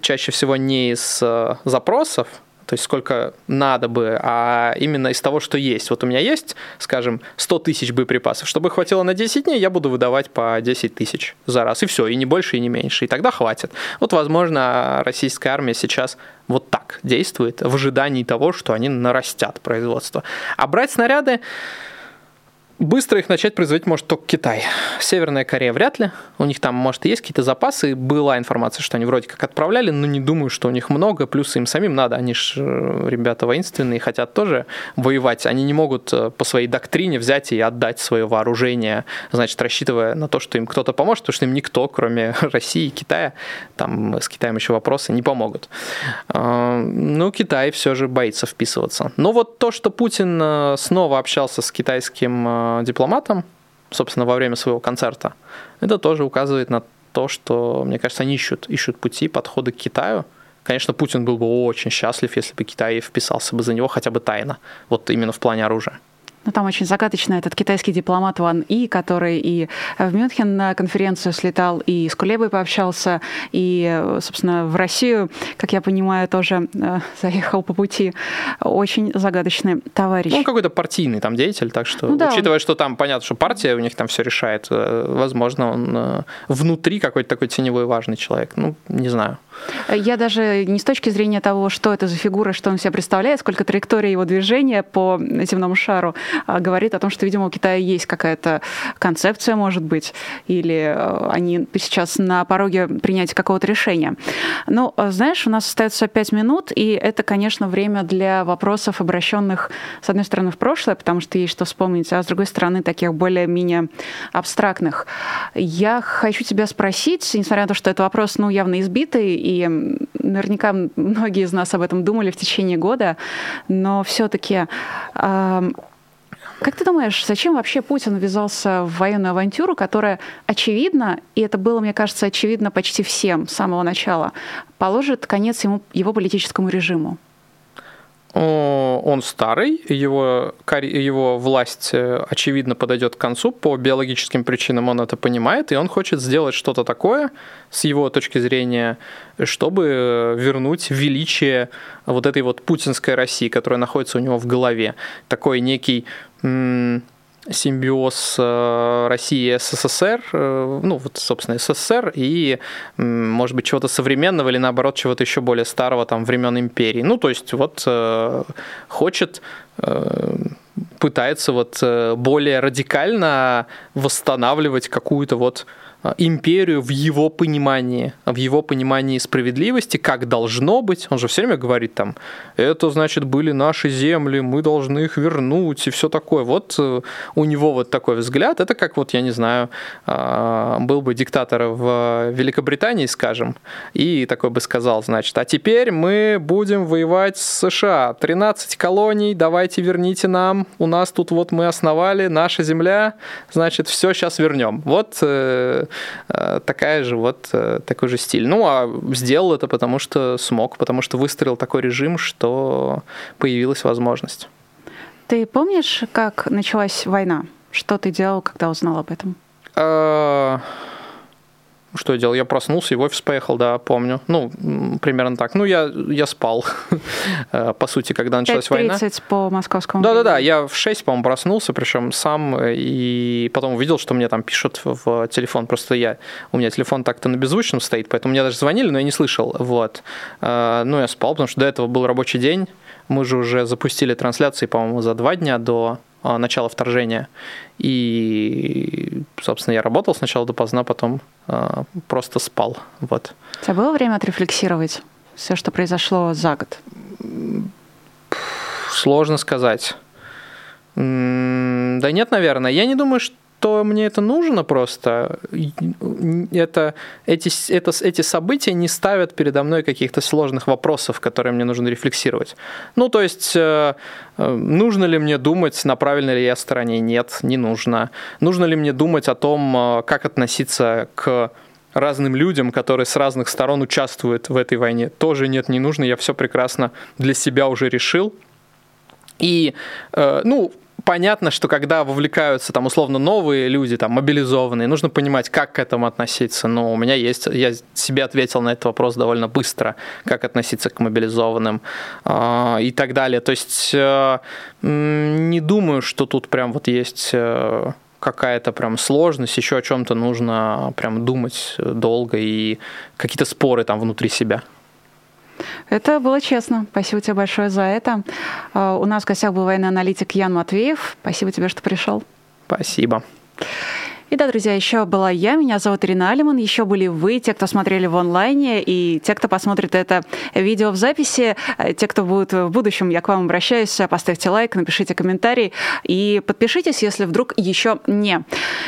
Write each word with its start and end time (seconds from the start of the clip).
чаще 0.02 0.32
всего 0.32 0.56
не 0.56 0.92
из 0.92 1.24
запросов, 1.64 2.28
то 2.74 2.76
есть 2.76 2.86
сколько 2.86 3.36
надо 3.48 3.88
бы, 3.88 4.18
а 4.20 4.74
именно 4.80 5.10
из 5.10 5.22
того, 5.22 5.40
что 5.40 5.60
есть. 5.60 5.92
Вот 5.92 6.04
у 6.04 6.08
меня 6.08 6.18
есть, 6.18 6.56
скажем, 6.80 7.22
100 7.38 7.60
тысяч 7.60 7.92
боеприпасов. 7.92 8.50
Чтобы 8.50 8.72
хватило 8.72 9.04
на 9.04 9.14
10 9.14 9.44
дней, 9.44 9.60
я 9.60 9.70
буду 9.70 9.92
выдавать 9.92 10.32
по 10.32 10.58
10 10.60 10.96
тысяч 10.96 11.36
за 11.46 11.66
раз. 11.66 11.84
И 11.84 11.86
все, 11.86 12.08
и 12.08 12.16
не 12.16 12.26
больше, 12.26 12.58
и 12.58 12.60
не 12.60 12.70
меньше. 12.70 13.06
И 13.06 13.08
тогда 13.08 13.30
хватит. 13.30 13.72
Вот, 14.00 14.12
возможно, 14.12 15.04
российская 15.06 15.52
армия 15.52 15.76
сейчас 15.76 16.18
вот 16.48 16.72
так 16.72 17.00
действует 17.04 17.62
в 17.62 17.76
ожидании 17.76 18.24
того, 18.24 18.54
что 18.54 18.74
они 18.74 18.90
нарастят 18.90 19.62
производство. 19.62 20.24
А 20.58 20.66
брать 20.66 20.90
снаряды 20.90 21.42
Быстро 22.84 23.18
их 23.20 23.30
начать 23.30 23.56
производить 23.56 23.88
может 23.88 24.08
только 24.08 24.26
Китай. 24.26 24.64
Северная 25.00 25.46
Корея 25.46 25.72
вряд 25.72 26.00
ли. 26.00 26.12
У 26.38 26.44
них 26.44 26.60
там, 26.60 26.76
может, 26.76 27.06
и 27.06 27.10
есть 27.10 27.22
какие-то 27.22 27.42
запасы. 27.42 27.96
Была 27.96 28.38
информация, 28.38 28.84
что 28.84 28.98
они 28.98 29.06
вроде 29.06 29.26
как 29.30 29.42
отправляли, 29.42 29.90
но 29.90 30.06
не 30.06 30.20
думаю, 30.20 30.50
что 30.50 30.68
у 30.68 30.72
них 30.72 30.90
много. 30.90 31.26
Плюс 31.26 31.56
им 31.56 31.66
самим 31.66 31.96
надо. 31.96 32.18
Они 32.18 32.34
же 32.34 32.62
э, 32.62 33.10
ребята 33.10 33.48
воинственные, 33.48 34.02
хотят 34.02 34.34
тоже 34.34 34.66
воевать. 34.98 35.46
Они 35.46 35.64
не 35.64 35.72
могут 35.72 36.12
э, 36.12 36.30
по 36.32 36.44
своей 36.44 36.68
доктрине 36.68 37.20
взять 37.20 37.54
и 37.54 37.60
отдать 37.62 38.02
свое 38.02 38.28
вооружение, 38.28 39.06
значит, 39.32 39.62
рассчитывая 39.62 40.14
на 40.14 40.28
то, 40.28 40.42
что 40.42 40.58
им 40.58 40.68
кто-то 40.68 40.92
поможет, 40.92 41.24
потому 41.24 41.36
что 41.36 41.46
им 41.46 41.54
никто, 41.54 41.88
кроме 41.88 42.36
России 42.42 42.88
и 42.88 42.90
Китая, 42.90 43.32
там 43.78 44.16
с 44.20 44.28
Китаем 44.28 44.58
еще 44.58 44.74
вопросы, 44.74 45.14
не 45.14 45.22
помогут. 45.22 45.70
Э, 46.28 46.82
ну, 46.84 47.32
Китай 47.32 47.72
все 47.72 47.96
же 47.96 48.10
боится 48.10 48.46
вписываться. 48.46 49.14
Но 49.16 49.32
вот 49.32 49.58
то, 49.58 49.72
что 49.72 49.90
Путин 49.90 50.76
снова 50.78 51.20
общался 51.20 51.62
с 51.62 51.72
китайским 51.72 52.73
дипломатом, 52.84 53.44
собственно, 53.92 54.26
во 54.26 54.36
время 54.36 54.56
своего 54.56 54.80
концерта, 54.80 55.34
это 55.82 55.98
тоже 55.98 56.24
указывает 56.24 56.70
на 56.70 56.82
то, 57.12 57.28
что, 57.28 57.84
мне 57.86 58.00
кажется, 58.00 58.24
они 58.24 58.36
ищут, 58.36 58.66
ищут 58.70 58.98
пути, 58.98 59.28
подходы 59.28 59.72
к 59.72 59.76
Китаю. 59.76 60.26
Конечно, 60.64 60.94
Путин 60.94 61.26
был 61.26 61.38
бы 61.38 61.46
очень 61.66 61.92
счастлив, 61.92 62.36
если 62.36 62.56
бы 62.56 62.64
Китай 62.64 63.02
вписался 63.02 63.56
бы 63.56 63.64
за 63.64 63.74
него 63.74 63.88
хотя 63.88 64.12
бы 64.12 64.20
тайно, 64.20 64.58
вот 64.90 65.10
именно 65.10 65.32
в 65.32 65.40
плане 65.40 65.66
оружия. 65.66 66.00
Ну, 66.46 66.52
там 66.52 66.66
очень 66.66 66.86
загадочно 66.86 67.36
этот 67.36 67.56
китайский 67.56 67.92
дипломат 67.92 68.40
Ван 68.40 68.62
И, 68.62 68.88
который 68.88 69.40
и 69.40 69.70
в 69.98 70.14
Мюнхен 70.14 70.58
на 70.58 70.74
конференцию 70.74 71.34
слетал, 71.34 71.82
и 71.86 72.10
с 72.10 72.16
Кулебой 72.16 72.50
пообщался, 72.50 73.22
и, 73.52 74.04
собственно, 74.22 74.66
в 74.66 74.76
Россию, 74.76 75.30
как 75.58 75.74
я 75.74 75.82
понимаю, 75.82 76.28
тоже 76.28 76.68
э, 76.74 77.00
заехал 77.22 77.64
по 77.64 77.74
пути. 77.74 78.14
Очень 78.60 79.12
загадочный 79.14 79.82
товарищ. 79.94 80.32
Ну, 80.34 80.44
какой-то 80.44 80.70
партийный 80.70 81.20
там 81.20 81.36
деятель, 81.36 81.72
так 81.72 81.88
что, 81.88 82.08
ну, 82.08 82.18
да. 82.18 82.30
учитывая, 82.32 82.60
что 82.60 82.76
там 82.76 82.96
понятно, 82.96 83.26
что 83.26 83.36
партия 83.36 83.76
у 83.76 83.80
них 83.80 83.96
там 83.96 84.08
все 84.08 84.24
решает, 84.24 84.68
э, 84.70 85.06
возможно, 85.08 85.72
он 85.72 85.94
э, 85.96 86.24
внутри 86.48 87.00
какой-то 87.00 87.30
такой 87.30 87.48
теневой 87.48 87.86
важный 87.86 88.18
человек. 88.18 88.54
Ну, 88.56 88.76
не 88.90 89.10
знаю. 89.10 89.38
Я 89.90 90.18
даже 90.18 90.66
не 90.66 90.80
с 90.80 90.84
точки 90.84 91.10
зрения 91.10 91.40
того, 91.40 91.70
что 91.70 91.94
это 91.94 92.08
за 92.08 92.16
фигура, 92.16 92.54
что 92.54 92.70
он 92.70 92.78
себя 92.78 92.92
представляет, 92.92 93.40
сколько 93.40 93.64
траектория 93.64 94.12
его 94.12 94.26
движения 94.26 94.84
по 94.84 95.20
земному 95.20 95.76
шару 95.76 96.16
говорит 96.48 96.94
о 96.94 97.00
том, 97.00 97.10
что, 97.10 97.26
видимо, 97.26 97.46
у 97.46 97.50
Китая 97.50 97.76
есть 97.76 98.06
какая-то 98.06 98.62
концепция, 99.00 99.56
может 99.56 99.84
быть, 99.84 100.14
или 100.48 100.94
э, 100.96 101.30
они 101.30 101.68
сейчас 101.76 102.18
на 102.18 102.46
пороге 102.46 102.88
принятия 102.88 103.36
какого-то 103.36 103.68
решения. 103.68 104.16
Но, 104.68 104.94
э, 104.98 105.12
знаешь, 105.12 105.46
у 105.48 105.50
нас 105.50 105.68
остается 105.68 106.08
пять 106.08 106.32
минут, 106.32 106.72
и 106.76 106.92
это, 106.92 107.24
конечно, 107.24 107.68
время 107.68 108.04
для 108.04 108.44
вопросов, 108.46 109.02
обращенных, 109.02 109.72
с 110.02 110.10
одной 110.10 110.26
стороны, 110.26 110.52
в 110.52 110.58
прошлое, 110.58 110.96
потому 110.96 111.22
что 111.22 111.38
есть 111.38 111.54
что 111.54 111.66
вспомнить, 111.66 112.12
а 112.14 112.22
с 112.22 112.26
другой 112.26 112.46
стороны, 112.46 112.82
таких 112.82 113.14
более-менее 113.14 113.88
абстрактных. 114.32 115.08
Я 115.56 116.02
хочу 116.02 116.44
тебя 116.44 116.68
спросить, 116.68 117.30
несмотря 117.34 117.64
на 117.64 117.68
то, 117.70 117.74
что 117.74 117.90
это 117.90 118.04
вопрос, 118.04 118.38
ну, 118.38 118.50
явно 118.50 118.82
избитый, 118.82 119.36
и 119.36 119.68
наверняка 120.14 120.74
многие 120.96 121.44
из 121.44 121.54
нас 121.54 121.74
об 121.74 121.82
этом 121.82 122.04
думали 122.04 122.32
в 122.32 122.36
течение 122.36 122.78
года, 122.78 123.18
но 123.68 124.04
все-таки 124.04 124.68
как 126.64 126.76
ты 126.76 126.86
думаешь, 126.86 127.26
зачем 127.26 127.56
вообще 127.56 127.82
Путин 127.82 128.18
ввязался 128.18 128.84
в 128.84 128.98
военную 128.98 129.32
авантюру, 129.32 129.76
которая 129.76 130.20
очевидно, 130.48 131.20
и 131.36 131.42
это 131.42 131.58
было, 131.58 131.80
мне 131.80 131.94
кажется, 131.94 132.26
очевидно 132.26 132.72
почти 132.72 133.04
всем 133.04 133.48
с 133.48 133.54
самого 133.54 133.84
начала, 133.84 134.32
положит 134.78 135.28
конец 135.28 135.64
ему, 135.64 135.82
его 135.94 136.14
политическому 136.14 136.70
режиму? 136.70 137.18
Он 138.34 139.22
старый, 139.22 139.80
его, 139.90 140.56
его 140.82 141.38
власть, 141.38 141.92
э, 141.94 142.26
очевидно, 142.28 142.74
подойдет 142.74 143.16
к 143.16 143.20
концу, 143.20 143.52
по 143.52 143.78
биологическим 143.78 144.44
причинам 144.44 144.90
он 144.90 145.02
это 145.02 145.18
понимает, 145.18 145.72
и 145.72 145.76
он 145.76 145.88
хочет 145.88 146.20
сделать 146.20 146.56
что-то 146.56 146.84
такое, 146.84 147.30
с 147.70 147.84
его 147.84 148.10
точки 148.10 148.40
зрения, 148.40 148.98
чтобы 149.44 150.36
вернуть 150.38 150.90
величие 150.90 151.70
вот 152.08 152.26
этой 152.26 152.42
вот 152.42 152.64
путинской 152.64 153.14
России, 153.14 153.50
которая 153.50 153.78
находится 153.78 154.18
у 154.18 154.22
него 154.22 154.40
в 154.40 154.48
голове. 154.48 154.96
Такой 155.28 155.60
некий 155.62 156.06
симбиоз 157.50 158.36
э, 158.40 159.08
России 159.10 159.54
и 159.54 159.58
СССР, 159.60 160.22
э, 160.32 160.80
ну 160.84 160.98
вот, 160.98 161.18
собственно, 161.18 161.58
СССР 161.58 162.12
и, 162.16 162.60
может 162.98 163.56
быть, 163.56 163.66
чего-то 163.66 163.88
современного 163.88 164.50
или, 164.50 164.58
наоборот, 164.58 164.96
чего-то 164.96 165.24
еще 165.24 165.42
более 165.42 165.66
старого, 165.66 166.06
там, 166.06 166.26
времен 166.26 166.58
империи. 166.58 167.02
Ну, 167.02 167.18
то 167.18 167.30
есть, 167.30 167.54
вот, 167.54 167.84
э, 167.86 168.44
хочет 168.88 169.42
пытается 171.00 171.52
вот 171.52 171.84
более 172.18 172.60
радикально 172.60 173.66
восстанавливать 173.96 174.88
какую-то 174.88 175.36
вот 175.36 175.66
империю 176.18 176.82
в 176.82 176.90
его 176.90 177.30
понимании, 177.30 178.14
в 178.26 178.36
его 178.36 178.62
понимании 178.62 179.18
справедливости, 179.18 179.98
как 179.98 180.28
должно 180.28 180.82
быть. 180.82 181.08
Он 181.10 181.18
же 181.18 181.28
все 181.28 181.42
время 181.42 181.58
говорит 181.58 181.94
там, 181.96 182.16
это 182.58 182.90
значит 182.90 183.24
были 183.24 183.52
наши 183.52 183.90
земли, 183.90 184.42
мы 184.42 184.62
должны 184.62 185.00
их 185.00 185.18
вернуть 185.18 185.88
и 185.88 185.90
все 185.90 186.10
такое. 186.10 186.44
Вот 186.44 186.76
э, 186.78 187.02
у 187.36 187.46
него 187.46 187.74
вот 187.74 187.90
такой 187.90 188.16
взгляд. 188.18 188.60
Это 188.60 188.76
как 188.76 188.98
вот, 188.98 189.14
я 189.14 189.22
не 189.22 189.32
знаю, 189.32 189.70
а, 190.06 190.80
был 190.80 191.02
бы 191.02 191.14
диктатор 191.14 191.64
в 191.64 192.32
Великобритании, 192.32 193.06
скажем, 193.06 193.56
и 193.94 194.26
такой 194.26 194.50
бы 194.50 194.62
сказал, 194.62 195.04
значит, 195.04 195.38
а 195.38 195.46
теперь 195.46 195.92
мы 195.92 196.38
будем 196.40 196.86
воевать 196.86 197.38
с 197.38 197.70
США. 197.70 198.14
13 198.14 198.76
колоний, 198.76 199.34
давайте 199.34 199.82
верните 199.82 200.28
нам. 200.28 200.68
У 200.80 200.88
нас 200.88 201.12
тут 201.12 201.32
вот 201.32 201.52
мы 201.52 201.68
основали, 201.68 202.28
наша 202.28 202.64
земля, 202.64 203.14
значит, 203.52 203.88
все 203.88 204.14
сейчас 204.14 204.40
вернем. 204.40 204.82
Вот 204.86 205.24
Э, 205.24 205.86
такая 206.66 207.04
же 207.04 207.16
вот 207.16 207.50
э, 207.54 207.80
такой 207.86 208.10
же 208.10 208.18
стиль. 208.18 208.48
Ну, 208.48 208.66
а 208.66 208.90
сделал 209.14 209.54
это 209.54 209.68
потому, 209.68 210.00
что 210.00 210.38
смог, 210.38 210.78
потому 210.78 211.02
что 211.02 211.18
выстроил 211.18 211.56
такой 211.56 211.82
режим, 211.82 212.18
что 212.18 213.04
появилась 213.38 213.84
возможность. 213.84 214.50
Ты 215.28 215.46
помнишь, 215.46 216.04
как 216.12 216.50
началась 216.50 217.06
война? 217.06 217.46
Что 217.72 217.98
ты 217.98 218.12
делал, 218.12 218.42
когда 218.42 218.70
узнал 218.70 218.98
об 218.98 219.12
этом? 219.12 219.36
Э, 221.94 221.98
что 221.98 222.14
я 222.14 222.20
делал? 222.20 222.34
Я 222.34 222.46
проснулся 222.46 222.94
и 222.94 222.98
в 222.98 223.02
офис 223.02 223.22
поехал, 223.22 223.58
да, 223.58 223.78
помню. 223.78 224.22
Ну, 224.28 224.52
примерно 225.02 225.38
так. 225.38 225.56
Ну, 225.56 225.66
я, 225.66 225.92
я 226.10 226.26
спал, 226.26 226.66
э, 227.52 227.74
по 227.78 227.88
сути, 227.88 228.14
когда 228.14 228.40
началась 228.40 228.70
война. 228.70 228.98
30 228.98 229.24
по 229.24 229.50
московскому 229.50 230.04
Да-да-да, 230.04 230.38
я 230.38 230.68
в 230.68 230.76
6, 230.76 231.04
по-моему, 231.06 231.24
проснулся, 231.24 231.74
причем 231.74 232.12
сам, 232.12 232.58
и 232.62 233.50
потом 233.54 233.76
увидел, 233.76 233.98
что 233.98 234.14
мне 234.14 234.28
там 234.28 234.44
пишут 234.44 234.82
в 234.84 235.28
телефон. 235.28 235.68
Просто 235.68 235.96
я, 235.96 236.18
у 236.52 236.58
меня 236.58 236.70
телефон 236.70 237.04
так-то 237.04 237.30
на 237.30 237.38
беззвучном 237.38 237.82
стоит, 237.82 238.10
поэтому 238.10 238.32
мне 238.32 238.44
даже 238.44 238.58
звонили, 238.58 238.90
но 238.90 239.00
я 239.00 239.04
не 239.04 239.12
слышал. 239.12 239.56
Вот. 239.60 240.04
Э, 240.42 240.84
ну, 240.86 241.00
я 241.00 241.08
спал, 241.08 241.34
потому 241.34 241.48
что 241.48 241.60
до 241.60 241.66
этого 241.66 241.88
был 241.88 242.08
рабочий 242.08 242.40
день. 242.40 242.68
Мы 243.08 243.26
же 243.26 243.38
уже 243.38 243.66
запустили 243.66 244.14
трансляции, 244.14 244.66
по-моему, 244.66 245.02
за 245.02 245.14
два 245.14 245.36
дня 245.36 245.58
до 245.58 246.00
начала 246.24 246.70
вторжения. 246.70 247.28
И, 247.78 249.24
собственно, 249.42 249.74
я 249.74 249.82
работал 249.82 250.16
сначала 250.16 250.46
допоздна, 250.46 250.84
потом 250.84 251.22
э, 251.48 251.84
просто 252.08 252.40
спал. 252.40 252.78
Вот. 253.02 253.36
У 253.62 253.66
тебя 253.66 253.74
было 253.74 253.92
время 253.92 254.16
отрефлексировать 254.16 255.02
все, 255.36 255.56
что 255.56 255.72
произошло 255.72 256.34
за 256.34 256.56
год? 256.56 256.80
Сложно 258.90 259.38
сказать. 259.38 259.96
Да 260.96 262.12
нет, 262.12 262.32
наверное. 262.32 262.72
Я 262.72 262.86
не 262.86 262.96
думаю, 262.96 263.20
что 263.20 263.36
что 263.64 263.84
мне 263.86 264.08
это 264.08 264.20
нужно 264.20 264.66
просто. 264.66 265.40
Это, 266.52 266.94
эти, 267.26 267.72
это, 267.72 267.92
эти 268.02 268.22
события 268.22 268.74
не 268.74 268.90
ставят 268.90 269.36
передо 269.36 269.64
мной 269.64 269.84
каких-то 269.84 270.20
сложных 270.20 270.68
вопросов, 270.68 271.22
которые 271.22 271.54
мне 271.54 271.64
нужно 271.64 271.88
рефлексировать. 271.88 272.58
Ну, 272.98 273.08
то 273.08 273.22
есть, 273.22 273.56
э, 273.56 273.94
э, 274.38 274.50
нужно 274.50 275.06
ли 275.06 275.18
мне 275.18 275.38
думать, 275.38 275.86
на 275.86 275.96
правильной 275.96 276.36
ли 276.36 276.44
я 276.44 276.58
стороне? 276.58 277.00
Нет, 277.00 277.40
не 277.42 277.56
нужно. 277.56 278.10
Нужно 278.42 278.66
ли 278.66 278.76
мне 278.76 278.92
думать 278.92 279.30
о 279.30 279.36
том, 279.36 279.78
э, 279.78 280.02
как 280.04 280.26
относиться 280.26 281.08
к 281.16 281.50
разным 281.94 282.36
людям, 282.36 282.72
которые 282.72 283.06
с 283.06 283.16
разных 283.16 283.48
сторон 283.48 283.82
участвуют 283.82 284.50
в 284.50 284.58
этой 284.58 284.78
войне? 284.78 285.08
Тоже 285.08 285.48
нет, 285.48 285.70
не 285.70 285.80
нужно. 285.80 286.04
Я 286.04 286.18
все 286.18 286.34
прекрасно 286.34 286.92
для 287.18 287.34
себя 287.34 287.70
уже 287.70 287.88
решил. 287.88 288.34
И, 289.40 289.74
ну, 290.16 290.72
понятно, 291.04 291.52
что 291.52 291.68
когда 291.68 292.04
вовлекаются 292.04 292.74
там 292.74 292.86
условно 292.86 293.20
новые 293.20 293.68
люди, 293.70 293.98
там 293.98 294.12
мобилизованные, 294.12 294.88
нужно 294.88 295.10
понимать, 295.10 295.50
как 295.50 295.74
к 295.74 295.80
этому 295.80 296.06
относиться. 296.06 296.68
Но 296.68 296.94
у 296.94 296.98
меня 296.98 297.16
есть, 297.16 297.48
я 297.48 297.74
себе 297.94 298.24
ответил 298.24 298.62
на 298.62 298.74
этот 298.74 298.86
вопрос 298.86 299.16
довольно 299.16 299.48
быстро, 299.48 299.96
как 300.26 300.44
относиться 300.44 300.90
к 300.90 301.00
мобилизованным 301.00 301.82
э, 302.26 302.78
и 302.82 302.92
так 302.92 303.14
далее. 303.14 303.40
То 303.40 303.52
есть 303.52 303.92
э, 303.94 304.40
не 304.82 305.60
думаю, 305.60 306.02
что 306.02 306.26
тут 306.26 306.48
прям 306.48 306.74
вот 306.74 306.88
есть 306.88 307.32
э, 307.34 307.92
какая-то 308.20 308.72
прям 308.72 308.98
сложность, 308.98 309.58
еще 309.58 309.78
о 309.78 309.82
чем-то 309.82 310.16
нужно 310.16 310.94
прям 310.96 311.26
думать 311.26 311.76
долго 311.78 312.38
и 312.38 312.80
какие-то 313.18 313.46
споры 313.46 313.84
там 313.84 314.00
внутри 314.00 314.30
себя. 314.30 314.64
Это 315.90 316.20
было 316.20 316.42
честно. 316.42 316.86
Спасибо 316.92 317.22
тебе 317.22 317.34
большое 317.34 317.70
за 317.70 317.84
это. 317.84 318.24
А, 318.74 318.98
у 318.98 319.06
нас 319.06 319.24
в 319.24 319.28
гостях 319.28 319.54
был 319.54 319.66
военный 319.66 319.88
аналитик 319.88 320.34
Ян 320.34 320.54
Матвеев. 320.54 321.18
Спасибо 321.22 321.52
тебе, 321.52 321.70
что 321.70 321.82
пришел. 321.82 322.24
Спасибо. 322.68 323.24
И 324.34 324.36
да, 324.36 324.48
друзья, 324.48 324.74
еще 324.74 325.06
была 325.06 325.30
я, 325.30 325.54
меня 325.58 325.78
зовут 325.78 326.04
Ирина 326.06 326.32
Алиман, 326.32 326.58
еще 326.58 326.86
были 326.86 327.06
вы, 327.06 327.38
те, 327.38 327.54
кто 327.54 327.68
смотрели 327.68 328.08
в 328.08 328.18
онлайне, 328.18 328.82
и 328.82 329.20
те, 329.20 329.36
кто 329.36 329.48
посмотрит 329.48 329.94
это 329.94 330.24
видео 330.56 330.90
в 330.90 330.96
записи, 330.96 331.56
э, 331.78 331.94
те, 331.94 332.08
кто 332.08 332.24
будет 332.24 332.52
в 332.52 332.70
будущем, 332.70 333.10
я 333.10 333.22
к 333.22 333.28
вам 333.28 333.44
обращаюсь, 333.44 333.96
поставьте 334.10 334.50
лайк, 334.50 334.76
напишите 334.76 335.14
комментарий 335.14 335.72
и 336.02 336.42
подпишитесь, 336.48 337.04
если 337.04 337.26
вдруг 337.26 337.54
еще 337.58 338.00
не. 338.08 338.44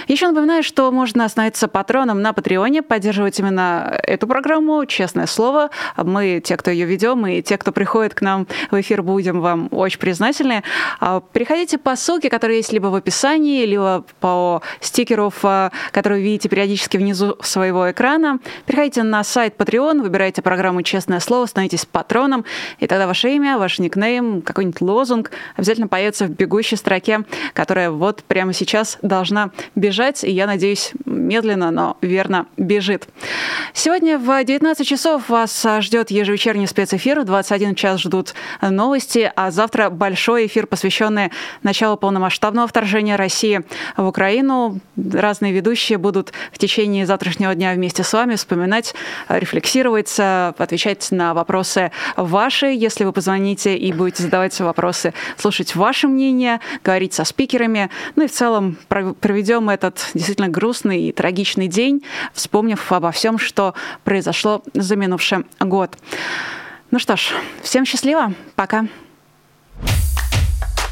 Еще 0.07 0.27
напоминаю, 0.27 0.63
что 0.63 0.91
можно 0.91 1.29
становиться 1.29 1.67
патроном 1.67 2.23
на 2.23 2.33
Патреоне, 2.33 2.81
поддерживать 2.81 3.39
именно 3.39 3.99
эту 4.01 4.25
программу, 4.25 4.83
честное 4.87 5.27
слово. 5.27 5.69
Мы, 5.95 6.41
те, 6.43 6.57
кто 6.57 6.71
ее 6.71 6.87
ведем, 6.87 7.27
и 7.27 7.43
те, 7.43 7.59
кто 7.59 7.71
приходит 7.71 8.15
к 8.15 8.21
нам 8.23 8.47
в 8.71 8.81
эфир, 8.81 9.03
будем 9.03 9.41
вам 9.41 9.69
очень 9.69 9.99
признательны. 9.99 10.63
А, 10.99 11.21
переходите 11.21 11.77
по 11.77 11.95
ссылке, 11.95 12.31
которая 12.31 12.57
есть 12.57 12.73
либо 12.73 12.87
в 12.87 12.95
описании, 12.95 13.63
либо 13.67 14.03
по 14.19 14.63
стикеру 14.81 15.34
ссылков, 15.35 15.71
которые 15.91 16.19
вы 16.19 16.25
видите 16.25 16.49
периодически 16.49 16.97
внизу 16.97 17.37
своего 17.41 17.91
экрана. 17.91 18.39
Переходите 18.65 19.03
на 19.03 19.23
сайт 19.23 19.55
Patreon, 19.57 20.01
выбирайте 20.01 20.41
программу 20.41 20.81
«Честное 20.81 21.19
слово», 21.19 21.45
становитесь 21.45 21.85
патроном, 21.85 22.45
и 22.79 22.87
тогда 22.87 23.07
ваше 23.07 23.29
имя, 23.29 23.57
ваш 23.57 23.79
никнейм, 23.79 24.41
какой-нибудь 24.41 24.81
лозунг 24.81 25.31
обязательно 25.55 25.87
появится 25.87 26.25
в 26.25 26.29
бегущей 26.29 26.77
строке, 26.77 27.23
которая 27.53 27.91
вот 27.91 28.23
прямо 28.23 28.53
сейчас 28.53 28.97
должна 29.01 29.51
бежать, 29.75 30.23
и 30.23 30.31
я 30.31 30.47
надеюсь, 30.47 30.91
медленно, 31.05 31.71
но 31.71 31.97
верно 32.01 32.45
бежит. 32.57 33.07
Сегодня 33.73 34.17
в 34.17 34.43
19 34.43 34.87
часов 34.87 35.29
вас 35.29 35.65
ждет 35.79 36.11
ежевечерний 36.11 36.67
спецэфир, 36.67 37.21
в 37.21 37.25
21 37.25 37.75
час 37.75 38.01
ждут 38.01 38.33
новости, 38.61 39.31
а 39.35 39.51
завтра 39.51 39.89
большой 39.89 40.47
эфир, 40.47 40.67
посвященный 40.67 41.31
началу 41.63 41.97
полномасштабного 41.97 42.67
вторжения 42.67 43.15
России 43.15 43.61
в 43.97 44.05
Украину 44.07 44.79
разные 45.15 45.53
ведущие 45.53 45.97
будут 45.97 46.33
в 46.51 46.57
течение 46.57 47.05
завтрашнего 47.05 47.55
дня 47.55 47.73
вместе 47.73 48.03
с 48.03 48.13
вами 48.13 48.35
вспоминать, 48.35 48.93
рефлексировать, 49.29 50.13
отвечать 50.19 51.11
на 51.11 51.33
вопросы 51.33 51.91
ваши, 52.15 52.67
если 52.67 53.03
вы 53.03 53.11
позвоните 53.11 53.77
и 53.77 53.93
будете 53.93 54.23
задавать 54.23 54.59
вопросы, 54.59 55.13
слушать 55.37 55.75
ваше 55.75 56.07
мнение, 56.07 56.59
говорить 56.83 57.13
со 57.13 57.23
спикерами. 57.23 57.89
Ну 58.15 58.23
и 58.23 58.27
в 58.27 58.31
целом 58.31 58.77
проведем 58.87 59.69
этот 59.69 60.11
действительно 60.13 60.49
грустный 60.49 61.03
и 61.03 61.11
трагичный 61.11 61.67
день, 61.67 62.03
вспомнив 62.33 62.91
обо 62.91 63.11
всем, 63.11 63.37
что 63.37 63.73
произошло 64.03 64.61
за 64.73 64.95
минувший 64.95 65.45
год. 65.59 65.97
Ну 66.91 66.99
что 66.99 67.15
ж, 67.15 67.31
всем 67.61 67.85
счастливо, 67.85 68.33
пока. 68.55 68.85